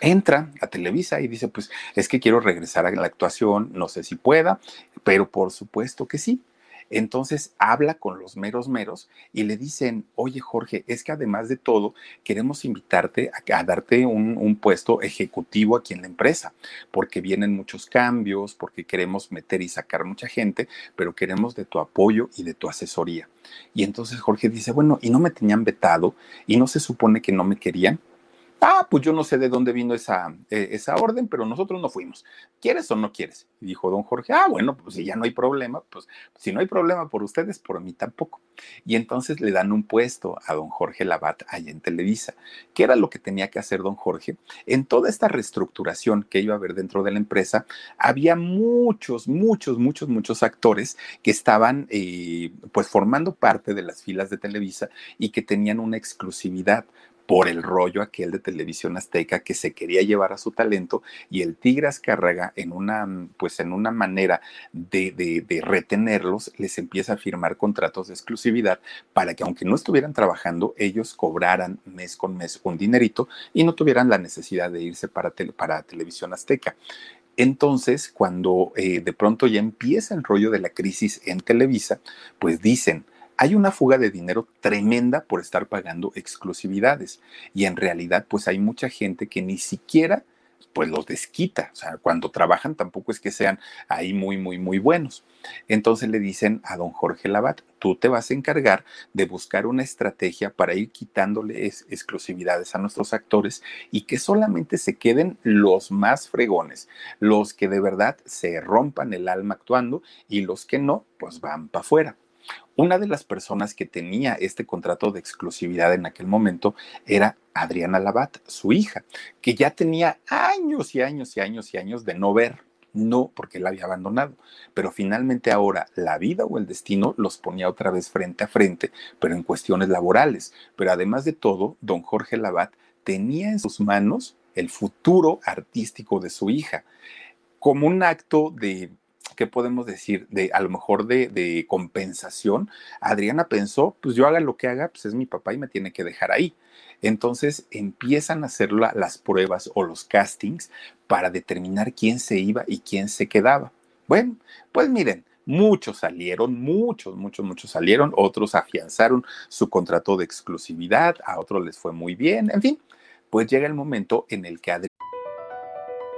Entra 0.00 0.50
a 0.60 0.66
Televisa 0.66 1.20
y 1.20 1.28
dice, 1.28 1.48
pues 1.48 1.70
es 1.94 2.08
que 2.08 2.18
quiero 2.18 2.40
regresar 2.40 2.86
a 2.86 2.90
la 2.90 3.06
actuación, 3.06 3.70
no 3.72 3.88
sé 3.88 4.02
si 4.02 4.16
pueda, 4.16 4.58
pero 5.04 5.30
por 5.30 5.52
supuesto 5.52 6.06
que 6.06 6.18
sí. 6.18 6.42
Entonces 6.90 7.54
habla 7.58 7.94
con 7.94 8.18
los 8.18 8.36
meros 8.36 8.68
meros 8.68 9.08
y 9.32 9.44
le 9.44 9.56
dicen, 9.56 10.04
oye 10.14 10.40
Jorge, 10.40 10.84
es 10.86 11.04
que 11.04 11.12
además 11.12 11.48
de 11.48 11.56
todo, 11.56 11.94
queremos 12.22 12.64
invitarte 12.64 13.30
a, 13.52 13.64
darte 13.64 14.06
un, 14.06 14.36
un, 14.36 14.56
puesto 14.56 15.02
ejecutivo 15.02 15.76
aquí 15.76 15.94
en 15.94 16.02
la 16.02 16.06
empresa, 16.06 16.52
porque 16.90 17.20
vienen 17.20 17.54
muchos 17.54 17.86
cambios, 17.86 18.54
porque 18.54 18.84
queremos 18.84 19.32
meter 19.32 19.62
y 19.62 19.68
sacar 19.68 20.04
mucha 20.04 20.28
gente, 20.28 20.68
pero 20.96 21.14
queremos 21.14 21.54
de 21.54 21.64
tu 21.64 21.78
apoyo 21.78 22.30
y 22.36 22.42
de 22.42 22.54
tu 22.54 22.68
asesoría. 22.68 23.28
Y 23.74 23.82
entonces 23.82 24.20
Jorge 24.20 24.48
dice, 24.48 24.72
bueno, 24.72 24.98
y 25.02 25.10
no 25.10 25.18
me 25.18 25.30
tenían 25.30 25.64
vetado 25.64 26.14
y 26.46 26.56
no 26.56 26.66
se 26.66 26.80
supone 26.80 27.20
que 27.20 27.32
no 27.32 27.44
me 27.44 27.56
querían. 27.56 27.98
Ah, 28.66 28.88
pues 28.90 29.04
yo 29.04 29.12
no 29.12 29.24
sé 29.24 29.36
de 29.36 29.50
dónde 29.50 29.74
vino 29.74 29.92
esa, 29.92 30.34
eh, 30.48 30.68
esa 30.70 30.94
orden, 30.96 31.28
pero 31.28 31.44
nosotros 31.44 31.82
no 31.82 31.90
fuimos. 31.90 32.24
¿Quieres 32.62 32.90
o 32.90 32.96
no 32.96 33.12
quieres? 33.12 33.46
Y 33.60 33.66
dijo 33.66 33.90
don 33.90 34.04
Jorge, 34.04 34.32
ah, 34.32 34.46
bueno, 34.48 34.74
pues 34.74 34.94
si 34.94 35.04
ya 35.04 35.16
no 35.16 35.24
hay 35.24 35.32
problema, 35.32 35.82
pues 35.90 36.08
si 36.38 36.50
no 36.50 36.60
hay 36.60 36.66
problema 36.66 37.10
por 37.10 37.22
ustedes, 37.22 37.58
por 37.58 37.78
mí 37.82 37.92
tampoco. 37.92 38.40
Y 38.86 38.96
entonces 38.96 39.38
le 39.42 39.50
dan 39.50 39.70
un 39.70 39.82
puesto 39.82 40.38
a 40.46 40.54
don 40.54 40.70
Jorge 40.70 41.04
Labat 41.04 41.42
allá 41.46 41.70
en 41.70 41.80
Televisa. 41.80 42.32
¿Qué 42.72 42.84
era 42.84 42.96
lo 42.96 43.10
que 43.10 43.18
tenía 43.18 43.50
que 43.50 43.58
hacer 43.58 43.82
don 43.82 43.96
Jorge? 43.96 44.38
En 44.64 44.86
toda 44.86 45.10
esta 45.10 45.28
reestructuración 45.28 46.22
que 46.22 46.40
iba 46.40 46.54
a 46.54 46.56
haber 46.56 46.72
dentro 46.72 47.02
de 47.02 47.10
la 47.10 47.18
empresa, 47.18 47.66
había 47.98 48.34
muchos, 48.34 49.28
muchos, 49.28 49.78
muchos, 49.78 50.08
muchos 50.08 50.42
actores 50.42 50.96
que 51.22 51.30
estaban 51.30 51.86
eh, 51.90 52.50
pues 52.72 52.88
formando 52.88 53.34
parte 53.34 53.74
de 53.74 53.82
las 53.82 54.02
filas 54.02 54.30
de 54.30 54.38
Televisa 54.38 54.88
y 55.18 55.28
que 55.28 55.42
tenían 55.42 55.80
una 55.80 55.98
exclusividad 55.98 56.86
por 57.26 57.48
el 57.48 57.62
rollo 57.62 58.02
aquel 58.02 58.30
de 58.30 58.38
televisión 58.38 58.96
azteca 58.96 59.40
que 59.40 59.54
se 59.54 59.72
quería 59.72 60.02
llevar 60.02 60.32
a 60.32 60.38
su 60.38 60.50
talento 60.50 61.02
y 61.30 61.42
el 61.42 61.56
Tigre 61.56 61.88
Azcárraga 61.88 62.52
en 62.56 62.72
una, 62.72 63.06
pues 63.38 63.60
en 63.60 63.72
una 63.72 63.90
manera 63.90 64.40
de, 64.72 65.12
de, 65.12 65.40
de, 65.40 65.60
retenerlos 65.60 66.52
les 66.58 66.76
empieza 66.78 67.14
a 67.14 67.16
firmar 67.16 67.56
contratos 67.56 68.08
de 68.08 68.14
exclusividad 68.14 68.80
para 69.12 69.34
que 69.34 69.44
aunque 69.44 69.64
no 69.64 69.74
estuvieran 69.74 70.12
trabajando 70.12 70.74
ellos 70.76 71.14
cobraran 71.14 71.78
mes 71.84 72.16
con 72.16 72.36
mes 72.36 72.60
un 72.62 72.76
dinerito 72.76 73.28
y 73.52 73.64
no 73.64 73.74
tuvieran 73.74 74.08
la 74.08 74.18
necesidad 74.18 74.70
de 74.70 74.82
irse 74.82 75.08
para, 75.08 75.30
tele, 75.30 75.52
para 75.52 75.82
televisión 75.82 76.32
azteca. 76.32 76.76
Entonces, 77.36 78.10
cuando 78.10 78.72
eh, 78.76 79.00
de 79.00 79.12
pronto 79.12 79.46
ya 79.46 79.58
empieza 79.58 80.14
el 80.14 80.22
rollo 80.22 80.50
de 80.50 80.60
la 80.60 80.68
crisis 80.68 81.20
en 81.24 81.40
Televisa, 81.40 82.00
pues 82.38 82.60
dicen, 82.60 83.04
hay 83.36 83.54
una 83.54 83.70
fuga 83.70 83.98
de 83.98 84.10
dinero 84.10 84.48
tremenda 84.60 85.24
por 85.24 85.40
estar 85.40 85.66
pagando 85.66 86.12
exclusividades 86.14 87.20
y 87.54 87.64
en 87.64 87.76
realidad 87.76 88.26
pues 88.28 88.48
hay 88.48 88.58
mucha 88.58 88.88
gente 88.88 89.26
que 89.26 89.42
ni 89.42 89.58
siquiera 89.58 90.24
pues 90.74 90.90
los 90.90 91.06
desquita, 91.06 91.70
o 91.72 91.76
sea, 91.76 91.96
cuando 91.98 92.30
trabajan 92.30 92.74
tampoco 92.74 93.12
es 93.12 93.20
que 93.20 93.30
sean 93.30 93.60
ahí 93.88 94.12
muy, 94.12 94.36
muy, 94.36 94.58
muy 94.58 94.78
buenos. 94.78 95.24
Entonces 95.68 96.08
le 96.10 96.18
dicen 96.18 96.60
a 96.64 96.76
don 96.76 96.90
Jorge 96.90 97.28
Labat, 97.28 97.60
tú 97.78 97.96
te 97.96 98.08
vas 98.08 98.30
a 98.30 98.34
encargar 98.34 98.84
de 99.12 99.24
buscar 99.24 99.66
una 99.66 99.84
estrategia 99.84 100.50
para 100.50 100.74
ir 100.74 100.90
quitándole 100.90 101.66
exclusividades 101.66 102.74
a 102.74 102.78
nuestros 102.78 103.14
actores 103.14 103.62
y 103.90 104.02
que 104.02 104.18
solamente 104.18 104.76
se 104.76 104.96
queden 104.96 105.38
los 105.44 105.92
más 105.92 106.28
fregones, 106.28 106.88
los 107.20 107.54
que 107.54 107.68
de 107.68 107.80
verdad 107.80 108.16
se 108.24 108.60
rompan 108.60 109.14
el 109.14 109.28
alma 109.28 109.54
actuando 109.54 110.02
y 110.28 110.40
los 110.40 110.66
que 110.66 110.80
no, 110.80 111.04
pues 111.18 111.40
van 111.40 111.68
para 111.68 111.82
afuera. 111.82 112.16
Una 112.76 112.98
de 112.98 113.06
las 113.06 113.24
personas 113.24 113.74
que 113.74 113.86
tenía 113.86 114.34
este 114.34 114.66
contrato 114.66 115.10
de 115.10 115.20
exclusividad 115.20 115.94
en 115.94 116.06
aquel 116.06 116.26
momento 116.26 116.74
era 117.06 117.36
Adriana 117.54 118.00
Labat, 118.00 118.38
su 118.46 118.72
hija, 118.72 119.04
que 119.40 119.54
ya 119.54 119.70
tenía 119.70 120.18
años 120.28 120.94
y 120.94 121.02
años 121.02 121.36
y 121.36 121.40
años 121.40 121.72
y 121.72 121.78
años 121.78 122.04
de 122.04 122.14
no 122.14 122.34
ver. 122.34 122.62
No, 122.92 123.32
porque 123.34 123.58
la 123.58 123.70
había 123.70 123.86
abandonado. 123.86 124.34
Pero 124.72 124.92
finalmente 124.92 125.50
ahora 125.50 125.88
la 125.96 126.16
vida 126.16 126.44
o 126.44 126.58
el 126.58 126.66
destino 126.66 127.14
los 127.16 127.38
ponía 127.38 127.68
otra 127.68 127.90
vez 127.90 128.08
frente 128.08 128.44
a 128.44 128.48
frente, 128.48 128.92
pero 129.18 129.34
en 129.34 129.42
cuestiones 129.42 129.88
laborales. 129.88 130.52
Pero 130.76 130.92
además 130.92 131.24
de 131.24 131.32
todo, 131.32 131.76
don 131.80 132.02
Jorge 132.02 132.36
Labat 132.36 132.72
tenía 133.02 133.50
en 133.50 133.58
sus 133.58 133.80
manos 133.80 134.36
el 134.54 134.70
futuro 134.70 135.40
artístico 135.44 136.20
de 136.20 136.30
su 136.30 136.50
hija, 136.50 136.84
como 137.58 137.88
un 137.88 138.02
acto 138.04 138.52
de 138.54 138.90
¿qué 139.34 139.46
podemos 139.46 139.86
decir? 139.86 140.26
De 140.30 140.50
a 140.52 140.60
lo 140.60 140.68
mejor 140.70 141.06
de, 141.06 141.28
de, 141.28 141.66
compensación. 141.68 142.70
Adriana 143.00 143.48
pensó, 143.48 143.96
pues 144.00 144.14
yo 144.16 144.26
haga 144.26 144.40
lo 144.40 144.56
que 144.56 144.68
haga, 144.68 144.88
pues 144.88 145.06
es 145.06 145.14
mi 145.14 145.26
papá 145.26 145.52
y 145.52 145.58
me 145.58 145.68
tiene 145.68 145.92
que 145.92 146.04
dejar 146.04 146.32
ahí. 146.32 146.54
Entonces 147.02 147.66
empiezan 147.70 148.42
a 148.42 148.46
hacer 148.46 148.72
la, 148.72 148.92
las 148.94 149.18
pruebas 149.18 149.70
o 149.74 149.84
los 149.84 150.04
castings 150.04 150.70
para 151.06 151.30
determinar 151.30 151.92
quién 151.92 152.18
se 152.18 152.38
iba 152.38 152.64
y 152.66 152.80
quién 152.80 153.08
se 153.08 153.28
quedaba. 153.28 153.72
Bueno, 154.06 154.36
pues 154.72 154.88
miren, 154.88 155.24
muchos 155.46 155.98
salieron, 155.98 156.60
muchos, 156.60 157.16
muchos, 157.16 157.44
muchos 157.44 157.70
salieron, 157.70 158.12
otros 158.16 158.54
afianzaron 158.54 159.24
su 159.48 159.68
contrato 159.68 160.16
de 160.16 160.24
exclusividad, 160.24 161.16
a 161.26 161.38
otros 161.38 161.64
les 161.64 161.78
fue 161.78 161.92
muy 161.92 162.14
bien, 162.14 162.50
en 162.52 162.62
fin, 162.62 162.78
pues 163.30 163.46
llega 163.48 163.66
el 163.66 163.74
momento 163.74 164.26
en 164.28 164.44
el 164.44 164.60
que 164.60 164.72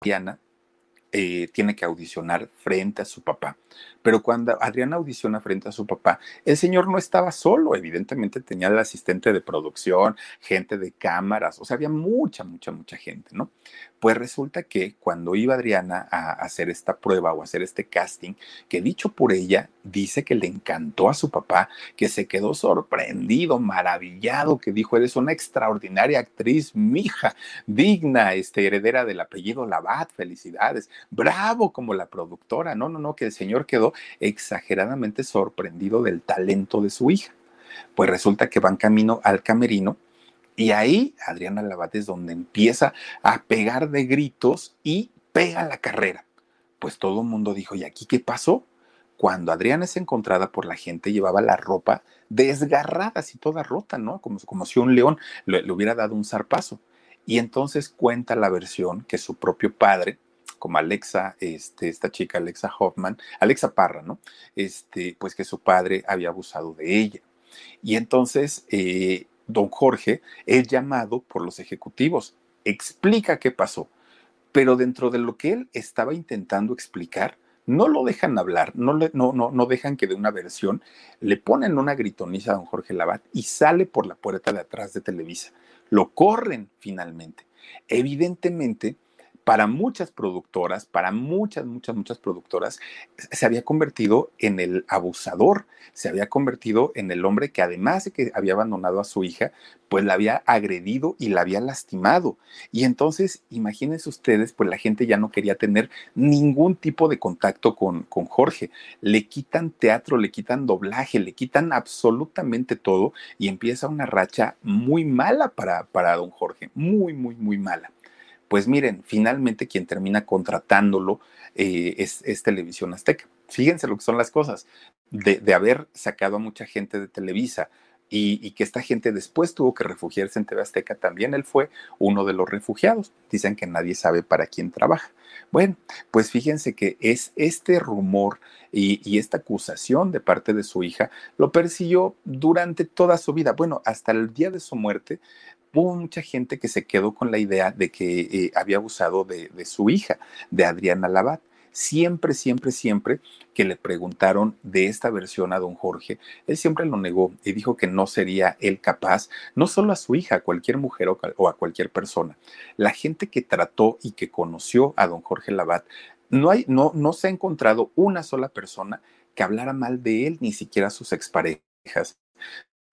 Diana 0.00 0.38
eh, 1.10 1.48
tiene 1.52 1.74
que 1.74 1.84
audicionar 1.84 2.50
frente 2.58 3.02
a 3.02 3.04
su 3.04 3.22
papá. 3.22 3.56
Pero 4.08 4.22
cuando 4.22 4.56
Adriana 4.62 4.96
audiciona 4.96 5.38
frente 5.38 5.68
a 5.68 5.72
su 5.72 5.86
papá, 5.86 6.18
el 6.46 6.56
señor 6.56 6.88
no 6.88 6.96
estaba 6.96 7.30
solo, 7.30 7.76
evidentemente 7.76 8.40
tenía 8.40 8.68
el 8.68 8.78
asistente 8.78 9.34
de 9.34 9.42
producción, 9.42 10.16
gente 10.40 10.78
de 10.78 10.92
cámaras, 10.92 11.58
o 11.60 11.66
sea, 11.66 11.74
había 11.74 11.90
mucha, 11.90 12.42
mucha, 12.42 12.72
mucha 12.72 12.96
gente, 12.96 13.28
¿no? 13.32 13.50
Pues 14.00 14.16
resulta 14.16 14.62
que 14.62 14.94
cuando 14.94 15.34
iba 15.34 15.54
Adriana 15.54 16.08
a 16.10 16.32
hacer 16.32 16.70
esta 16.70 16.96
prueba 16.96 17.34
o 17.34 17.42
hacer 17.42 17.60
este 17.60 17.84
casting, 17.84 18.32
que 18.68 18.80
dicho 18.80 19.10
por 19.10 19.32
ella, 19.32 19.68
dice 19.82 20.24
que 20.24 20.34
le 20.34 20.46
encantó 20.46 21.08
a 21.08 21.14
su 21.14 21.30
papá, 21.30 21.68
que 21.96 22.08
se 22.08 22.26
quedó 22.26 22.54
sorprendido, 22.54 23.58
maravillado, 23.58 24.58
que 24.58 24.72
dijo, 24.72 24.96
eres 24.96 25.16
una 25.16 25.32
extraordinaria 25.32 26.20
actriz, 26.20 26.74
mija, 26.74 27.34
digna, 27.66 28.34
este, 28.34 28.66
heredera 28.66 29.04
del 29.04 29.20
apellido 29.20 29.66
Labat, 29.66 30.12
felicidades, 30.12 30.90
bravo 31.10 31.72
como 31.72 31.94
la 31.94 32.06
productora, 32.06 32.74
no, 32.74 32.88
no, 32.88 32.98
no, 32.98 33.16
que 33.16 33.26
el 33.26 33.32
señor 33.32 33.66
quedó 33.66 33.92
exageradamente 34.20 35.24
sorprendido 35.24 36.02
del 36.02 36.22
talento 36.22 36.80
de 36.80 36.90
su 36.90 37.10
hija. 37.10 37.32
Pues 37.94 38.08
resulta 38.10 38.48
que 38.50 38.60
van 38.60 38.76
camino 38.76 39.20
al 39.24 39.42
camerino 39.42 39.96
y 40.58 40.72
ahí 40.72 41.14
Adriana 41.24 41.62
Labat 41.62 41.94
es 41.94 42.06
donde 42.06 42.32
empieza 42.32 42.92
a 43.22 43.44
pegar 43.44 43.90
de 43.90 44.06
gritos 44.06 44.74
y 44.82 45.12
pega 45.32 45.62
la 45.62 45.76
carrera. 45.76 46.24
Pues 46.80 46.98
todo 46.98 47.20
el 47.20 47.28
mundo 47.28 47.54
dijo, 47.54 47.76
¿y 47.76 47.84
aquí 47.84 48.06
qué 48.06 48.18
pasó? 48.18 48.64
Cuando 49.16 49.52
Adriana 49.52 49.84
es 49.84 49.96
encontrada 49.96 50.50
por 50.50 50.64
la 50.64 50.74
gente, 50.74 51.12
llevaba 51.12 51.40
la 51.42 51.56
ropa 51.56 52.02
desgarrada, 52.28 53.12
así 53.14 53.38
toda 53.38 53.62
rota, 53.62 53.98
¿no? 53.98 54.20
Como, 54.20 54.40
como 54.40 54.66
si 54.66 54.80
un 54.80 54.96
león 54.96 55.18
le, 55.46 55.62
le 55.62 55.70
hubiera 55.70 55.94
dado 55.94 56.16
un 56.16 56.24
zarpazo. 56.24 56.80
Y 57.24 57.38
entonces 57.38 57.88
cuenta 57.88 58.34
la 58.34 58.48
versión 58.48 59.04
que 59.04 59.18
su 59.18 59.36
propio 59.36 59.72
padre, 59.72 60.18
como 60.58 60.78
Alexa, 60.78 61.36
este, 61.40 61.88
esta 61.88 62.10
chica 62.10 62.38
Alexa 62.38 62.70
Hoffman, 62.78 63.18
Alexa 63.40 63.74
Parra, 63.74 64.02
¿no? 64.02 64.18
Este, 64.56 65.16
pues 65.18 65.34
que 65.34 65.44
su 65.44 65.60
padre 65.60 66.04
había 66.06 66.28
abusado 66.28 66.74
de 66.74 66.98
ella. 66.98 67.20
Y 67.82 67.96
entonces 67.96 68.66
eh, 68.70 69.26
don 69.46 69.68
Jorge 69.68 70.22
es 70.46 70.68
llamado 70.68 71.20
por 71.20 71.44
los 71.44 71.58
ejecutivos, 71.58 72.34
explica 72.64 73.38
qué 73.38 73.50
pasó, 73.50 73.88
pero 74.52 74.76
dentro 74.76 75.10
de 75.10 75.18
lo 75.18 75.36
que 75.36 75.52
él 75.52 75.68
estaba 75.72 76.14
intentando 76.14 76.74
explicar, 76.74 77.38
no 77.66 77.86
lo 77.86 78.02
dejan 78.02 78.38
hablar, 78.38 78.72
no, 78.76 78.94
le, 78.94 79.10
no, 79.12 79.32
no, 79.32 79.50
no 79.50 79.66
dejan 79.66 79.98
que 79.98 80.06
de 80.06 80.14
una 80.14 80.30
versión, 80.30 80.82
le 81.20 81.36
ponen 81.36 81.76
una 81.76 81.94
gritoniza 81.94 82.52
a 82.52 82.54
don 82.54 82.64
Jorge 82.64 82.94
Labat 82.94 83.22
y 83.34 83.42
sale 83.42 83.84
por 83.84 84.06
la 84.06 84.14
puerta 84.14 84.52
de 84.52 84.60
atrás 84.60 84.94
de 84.94 85.02
Televisa. 85.02 85.52
Lo 85.90 86.10
corren 86.14 86.70
finalmente. 86.78 87.46
Evidentemente, 87.86 88.96
para 89.48 89.66
muchas 89.66 90.10
productoras, 90.10 90.84
para 90.84 91.10
muchas, 91.10 91.64
muchas, 91.64 91.96
muchas 91.96 92.18
productoras, 92.18 92.80
se 93.16 93.46
había 93.46 93.62
convertido 93.62 94.30
en 94.38 94.60
el 94.60 94.84
abusador, 94.88 95.64
se 95.94 96.10
había 96.10 96.28
convertido 96.28 96.92
en 96.94 97.10
el 97.10 97.24
hombre 97.24 97.50
que 97.50 97.62
además 97.62 98.04
de 98.04 98.10
que 98.10 98.30
había 98.34 98.52
abandonado 98.52 99.00
a 99.00 99.04
su 99.04 99.24
hija, 99.24 99.52
pues 99.88 100.04
la 100.04 100.12
había 100.12 100.42
agredido 100.44 101.16
y 101.18 101.30
la 101.30 101.40
había 101.40 101.62
lastimado. 101.62 102.36
Y 102.72 102.84
entonces, 102.84 103.42
imagínense 103.48 104.10
ustedes, 104.10 104.52
pues 104.52 104.68
la 104.68 104.76
gente 104.76 105.06
ya 105.06 105.16
no 105.16 105.30
quería 105.30 105.54
tener 105.54 105.88
ningún 106.14 106.76
tipo 106.76 107.08
de 107.08 107.18
contacto 107.18 107.74
con, 107.74 108.02
con 108.02 108.26
Jorge. 108.26 108.70
Le 109.00 109.28
quitan 109.28 109.70
teatro, 109.70 110.18
le 110.18 110.30
quitan 110.30 110.66
doblaje, 110.66 111.20
le 111.20 111.32
quitan 111.32 111.72
absolutamente 111.72 112.76
todo 112.76 113.14
y 113.38 113.48
empieza 113.48 113.88
una 113.88 114.04
racha 114.04 114.56
muy 114.62 115.06
mala 115.06 115.48
para, 115.48 115.84
para 115.84 116.16
don 116.16 116.28
Jorge, 116.28 116.70
muy, 116.74 117.14
muy, 117.14 117.34
muy 117.34 117.56
mala. 117.56 117.90
Pues 118.48 118.66
miren, 118.66 119.02
finalmente 119.04 119.68
quien 119.68 119.86
termina 119.86 120.24
contratándolo 120.24 121.20
eh, 121.54 121.94
es, 121.98 122.42
Televisión 122.42 122.94
Azteca. 122.94 123.26
Fíjense 123.48 123.86
lo 123.86 123.96
que 123.96 124.04
son 124.04 124.16
las 124.16 124.30
cosas. 124.30 124.66
De, 125.10 125.54
haber 125.54 125.88
sacado 125.94 126.36
a 126.36 126.38
mucha 126.38 126.66
gente 126.66 127.00
de 127.00 127.08
Televisa 127.08 127.70
y, 128.10 128.50
que 128.52 128.64
esta 128.64 128.80
gente 128.80 129.12
después 129.12 129.54
tuvo 129.54 129.74
que 129.74 129.84
refugiarse 129.84 130.38
en 130.38 130.44
TV 130.46 130.62
Azteca, 130.62 130.94
también 130.94 131.34
él 131.34 131.44
fue 131.44 131.70
uno 131.98 132.24
de 132.24 132.32
los 132.32 132.48
refugiados. 132.48 133.12
Dicen 133.30 133.56
que 133.56 133.66
nadie 133.66 133.94
sabe 133.94 134.22
para 134.22 134.46
quién 134.46 134.70
trabaja. 134.70 135.10
Bueno, 135.50 135.76
pues 136.10 136.30
fíjense 136.30 136.74
que 136.74 136.96
es 137.00 137.32
este 137.36 137.78
rumor 137.78 138.40
y, 138.70 139.18
esta 139.18 139.38
acusación 139.38 140.10
de 140.12 140.20
parte 140.20 140.52
de 140.52 140.62
su 140.62 140.82
hija 140.82 141.10
lo 141.36 141.52
persiguió 141.52 142.14
durante 142.24 142.84
toda 142.84 143.18
su 143.18 143.32
vida. 143.32 143.52
Bueno, 143.52 143.82
hasta 143.84 144.12
el 144.12 144.32
día 144.32 144.50
de 144.50 144.60
su 144.60 144.76
muerte 144.76 145.20
mucha 145.72 146.22
gente 146.22 146.58
que 146.58 146.68
se 146.68 146.84
quedó 146.84 147.14
con 147.14 147.30
la 147.30 147.38
idea 147.38 147.70
de 147.70 147.90
que 147.90 148.20
eh, 148.20 148.52
había 148.54 148.76
abusado 148.76 149.24
de, 149.24 149.64
su 149.64 149.90
hija, 149.90 150.18
de 150.50 150.64
Adriana 150.64 151.08
Labat. 151.08 151.40
Siempre, 151.70 152.34
siempre, 152.34 152.72
siempre 152.72 153.20
que 153.54 153.64
le 153.64 153.76
preguntaron 153.76 154.56
de 154.62 154.86
esta 154.86 155.10
versión 155.10 155.52
a 155.52 155.60
don 155.60 155.74
Jorge, 155.74 156.18
él 156.46 156.56
siempre 156.56 156.86
lo 156.86 156.96
negó 156.96 157.32
y 157.44 157.52
dijo 157.52 157.76
que 157.76 157.86
no 157.86 158.06
sería 158.06 158.56
él 158.60 158.80
capaz, 158.80 159.28
no 159.54 159.66
solo 159.68 159.92
a 159.92 159.96
su 159.96 160.16
hija, 160.16 160.36
a 160.36 160.40
cualquier 160.40 160.78
mujer 160.78 161.08
o, 161.08 161.48
a 161.48 161.56
cualquier 161.56 161.90
persona. 161.90 162.36
La 162.76 162.90
gente 162.90 163.28
que 163.28 163.42
trató 163.42 163.98
y 164.02 164.12
que 164.12 164.30
conoció 164.30 164.92
a 164.96 165.06
don 165.06 165.20
Jorge 165.20 165.52
Labat, 165.52 165.84
no, 166.30 166.50
hay, 166.50 166.64
no, 166.66 166.90
no 166.94 167.12
se 167.12 167.28
ha 167.28 167.30
encontrado 167.30 167.92
una 167.94 168.22
sola 168.22 168.48
persona 168.48 169.00
que 169.34 169.44
hablara 169.44 169.72
mal 169.72 170.02
de 170.02 170.26
él, 170.26 170.38
ni 170.40 170.52
siquiera 170.52 170.90
sus 170.90 171.12
exparejas. 171.12 172.18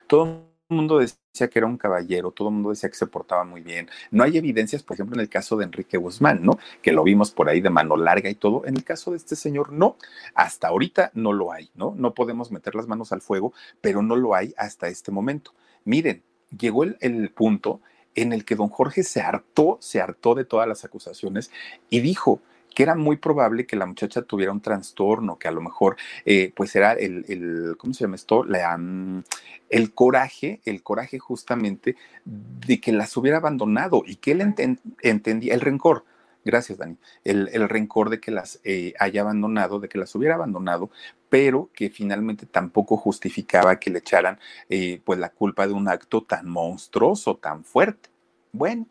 Todo 0.07 0.54
mundo 0.69 0.99
decía 0.99 1.49
que 1.49 1.59
era 1.59 1.67
un 1.67 1.77
caballero, 1.77 2.31
todo 2.31 2.49
el 2.49 2.55
mundo 2.55 2.69
decía 2.69 2.89
que 2.89 2.95
se 2.95 3.07
portaba 3.07 3.43
muy 3.43 3.61
bien. 3.61 3.89
No 4.11 4.23
hay 4.23 4.37
evidencias, 4.37 4.83
por 4.83 4.95
ejemplo, 4.95 5.15
en 5.15 5.21
el 5.21 5.29
caso 5.29 5.57
de 5.57 5.65
Enrique 5.65 5.97
Guzmán, 5.97 6.43
¿no? 6.43 6.57
Que 6.81 6.91
lo 6.91 7.03
vimos 7.03 7.31
por 7.31 7.49
ahí 7.49 7.61
de 7.61 7.69
mano 7.69 7.97
larga 7.97 8.29
y 8.29 8.35
todo. 8.35 8.65
En 8.65 8.75
el 8.75 8.83
caso 8.83 9.11
de 9.11 9.17
este 9.17 9.35
señor, 9.35 9.71
no. 9.71 9.97
Hasta 10.33 10.67
ahorita 10.69 11.11
no 11.13 11.33
lo 11.33 11.51
hay, 11.51 11.69
¿no? 11.75 11.93
No 11.97 12.13
podemos 12.13 12.51
meter 12.51 12.75
las 12.75 12.87
manos 12.87 13.11
al 13.11 13.21
fuego, 13.21 13.53
pero 13.81 14.01
no 14.01 14.15
lo 14.15 14.35
hay 14.35 14.53
hasta 14.57 14.87
este 14.87 15.11
momento. 15.11 15.51
Miren, 15.83 16.23
llegó 16.57 16.83
el, 16.83 16.97
el 16.99 17.29
punto 17.31 17.81
en 18.15 18.33
el 18.33 18.45
que 18.45 18.55
don 18.55 18.69
Jorge 18.69 19.03
se 19.03 19.21
hartó, 19.21 19.77
se 19.81 20.01
hartó 20.01 20.35
de 20.35 20.45
todas 20.45 20.67
las 20.67 20.85
acusaciones 20.85 21.51
y 21.89 21.99
dijo, 21.99 22.41
que 22.75 22.83
era 22.83 22.93
muy 22.93 23.17
probable 23.17 23.65
que 23.65 23.75
la 23.75 23.87
muchacha 23.87 24.21
tuviera 24.21 24.51
un 24.51 24.61
trastorno, 24.61 25.39
que 25.39 25.47
a 25.47 25.51
lo 25.51 25.61
mejor 25.61 25.95
eh, 26.25 26.51
pues 26.55 26.75
era 26.75 26.93
el, 26.93 27.25
el, 27.27 27.75
¿cómo 27.77 27.93
se 27.93 28.03
llama 28.03 28.15
esto? 28.17 28.43
La, 28.43 28.75
um, 28.75 29.23
el 29.69 29.93
coraje, 29.93 30.61
el 30.65 30.83
coraje 30.83 31.17
justamente 31.17 31.95
de 32.25 32.79
que 32.79 32.91
las 32.91 33.15
hubiera 33.17 33.37
abandonado 33.37 34.03
y 34.05 34.17
que 34.17 34.33
él 34.33 34.41
ent 34.41 34.79
entendía, 35.01 35.53
el 35.55 35.61
rencor, 35.61 36.05
gracias 36.43 36.77
Dani, 36.77 36.97
el, 37.23 37.49
el 37.53 37.67
rencor 37.67 38.09
de 38.09 38.19
que 38.19 38.31
las 38.31 38.59
eh, 38.63 38.93
haya 38.99 39.21
abandonado, 39.21 39.79
de 39.79 39.89
que 39.89 39.97
las 39.97 40.13
hubiera 40.13 40.35
abandonado, 40.35 40.91
pero 41.29 41.69
que 41.73 41.89
finalmente 41.89 42.45
tampoco 42.45 42.97
justificaba 42.97 43.79
que 43.79 43.89
le 43.89 43.99
echaran 43.99 44.39
eh, 44.69 45.01
pues 45.03 45.17
la 45.17 45.29
culpa 45.29 45.65
de 45.65 45.73
un 45.73 45.87
acto 45.87 46.23
tan 46.23 46.47
monstruoso, 46.47 47.37
tan 47.37 47.63
fuerte. 47.63 48.09
Bueno, 48.51 48.85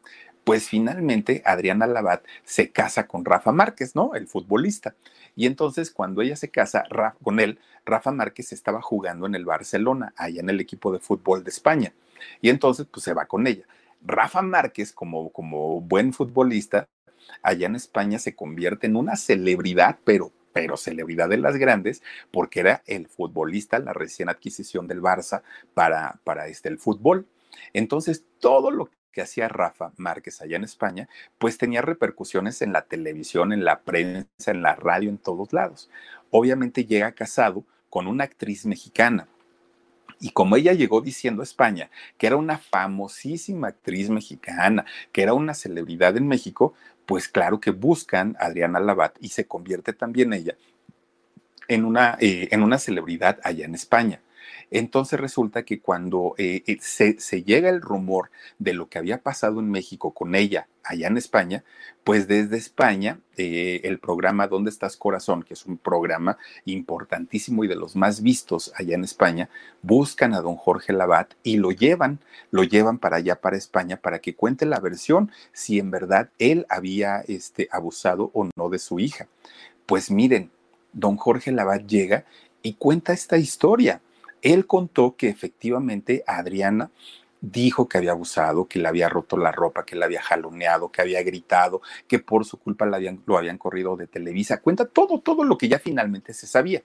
pues 0.44 0.68
finalmente 0.68 1.42
Adriana 1.44 1.86
Labat 1.86 2.24
se 2.44 2.70
casa 2.70 3.06
con 3.06 3.24
Rafa 3.24 3.52
Márquez, 3.52 3.94
¿no? 3.94 4.14
El 4.14 4.28
futbolista. 4.28 4.94
Y 5.34 5.46
entonces 5.46 5.90
cuando 5.90 6.22
ella 6.22 6.36
se 6.36 6.50
casa 6.50 6.84
con 7.22 7.40
él, 7.40 7.58
Rafa 7.84 8.12
Márquez 8.12 8.52
estaba 8.52 8.80
jugando 8.80 9.26
en 9.26 9.34
el 9.34 9.44
Barcelona, 9.44 10.12
allá 10.16 10.40
en 10.40 10.50
el 10.50 10.60
equipo 10.60 10.92
de 10.92 11.00
fútbol 11.00 11.42
de 11.44 11.50
España. 11.50 11.92
Y 12.40 12.50
entonces 12.50 12.86
pues 12.90 13.04
se 13.04 13.14
va 13.14 13.26
con 13.26 13.46
ella. 13.46 13.64
Rafa 14.02 14.42
Márquez, 14.42 14.92
como, 14.92 15.30
como 15.30 15.80
buen 15.80 16.12
futbolista, 16.12 16.88
allá 17.42 17.66
en 17.66 17.76
España 17.76 18.18
se 18.18 18.36
convierte 18.36 18.86
en 18.86 18.96
una 18.96 19.16
celebridad, 19.16 19.98
pero 20.04 20.32
pero 20.52 20.76
celebridad 20.76 21.28
de 21.28 21.36
las 21.36 21.56
grandes, 21.56 22.00
porque 22.30 22.60
era 22.60 22.82
el 22.86 23.08
futbolista, 23.08 23.80
la 23.80 23.92
recién 23.92 24.28
adquisición 24.28 24.86
del 24.86 25.02
Barça 25.02 25.42
para, 25.74 26.20
para 26.22 26.46
este, 26.46 26.68
el 26.68 26.78
fútbol. 26.78 27.26
Entonces, 27.72 28.24
todo 28.38 28.70
lo 28.70 28.88
que 29.14 29.22
hacía 29.22 29.48
Rafa 29.48 29.92
Márquez 29.96 30.42
allá 30.42 30.56
en 30.56 30.64
España, 30.64 31.08
pues 31.38 31.56
tenía 31.56 31.80
repercusiones 31.80 32.60
en 32.60 32.72
la 32.72 32.82
televisión, 32.82 33.52
en 33.52 33.64
la 33.64 33.80
prensa, 33.80 34.50
en 34.50 34.60
la 34.60 34.74
radio, 34.74 35.08
en 35.08 35.18
todos 35.18 35.52
lados. 35.52 35.88
Obviamente 36.30 36.84
llega 36.84 37.12
casado 37.12 37.64
con 37.88 38.08
una 38.08 38.24
actriz 38.24 38.66
mexicana. 38.66 39.28
Y 40.20 40.30
como 40.30 40.56
ella 40.56 40.72
llegó 40.72 41.00
diciendo 41.00 41.42
a 41.42 41.44
España 41.44 41.90
que 42.18 42.26
era 42.26 42.36
una 42.36 42.58
famosísima 42.58 43.68
actriz 43.68 44.10
mexicana, 44.10 44.84
que 45.12 45.22
era 45.22 45.34
una 45.34 45.54
celebridad 45.54 46.16
en 46.16 46.26
México, 46.26 46.74
pues 47.06 47.28
claro 47.28 47.60
que 47.60 47.70
buscan 47.70 48.36
a 48.40 48.46
Adriana 48.46 48.80
Labat 48.80 49.16
y 49.20 49.28
se 49.28 49.46
convierte 49.46 49.92
también 49.92 50.32
ella 50.32 50.56
en 51.68 51.84
una, 51.84 52.16
eh, 52.20 52.48
en 52.50 52.62
una 52.62 52.78
celebridad 52.78 53.38
allá 53.44 53.64
en 53.64 53.74
España. 53.74 54.20
Entonces 54.70 55.20
resulta 55.20 55.64
que 55.64 55.80
cuando 55.80 56.34
eh, 56.38 56.62
eh, 56.66 56.78
se, 56.80 57.42
llega 57.42 57.68
el 57.68 57.80
rumor 57.80 58.30
de 58.58 58.74
lo 58.74 58.88
que 58.88 58.98
había 58.98 59.18
pasado 59.22 59.60
en 59.60 59.70
México 59.70 60.12
con 60.12 60.34
ella 60.34 60.68
allá 60.82 61.06
en 61.06 61.16
España, 61.16 61.64
pues 62.02 62.28
desde 62.28 62.56
España 62.56 63.18
eh, 63.36 63.80
el 63.84 63.98
programa 63.98 64.48
¿Dónde 64.48 64.70
estás 64.70 64.96
corazón? 64.96 65.42
que 65.42 65.54
es 65.54 65.64
un 65.64 65.78
programa 65.78 66.36
importantísimo 66.64 67.64
y 67.64 67.68
de 67.68 67.76
los 67.76 67.96
más 67.96 68.22
vistos 68.22 68.72
allá 68.76 68.94
en 68.94 69.04
España, 69.04 69.48
buscan 69.82 70.34
a 70.34 70.40
don 70.40 70.56
Jorge 70.56 70.92
Labat 70.92 71.32
y 71.42 71.56
lo 71.56 71.70
llevan, 71.70 72.18
lo 72.50 72.64
llevan 72.64 72.98
para 72.98 73.16
allá, 73.16 73.40
para 73.40 73.56
España, 73.56 73.96
para 73.96 74.18
que 74.18 74.34
cuente 74.34 74.66
la 74.66 74.80
versión 74.80 75.30
si 75.52 75.78
en 75.78 75.90
verdad 75.90 76.30
él 76.38 76.66
había 76.68 77.20
este, 77.20 77.68
abusado 77.70 78.30
o 78.34 78.48
no 78.56 78.68
de 78.68 78.78
su 78.78 78.98
hija. 78.98 79.28
Pues 79.86 80.10
miren, 80.10 80.50
don 80.92 81.16
Jorge 81.16 81.52
Labat 81.52 81.86
llega 81.86 82.24
y 82.62 82.74
cuenta 82.74 83.12
esta 83.12 83.36
historia 83.36 84.00
él 84.44 84.66
contó 84.66 85.16
que 85.16 85.28
efectivamente 85.28 86.22
Adriana 86.26 86.90
dijo 87.40 87.88
que 87.88 87.98
había 87.98 88.12
abusado, 88.12 88.66
que 88.66 88.78
le 88.78 88.88
había 88.88 89.08
roto 89.08 89.36
la 89.36 89.52
ropa, 89.52 89.84
que 89.84 89.96
le 89.96 90.04
había 90.04 90.22
jaloneado, 90.22 90.90
que 90.92 91.02
había 91.02 91.22
gritado, 91.22 91.82
que 92.06 92.18
por 92.18 92.44
su 92.44 92.58
culpa 92.58 92.86
lo 92.86 92.96
habían 92.96 93.58
corrido 93.58 93.96
de 93.96 94.06
Televisa. 94.06 94.60
Cuenta 94.60 94.86
todo, 94.86 95.20
todo 95.20 95.44
lo 95.44 95.58
que 95.58 95.68
ya 95.68 95.78
finalmente 95.78 96.32
se 96.32 96.46
sabía, 96.46 96.82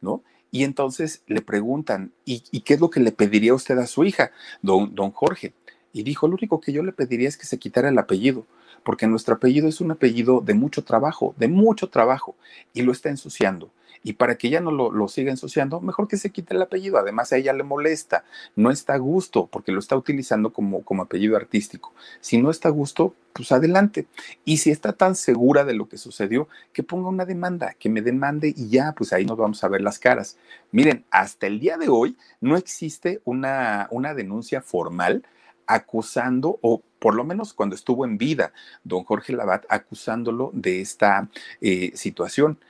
¿no? 0.00 0.22
Y 0.50 0.64
entonces 0.64 1.22
le 1.26 1.42
preguntan, 1.42 2.12
¿y, 2.24 2.60
qué 2.60 2.74
es 2.74 2.80
lo 2.80 2.90
que 2.90 3.00
le 3.00 3.12
pediría 3.12 3.54
usted 3.54 3.78
a 3.78 3.86
su 3.86 4.04
hija, 4.04 4.32
don, 4.62 4.94
don 4.94 5.10
Jorge? 5.10 5.54
Y 5.92 6.02
dijo, 6.02 6.28
lo 6.28 6.34
único 6.34 6.60
que 6.60 6.72
yo 6.72 6.82
le 6.82 6.92
pediría 6.92 7.28
es 7.28 7.36
que 7.36 7.46
se 7.46 7.58
quitara 7.58 7.88
el 7.88 7.98
apellido, 7.98 8.46
porque 8.82 9.06
nuestro 9.06 9.34
apellido 9.34 9.68
es 9.68 9.80
un 9.80 9.90
apellido 9.90 10.40
de 10.40 10.54
mucho 10.54 10.84
trabajo, 10.84 11.34
de 11.38 11.48
mucho 11.48 11.88
trabajo, 11.88 12.36
y 12.72 12.82
lo 12.82 12.92
está 12.92 13.08
ensuciando. 13.08 13.70
Y 14.02 14.14
para 14.14 14.36
que 14.36 14.48
ella 14.48 14.60
no 14.60 14.70
lo, 14.70 15.08
siga 15.08 15.30
ensuciando, 15.30 15.80
mejor 15.80 16.08
que 16.08 16.16
se 16.16 16.30
quite 16.30 16.54
el 16.54 16.62
apellido. 16.62 16.96
Además, 16.96 17.32
a 17.32 17.36
ella 17.36 17.52
le 17.52 17.64
molesta, 17.64 18.24
no 18.56 18.70
está 18.70 18.94
a 18.94 18.98
gusto, 18.98 19.46
porque 19.46 19.72
lo 19.72 19.78
está 19.78 19.94
utilizando 19.94 20.52
como, 20.54 20.82
como 20.82 21.02
apellido 21.02 21.36
artístico. 21.36 21.92
Si 22.20 22.38
no 22.38 22.50
está 22.50 22.68
a 22.68 22.72
gusto, 22.72 23.14
pues 23.34 23.52
adelante. 23.52 24.06
Y 24.44 24.56
si 24.56 24.70
está 24.70 24.94
tan 24.94 25.14
segura 25.16 25.64
de 25.64 25.74
lo 25.74 25.86
que 25.86 25.98
sucedió, 25.98 26.48
que 26.72 26.82
ponga 26.82 27.10
una 27.10 27.26
demanda, 27.26 27.74
que 27.78 27.90
me 27.90 28.00
demande 28.00 28.54
y 28.56 28.70
ya, 28.70 28.92
pues 28.92 29.12
ahí 29.12 29.26
nos 29.26 29.36
vamos 29.36 29.62
a 29.64 29.68
ver 29.68 29.82
las 29.82 29.98
caras. 29.98 30.38
Miren, 30.72 31.04
hasta 31.10 31.46
el 31.46 31.60
día 31.60 31.76
de 31.76 31.90
hoy 31.90 32.16
no 32.40 32.56
existe 32.56 33.20
una, 33.24 33.86
una 33.90 34.14
denuncia 34.14 34.62
formal 34.62 35.24
acusando, 35.66 36.58
o 36.62 36.82
por 37.00 37.16
lo 37.16 37.24
menos 37.24 37.52
cuando 37.52 37.74
estuvo 37.74 38.04
en 38.04 38.18
vida, 38.18 38.52
don 38.84 39.02
Jorge 39.02 39.32
Labat, 39.32 39.64
acusándolo 39.68 40.50
de 40.54 40.80
esta 40.80 41.28
eh, 41.60 41.90
situación. 41.96 42.60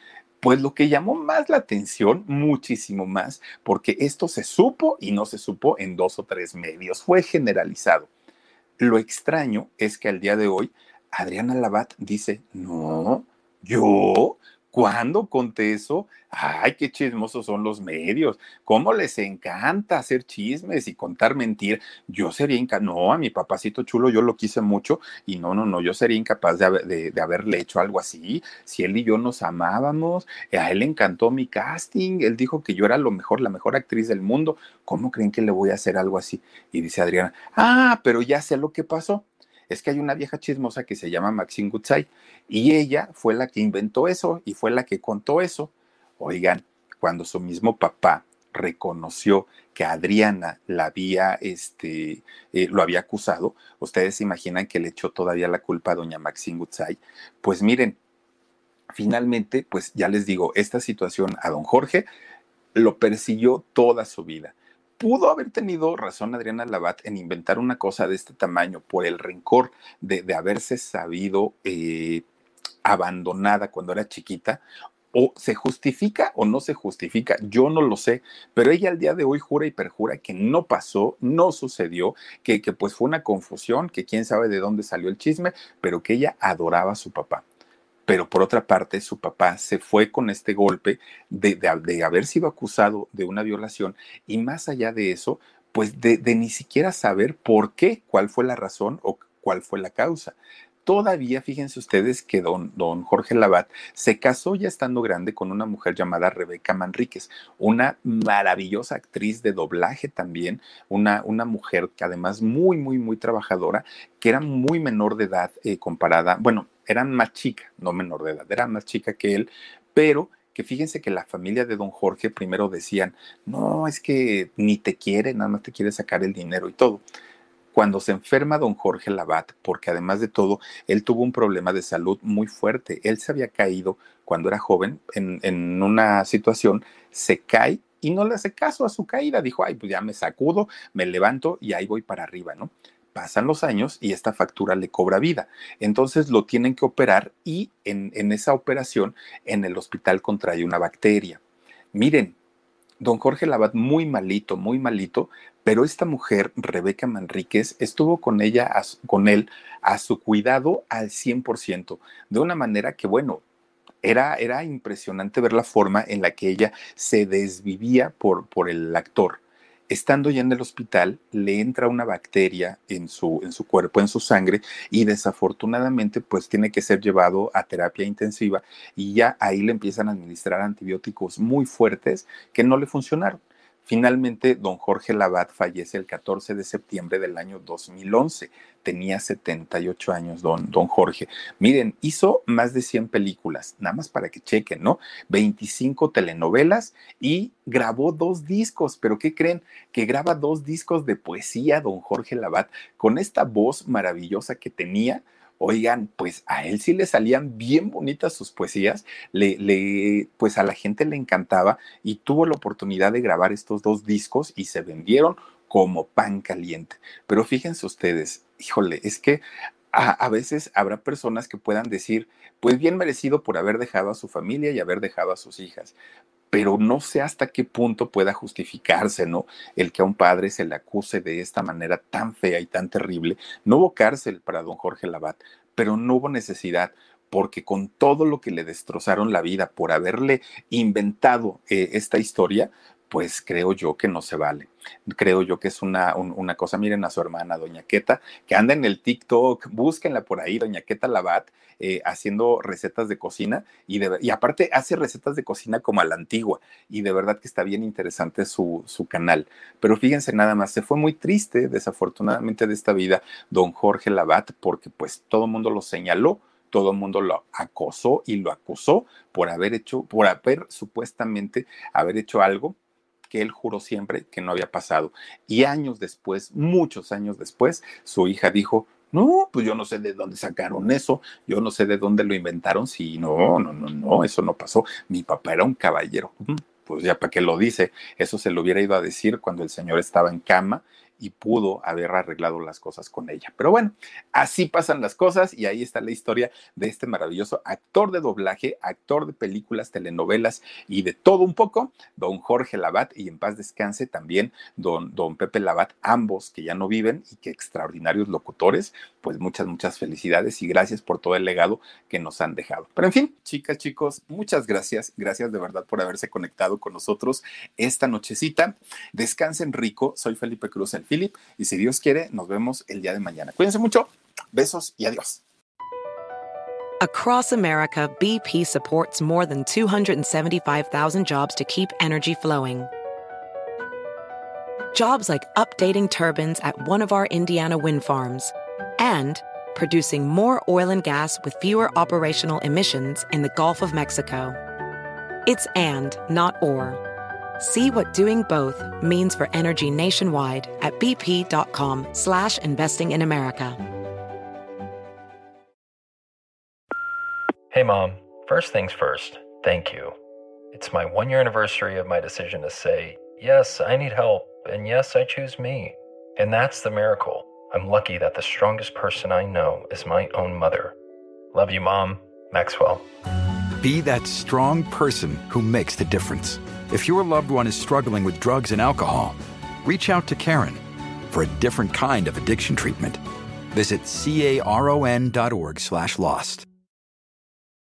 Pues 0.40 0.62
lo 0.62 0.72
que 0.72 0.88
llamó 0.88 1.14
más 1.14 1.50
la 1.50 1.58
atención, 1.58 2.24
muchísimo 2.26 3.04
más, 3.04 3.42
porque 3.62 3.98
esto 4.00 4.26
se 4.26 4.42
supo 4.42 4.96
y 4.98 5.12
no 5.12 5.26
se 5.26 5.36
supo 5.36 5.78
en 5.78 5.96
dos 5.96 6.18
o 6.18 6.24
tres 6.24 6.54
medios, 6.54 7.02
fue 7.02 7.22
generalizado. 7.22 8.08
Lo 8.78 8.96
extraño 8.96 9.68
es 9.76 9.98
que 9.98 10.08
al 10.08 10.20
día 10.20 10.36
de 10.36 10.48
hoy 10.48 10.72
Adriana 11.10 11.54
Labat 11.54 11.92
dice, 11.98 12.40
no, 12.54 13.26
yo, 13.62 14.38
¿Cuándo 14.70 15.26
conté 15.26 15.72
eso? 15.72 16.06
Ay, 16.30 16.76
qué 16.76 16.92
chismosos 16.92 17.46
son 17.46 17.64
los 17.64 17.80
medios. 17.80 18.38
¿Cómo 18.64 18.92
les 18.92 19.18
encanta 19.18 19.98
hacer 19.98 20.22
chismes 20.22 20.86
y 20.86 20.94
contar 20.94 21.34
mentiras? 21.34 21.80
Yo 22.06 22.30
sería 22.30 22.56
incapaz. 22.56 22.82
No, 22.82 23.12
a 23.12 23.18
mi 23.18 23.30
papacito 23.30 23.82
chulo 23.82 24.10
yo 24.10 24.22
lo 24.22 24.36
quise 24.36 24.60
mucho 24.60 25.00
y 25.26 25.38
no, 25.38 25.54
no, 25.54 25.66
no, 25.66 25.80
yo 25.80 25.92
sería 25.92 26.16
incapaz 26.16 26.58
de, 26.58 27.10
de, 27.10 27.20
haberle 27.20 27.58
hecho 27.58 27.80
algo 27.80 27.98
así. 27.98 28.44
Si 28.64 28.84
él 28.84 28.96
y 28.96 29.02
yo 29.02 29.18
nos 29.18 29.42
amábamos, 29.42 30.28
a 30.52 30.70
él 30.70 30.78
le 30.80 30.84
encantó 30.84 31.32
mi 31.32 31.48
casting. 31.48 32.20
Él 32.22 32.36
dijo 32.36 32.62
que 32.62 32.74
yo 32.74 32.86
era 32.86 32.96
lo 32.96 33.10
mejor, 33.10 33.40
la 33.40 33.50
mejor 33.50 33.74
actriz 33.74 34.06
del 34.06 34.20
mundo. 34.20 34.56
¿Cómo 34.84 35.10
creen 35.10 35.32
que 35.32 35.42
le 35.42 35.50
voy 35.50 35.70
a 35.70 35.74
hacer 35.74 35.96
algo 35.96 36.16
así? 36.16 36.40
Y 36.70 36.80
dice 36.80 37.02
Adriana, 37.02 37.34
ah, 37.56 38.00
pero 38.04 38.22
ya 38.22 38.40
sé 38.40 38.56
lo 38.56 38.72
que 38.72 38.84
pasó 38.84 39.24
es 39.70 39.82
que 39.82 39.90
hay 39.90 40.00
una 40.00 40.14
vieja 40.14 40.38
chismosa 40.38 40.84
que 40.84 40.96
se 40.96 41.10
llama 41.10 41.30
Maxine 41.30 41.70
Gutzai 41.70 42.08
y 42.48 42.74
ella 42.74 43.08
fue 43.14 43.34
la 43.34 43.46
que 43.46 43.60
inventó 43.60 44.08
eso 44.08 44.42
y 44.44 44.54
fue 44.54 44.72
la 44.72 44.84
que 44.84 45.00
contó 45.00 45.40
eso. 45.40 45.70
Oigan, 46.18 46.64
cuando 46.98 47.24
su 47.24 47.38
mismo 47.40 47.76
papá 47.78 48.24
reconoció 48.52 49.46
que 49.72 49.84
Adriana 49.84 50.60
la 50.66 50.86
había, 50.86 51.34
este, 51.34 52.24
eh, 52.52 52.66
lo 52.68 52.82
había 52.82 52.98
acusado, 52.98 53.54
ustedes 53.78 54.16
se 54.16 54.24
imaginan 54.24 54.66
que 54.66 54.80
le 54.80 54.88
echó 54.88 55.10
todavía 55.10 55.46
la 55.46 55.60
culpa 55.60 55.92
a 55.92 55.94
doña 55.94 56.18
Maxine 56.18 56.58
Gutzai. 56.58 56.98
Pues 57.40 57.62
miren, 57.62 57.96
finalmente, 58.92 59.64
pues 59.66 59.92
ya 59.94 60.08
les 60.08 60.26
digo, 60.26 60.50
esta 60.56 60.80
situación 60.80 61.36
a 61.40 61.48
don 61.48 61.62
Jorge 61.62 62.06
lo 62.74 62.98
persiguió 62.98 63.64
toda 63.72 64.04
su 64.04 64.24
vida 64.24 64.54
pudo 65.00 65.30
haber 65.30 65.50
tenido 65.50 65.96
razón 65.96 66.34
Adriana 66.34 66.66
Labat 66.66 67.00
en 67.04 67.16
inventar 67.16 67.58
una 67.58 67.78
cosa 67.78 68.06
de 68.06 68.14
este 68.14 68.34
tamaño 68.34 68.80
por 68.80 69.06
el 69.06 69.18
rencor 69.18 69.72
de, 70.02 70.22
haberse 70.34 70.76
sabido 70.76 71.54
eh, 71.64 72.22
abandonada 72.82 73.70
cuando 73.70 73.92
era 73.92 74.06
chiquita. 74.06 74.60
O 75.12 75.32
se 75.34 75.56
justifica 75.56 76.32
o 76.36 76.44
no 76.44 76.60
se 76.60 76.74
justifica, 76.74 77.36
yo 77.42 77.68
no 77.68 77.82
lo 77.82 77.96
sé, 77.96 78.22
pero 78.54 78.70
ella 78.70 78.90
al 78.90 78.98
día 79.00 79.14
de 79.14 79.24
hoy 79.24 79.40
jura 79.40 79.66
y 79.66 79.72
perjura 79.72 80.18
que 80.18 80.34
no 80.34 80.66
pasó, 80.66 81.16
no 81.18 81.50
sucedió, 81.50 82.14
que, 82.44 82.62
que 82.62 82.72
pues 82.72 82.94
fue 82.94 83.08
una 83.08 83.24
confusión, 83.24 83.88
que 83.88 84.04
quién 84.04 84.24
sabe 84.24 84.48
de 84.48 84.60
dónde 84.60 84.84
salió 84.84 85.08
el 85.08 85.18
chisme, 85.18 85.52
pero 85.80 86.00
que 86.02 86.12
ella 86.12 86.36
adoraba 86.38 86.92
a 86.92 86.94
su 86.94 87.10
papá 87.10 87.42
pero 88.10 88.28
por 88.28 88.42
otra 88.42 88.66
parte 88.66 89.00
su 89.00 89.20
papá 89.20 89.56
se 89.56 89.78
fue 89.78 90.10
con 90.10 90.30
este 90.30 90.52
golpe 90.52 90.98
de, 91.28 91.56
haber 92.04 92.26
sido 92.26 92.48
acusado 92.48 93.08
de 93.12 93.22
una 93.22 93.44
violación 93.44 93.94
y 94.26 94.38
más 94.38 94.68
allá 94.68 94.90
de 94.90 95.12
eso, 95.12 95.38
pues 95.70 96.00
de, 96.00 96.18
ni 96.34 96.50
siquiera 96.50 96.90
saber 96.90 97.36
por 97.36 97.72
qué, 97.74 98.02
cuál 98.08 98.28
fue 98.28 98.42
la 98.42 98.56
razón 98.56 98.98
o 99.04 99.20
cuál 99.40 99.62
fue 99.62 99.78
la 99.78 99.90
causa. 99.90 100.34
Todavía 100.84 101.42
fíjense 101.42 101.78
ustedes 101.78 102.22
que 102.22 102.40
don, 102.40 102.72
don 102.74 103.02
Jorge 103.02 103.34
Labat 103.34 103.70
se 103.92 104.18
casó 104.18 104.54
ya 104.54 104.66
estando 104.66 105.02
grande 105.02 105.34
con 105.34 105.52
una 105.52 105.66
mujer 105.66 105.94
llamada 105.94 106.30
Rebeca 106.30 106.72
Manríquez, 106.72 107.28
una 107.58 107.98
maravillosa 108.02 108.94
actriz 108.94 109.42
de 109.42 109.52
doblaje 109.52 110.08
también, 110.08 110.62
una, 110.88 111.22
una 111.24 111.44
mujer 111.44 111.90
que 111.94 112.04
además 112.04 112.40
muy, 112.40 112.78
muy, 112.78 112.98
muy 112.98 113.16
trabajadora, 113.18 113.84
que 114.18 114.30
era 114.30 114.40
muy 114.40 114.80
menor 114.80 115.16
de 115.16 115.24
edad 115.24 115.50
eh, 115.64 115.78
comparada, 115.78 116.38
bueno, 116.40 116.66
eran 116.86 117.12
más 117.12 117.32
chica, 117.34 117.72
no 117.78 117.92
menor 117.92 118.24
de 118.24 118.32
edad, 118.32 118.46
era 118.50 118.66
más 118.66 118.84
chica 118.84 119.14
que 119.14 119.34
él, 119.34 119.50
pero 119.94 120.30
que 120.54 120.64
fíjense 120.64 121.00
que 121.00 121.10
la 121.10 121.24
familia 121.24 121.64
de 121.64 121.76
don 121.76 121.90
Jorge 121.90 122.30
primero 122.30 122.68
decían, 122.68 123.14
no, 123.46 123.86
es 123.86 124.00
que 124.00 124.50
ni 124.56 124.78
te 124.78 124.96
quiere, 124.96 125.34
nada 125.34 125.48
más 125.48 125.62
te 125.62 125.72
quiere 125.72 125.92
sacar 125.92 126.24
el 126.24 126.32
dinero 126.32 126.68
y 126.68 126.72
todo. 126.72 127.00
Cuando 127.72 128.00
se 128.00 128.12
enferma 128.12 128.58
don 128.58 128.74
Jorge 128.74 129.10
Labat, 129.10 129.52
porque 129.62 129.90
además 129.90 130.20
de 130.20 130.28
todo, 130.28 130.60
él 130.86 131.04
tuvo 131.04 131.22
un 131.22 131.32
problema 131.32 131.72
de 131.72 131.82
salud 131.82 132.18
muy 132.22 132.46
fuerte, 132.46 133.00
él 133.04 133.18
se 133.18 133.32
había 133.32 133.48
caído 133.48 133.96
cuando 134.24 134.48
era 134.48 134.58
joven 134.58 135.00
en, 135.14 135.40
en 135.42 135.82
una 135.82 136.24
situación, 136.24 136.84
se 137.10 137.38
cae 137.38 137.80
y 138.00 138.10
no 138.10 138.24
le 138.24 138.34
hace 138.34 138.52
caso 138.52 138.84
a 138.84 138.88
su 138.88 139.04
caída, 139.04 139.42
dijo, 139.42 139.64
ay, 139.64 139.74
pues 139.74 139.90
ya 139.90 140.00
me 140.00 140.14
sacudo, 140.14 140.68
me 140.92 141.06
levanto 141.06 141.58
y 141.60 141.72
ahí 141.72 141.86
voy 141.86 142.02
para 142.02 142.24
arriba, 142.24 142.54
¿no? 142.54 142.70
pasan 143.12 143.46
los 143.46 143.64
años 143.64 143.98
y 144.00 144.12
esta 144.12 144.32
factura 144.32 144.74
le 144.74 144.88
cobra 144.88 145.18
vida. 145.18 145.48
Entonces 145.78 146.30
lo 146.30 146.44
tienen 146.44 146.74
que 146.74 146.84
operar 146.84 147.32
y 147.44 147.70
en, 147.84 148.32
esa 148.32 148.54
operación 148.54 149.14
en 149.44 149.64
el 149.64 149.76
hospital 149.76 150.22
contrae 150.22 150.64
una 150.64 150.78
bacteria. 150.78 151.40
Miren, 151.92 152.34
don 153.00 153.18
Jorge 153.18 153.46
Labat 153.46 153.74
muy 153.74 154.06
malito, 154.06 154.56
muy 154.56 154.78
malito, 154.78 155.30
pero 155.64 155.84
esta 155.84 156.04
mujer, 156.04 156.52
Rebeca 156.54 157.06
Manríquez, 157.06 157.74
estuvo 157.80 158.18
con 158.18 158.40
ella, 158.40 158.70
con 159.06 159.26
él, 159.26 159.50
a 159.82 159.98
su 159.98 160.20
cuidado 160.20 160.84
al 160.88 161.10
100%, 161.10 161.98
de 162.28 162.40
una 162.40 162.54
manera 162.54 162.92
que, 162.92 163.06
bueno, 163.06 163.40
era, 164.02 164.34
era 164.36 164.62
impresionante 164.64 165.40
ver 165.40 165.52
la 165.52 165.64
forma 165.64 166.04
en 166.06 166.22
la 166.22 166.30
que 166.30 166.48
ella 166.48 166.72
se 166.94 167.26
desvivía 167.26 168.10
por, 168.10 168.46
por 168.46 168.70
el 168.70 168.94
actor 168.94 169.40
estando 169.90 170.30
ya 170.30 170.40
en 170.40 170.52
el 170.52 170.60
hospital, 170.60 171.18
le 171.32 171.60
entra 171.60 171.88
una 171.88 172.04
bacteria 172.04 172.78
en 172.88 173.08
su, 173.08 173.40
en 173.42 173.52
su 173.52 173.66
cuerpo, 173.66 174.00
en 174.00 174.08
su 174.08 174.20
sangre, 174.20 174.62
y 174.88 175.04
desafortunadamente, 175.04 176.20
pues 176.22 176.48
tiene 176.48 176.70
que 176.70 176.80
ser 176.80 177.00
llevado 177.00 177.50
a 177.52 177.64
terapia 177.64 178.06
intensiva 178.06 178.62
y 178.96 179.12
ya 179.12 179.36
ahí 179.40 179.62
le 179.62 179.72
empiezan 179.72 180.08
a 180.08 180.12
administrar 180.12 180.62
antibióticos 180.62 181.38
muy 181.38 181.66
fuertes 181.66 182.26
que 182.52 182.64
no 182.64 182.76
le 182.78 182.86
funcionaron. 182.86 183.40
Finalmente, 183.84 184.54
don 184.54 184.76
Jorge 184.76 185.12
Labat 185.12 185.50
fallece 185.50 185.98
el 185.98 186.06
14 186.06 186.54
de 186.54 186.62
septiembre 186.64 187.18
del 187.18 187.36
año 187.36 187.58
2011. 187.58 188.50
Tenía 188.82 189.18
78 189.18 190.12
años, 190.12 190.42
don, 190.42 190.70
don 190.70 190.86
Jorge. 190.86 191.28
Miren, 191.58 191.96
hizo 192.00 192.42
más 192.46 192.72
de 192.72 192.82
100 192.82 193.08
películas, 193.08 193.74
nada 193.78 193.96
más 193.96 194.08
para 194.08 194.28
que 194.28 194.40
chequen, 194.40 194.82
¿no? 194.82 195.00
25 195.28 196.10
telenovelas 196.10 196.94
y 197.18 197.52
grabó 197.66 198.12
dos 198.12 198.46
discos. 198.46 198.96
¿Pero 198.96 199.18
qué 199.18 199.34
creen? 199.34 199.62
Que 199.92 200.06
graba 200.06 200.34
dos 200.34 200.64
discos 200.64 201.04
de 201.04 201.16
poesía, 201.16 201.80
don 201.80 202.00
Jorge 202.00 202.36
Labat, 202.36 202.70
con 202.96 203.18
esta 203.18 203.44
voz 203.44 203.88
maravillosa 203.88 204.54
que 204.54 204.70
tenía 204.70 205.22
Oigan, 205.62 206.08
pues 206.16 206.42
a 206.46 206.64
él 206.64 206.80
sí 206.80 206.94
le 206.94 207.04
salían 207.04 207.58
bien 207.58 207.90
bonitas 207.90 208.32
sus 208.32 208.50
poesías, 208.50 209.04
le, 209.30 210.26
pues 210.38 210.56
a 210.56 210.62
la 210.62 210.72
gente 210.72 211.04
le 211.04 211.16
encantaba 211.16 211.76
y 212.02 212.14
tuvo 212.14 212.46
la 212.46 212.54
oportunidad 212.54 213.12
de 213.12 213.20
grabar 213.20 213.52
estos 213.52 213.82
dos 213.82 214.06
discos 214.06 214.54
y 214.56 214.64
se 214.64 214.80
vendieron 214.80 215.36
como 215.68 216.06
pan 216.06 216.40
caliente. 216.40 216.96
Pero 217.26 217.44
fíjense 217.44 217.84
ustedes, 217.84 218.46
híjole, 218.58 219.02
es 219.04 219.18
que 219.18 219.42
a, 219.92 220.28
veces 220.30 220.70
habrá 220.72 221.02
personas 221.02 221.46
que 221.46 221.58
puedan 221.58 221.90
decir, 221.90 222.26
pues 222.60 222.78
bien 222.78 222.96
merecido 222.96 223.42
por 223.42 223.58
haber 223.58 223.76
dejado 223.76 224.08
a 224.08 224.14
su 224.14 224.28
familia 224.28 224.70
y 224.70 224.80
haber 224.80 225.00
dejado 225.00 225.30
a 225.30 225.36
sus 225.36 225.60
hijas, 225.60 225.94
pero 226.50 226.76
no 226.78 227.00
sé 227.00 227.22
hasta 227.22 227.46
qué 227.46 227.64
punto 227.64 228.10
pueda 228.10 228.32
justificarse, 228.32 229.26
¿no? 229.26 229.46
El 229.76 229.92
que 229.92 230.02
a 230.02 230.04
un 230.04 230.14
padre 230.14 230.50
se 230.50 230.64
le 230.64 230.74
acuse 230.74 231.20
de 231.20 231.40
esta 231.40 231.62
manera 231.62 231.98
tan 231.98 232.34
fea 232.34 232.60
y 232.60 232.66
tan 232.66 232.90
terrible. 232.90 233.36
No 233.64 233.78
hubo 233.78 233.94
cárcel 233.94 234.40
para 234.40 234.62
don 234.62 234.76
Jorge 234.76 235.06
Labat, 235.06 235.36
pero 235.76 235.96
no 235.96 236.16
hubo 236.16 236.28
necesidad 236.28 236.92
porque 237.30 237.64
con 237.64 237.88
todo 237.88 238.24
lo 238.24 238.40
que 238.40 238.50
le 238.50 238.64
destrozaron 238.64 239.32
la 239.32 239.40
vida 239.40 239.70
por 239.70 239.92
haberle 239.92 240.42
inventado 240.68 241.60
eh, 241.70 241.90
esta 241.92 242.18
historia, 242.18 242.72
pues 243.10 243.42
creo 243.42 243.72
yo 243.72 243.96
que 243.96 244.08
no 244.08 244.22
se 244.22 244.36
vale. 244.36 244.68
Creo 245.16 245.42
yo 245.42 245.58
que 245.58 245.68
es 245.68 245.82
una, 245.82 246.14
una 246.14 246.54
cosa, 246.54 246.78
miren 246.78 247.04
a 247.04 247.10
su 247.10 247.20
hermana, 247.20 247.58
doña 247.58 247.82
Queta, 247.82 248.20
que 248.46 248.54
anda 248.54 248.72
en 248.72 248.84
el 248.84 249.02
TikTok, 249.02 249.68
búsquenla 249.70 250.24
por 250.24 250.40
ahí, 250.40 250.58
doña 250.58 250.80
Queta 250.82 251.08
Labat, 251.08 251.50
eh, 251.80 252.00
haciendo 252.04 252.60
recetas 252.62 253.08
de 253.08 253.18
cocina 253.18 253.64
y, 253.86 253.98
de, 253.98 254.18
y 254.20 254.30
aparte 254.30 254.70
hace 254.72 254.96
recetas 254.96 255.34
de 255.34 255.44
cocina 255.44 255.80
como 255.80 256.02
a 256.02 256.04
la 256.04 256.14
antigua 256.14 256.60
y 256.88 257.00
de 257.02 257.10
verdad 257.12 257.40
que 257.40 257.48
está 257.48 257.64
bien 257.64 257.82
interesante 257.82 258.44
su, 258.44 258.84
su 258.86 259.06
canal. 259.06 259.48
Pero 259.80 259.96
fíjense 259.96 260.32
nada 260.32 260.54
más, 260.54 260.70
se 260.70 260.82
fue 260.82 260.96
muy 260.96 261.14
triste 261.14 261.68
desafortunadamente 261.68 262.66
de 262.66 262.74
esta 262.74 262.92
vida 262.92 263.22
don 263.48 263.72
Jorge 263.72 264.10
Labat 264.10 264.52
porque 264.60 264.90
pues 264.90 265.24
todo 265.28 265.46
el 265.46 265.50
mundo 265.50 265.70
lo 265.70 265.82
señaló 265.82 266.40
todo 266.70 266.92
el 266.92 266.96
mundo 266.96 267.20
lo 267.20 267.44
acosó 267.52 268.22
y 268.26 268.36
lo 268.36 268.52
acusó 268.52 269.04
por 269.32 269.48
haber 269.48 269.74
hecho, 269.74 270.04
por 270.04 270.28
haber 270.28 270.66
supuestamente 270.68 271.66
haber 271.92 272.16
hecho 272.16 272.42
algo 272.42 272.76
que 273.30 273.40
él 273.40 273.50
juró 273.50 273.80
siempre 273.80 274.26
que 274.30 274.42
no 274.42 274.52
había 274.52 274.70
pasado. 274.70 275.12
Y 275.46 275.64
años 275.64 275.98
después, 275.98 276.52
muchos 276.52 277.12
años 277.12 277.38
después, 277.38 277.82
su 278.04 278.28
hija 278.28 278.50
dijo, 278.50 278.86
no, 279.12 279.48
pues 279.52 279.64
yo 279.64 279.74
no 279.74 279.84
sé 279.84 279.98
de 279.98 280.12
dónde 280.12 280.36
sacaron 280.36 280.90
eso, 280.90 281.22
yo 281.46 281.60
no 281.60 281.70
sé 281.70 281.86
de 281.86 281.96
dónde 281.96 282.24
lo 282.24 282.34
inventaron, 282.34 282.86
si 282.86 283.18
no, 283.18 283.58
no, 283.58 283.72
no, 283.72 283.88
no, 283.88 284.24
eso 284.24 284.42
no 284.42 284.54
pasó. 284.54 284.84
Mi 285.08 285.22
papá 285.22 285.54
era 285.54 285.64
un 285.64 285.74
caballero. 285.74 286.32
Pues 286.84 287.04
ya 287.04 287.18
para 287.18 287.30
qué 287.30 287.40
lo 287.40 287.56
dice, 287.56 287.92
eso 288.18 288.36
se 288.36 288.50
lo 288.50 288.62
hubiera 288.62 288.80
ido 288.80 288.94
a 288.94 289.00
decir 289.00 289.40
cuando 289.40 289.62
el 289.62 289.70
señor 289.70 289.98
estaba 289.98 290.28
en 290.30 290.40
cama 290.40 290.82
y 291.20 291.30
pudo 291.30 291.80
haber 291.84 292.10
arreglado 292.10 292.58
las 292.60 292.80
cosas 292.80 293.10
con 293.10 293.30
ella. 293.30 293.52
Pero 293.56 293.70
bueno, 293.70 293.92
así 294.32 294.66
pasan 294.66 295.00
las 295.00 295.14
cosas 295.14 295.54
y 295.54 295.66
ahí 295.66 295.82
está 295.82 296.00
la 296.00 296.10
historia 296.10 296.50
de 296.74 296.88
este 296.88 297.06
maravilloso 297.06 297.62
actor 297.64 298.10
de 298.10 298.20
doblaje, 298.20 298.78
actor 298.80 299.26
de 299.26 299.32
películas, 299.32 299.90
telenovelas 299.90 300.62
y 300.88 301.02
de 301.02 301.12
todo 301.12 301.40
un 301.40 301.54
poco, 301.54 301.92
don 302.16 302.38
Jorge 302.38 302.76
Labat 302.76 303.16
y 303.16 303.28
en 303.28 303.38
paz 303.38 303.56
descanse 303.56 304.06
también 304.06 304.52
don, 304.76 305.14
don 305.14 305.36
Pepe 305.36 305.60
Labat, 305.60 305.92
ambos 306.02 306.50
que 306.50 306.62
ya 306.62 306.74
no 306.74 306.88
viven 306.88 307.22
y 307.30 307.36
que 307.36 307.50
extraordinarios 307.50 308.28
locutores, 308.28 308.94
pues 309.20 309.38
muchas, 309.38 309.66
muchas 309.66 309.98
felicidades 309.98 310.62
y 310.62 310.66
gracias 310.66 311.02
por 311.02 311.18
todo 311.18 311.36
el 311.36 311.44
legado 311.44 311.80
que 312.08 312.18
nos 312.18 312.40
han 312.40 312.54
dejado. 312.54 312.88
Pero 312.94 313.06
en 313.06 313.12
fin, 313.12 313.36
chicas, 313.44 313.78
chicos, 313.78 314.22
muchas 314.28 314.66
gracias, 314.66 315.12
gracias 315.16 315.52
de 315.52 315.58
verdad 315.58 315.84
por 315.84 316.00
haberse 316.00 316.30
conectado 316.30 316.78
con 316.78 316.92
nosotros 316.92 317.42
esta 317.76 318.08
nochecita. 318.08 318.76
Descansen 319.12 319.72
rico, 319.72 320.14
soy 320.16 320.34
Felipe 320.34 320.70
Cruz, 320.70 320.94
el 320.94 321.04
Philip. 321.10 321.36
Y 321.58 321.64
si 321.64 321.76
Dios 321.76 322.00
quiere, 322.00 322.28
nos 322.32 322.48
vemos 322.48 322.84
el 322.88 323.02
día 323.02 323.12
de 323.12 323.20
mañana. 323.20 323.52
Cuídense 323.52 323.78
mucho. 323.78 324.08
Besos 324.52 324.94
y 324.96 325.06
adiós. 325.06 325.42
Across 327.02 327.52
America, 327.52 328.10
BP 328.20 328.66
supports 328.66 329.20
more 329.20 329.46
than 329.46 329.64
275,000 329.64 331.26
jobs 331.26 331.54
to 331.54 331.64
keep 331.64 331.88
energy 331.98 332.34
flowing. 332.34 332.86
Jobs 334.94 335.28
like 335.28 335.42
updating 335.56 336.10
turbines 336.10 336.60
at 336.60 336.76
one 336.86 337.00
of 337.00 337.10
our 337.10 337.26
Indiana 337.26 337.78
wind 337.78 338.04
farms 338.04 338.52
and 338.98 339.40
producing 339.74 340.28
more 340.28 340.62
oil 340.68 340.90
and 340.90 341.02
gas 341.02 341.38
with 341.42 341.56
fewer 341.62 341.90
operational 341.96 342.58
emissions 342.58 343.24
in 343.32 343.42
the 343.42 343.52
Gulf 343.56 343.80
of 343.82 343.94
Mexico. 343.94 344.52
It's 345.46 345.66
and, 345.74 346.14
not 346.28 346.56
or. 346.60 347.09
See 347.60 347.90
what 347.90 348.14
doing 348.14 348.42
both 348.48 348.82
means 349.02 349.34
for 349.34 349.48
energy 349.52 349.90
nationwide 349.90 350.66
at 350.80 350.98
bp.com 350.98 352.06
slash 352.12 352.56
investing 352.58 353.12
in 353.12 353.20
America. 353.20 353.76
Hey 357.70 357.82
mom, 357.84 358.14
first 358.48 358.72
things 358.72 358.92
first, 358.92 359.38
thank 359.62 359.92
you. 359.92 360.12
It's 360.72 360.92
my 360.92 361.04
one 361.04 361.28
year 361.28 361.38
anniversary 361.38 361.98
of 361.98 362.06
my 362.06 362.18
decision 362.18 362.62
to 362.62 362.70
say, 362.70 363.16
yes, 363.40 363.80
I 363.80 363.96
need 363.96 364.12
help, 364.12 364.48
and 364.72 364.88
yes, 364.88 365.14
I 365.14 365.24
choose 365.24 365.58
me. 365.58 365.94
And 366.38 366.52
that's 366.52 366.80
the 366.80 366.90
miracle. 366.90 367.46
I'm 367.74 367.86
lucky 367.86 368.18
that 368.18 368.34
the 368.34 368.42
strongest 368.42 368.94
person 368.94 369.30
I 369.30 369.44
know 369.44 369.84
is 369.90 370.06
my 370.06 370.28
own 370.34 370.54
mother. 370.54 370.94
Love 371.54 371.70
you, 371.70 371.80
mom. 371.80 372.18
Maxwell. 372.52 373.02
Be 373.82 374.00
that 374.00 374.26
strong 374.26 374.82
person 374.84 375.36
who 375.48 375.62
makes 375.62 375.94
the 375.94 376.04
difference. 376.04 376.58
If 376.92 377.06
your 377.06 377.24
loved 377.24 377.50
one 377.50 377.66
is 377.66 377.76
struggling 377.76 378.24
with 378.24 378.40
drugs 378.40 378.72
and 378.72 378.80
alcohol, 378.80 379.34
reach 379.84 380.10
out 380.10 380.26
to 380.26 380.34
Karen 380.34 380.76
for 381.30 381.42
a 381.42 381.46
different 381.60 381.94
kind 381.94 382.26
of 382.26 382.36
addiction 382.36 382.74
treatment. 382.76 383.16
Visit 383.70 384.00
caron.org 384.02 385.80
slash 385.80 386.18
lost. 386.18 386.66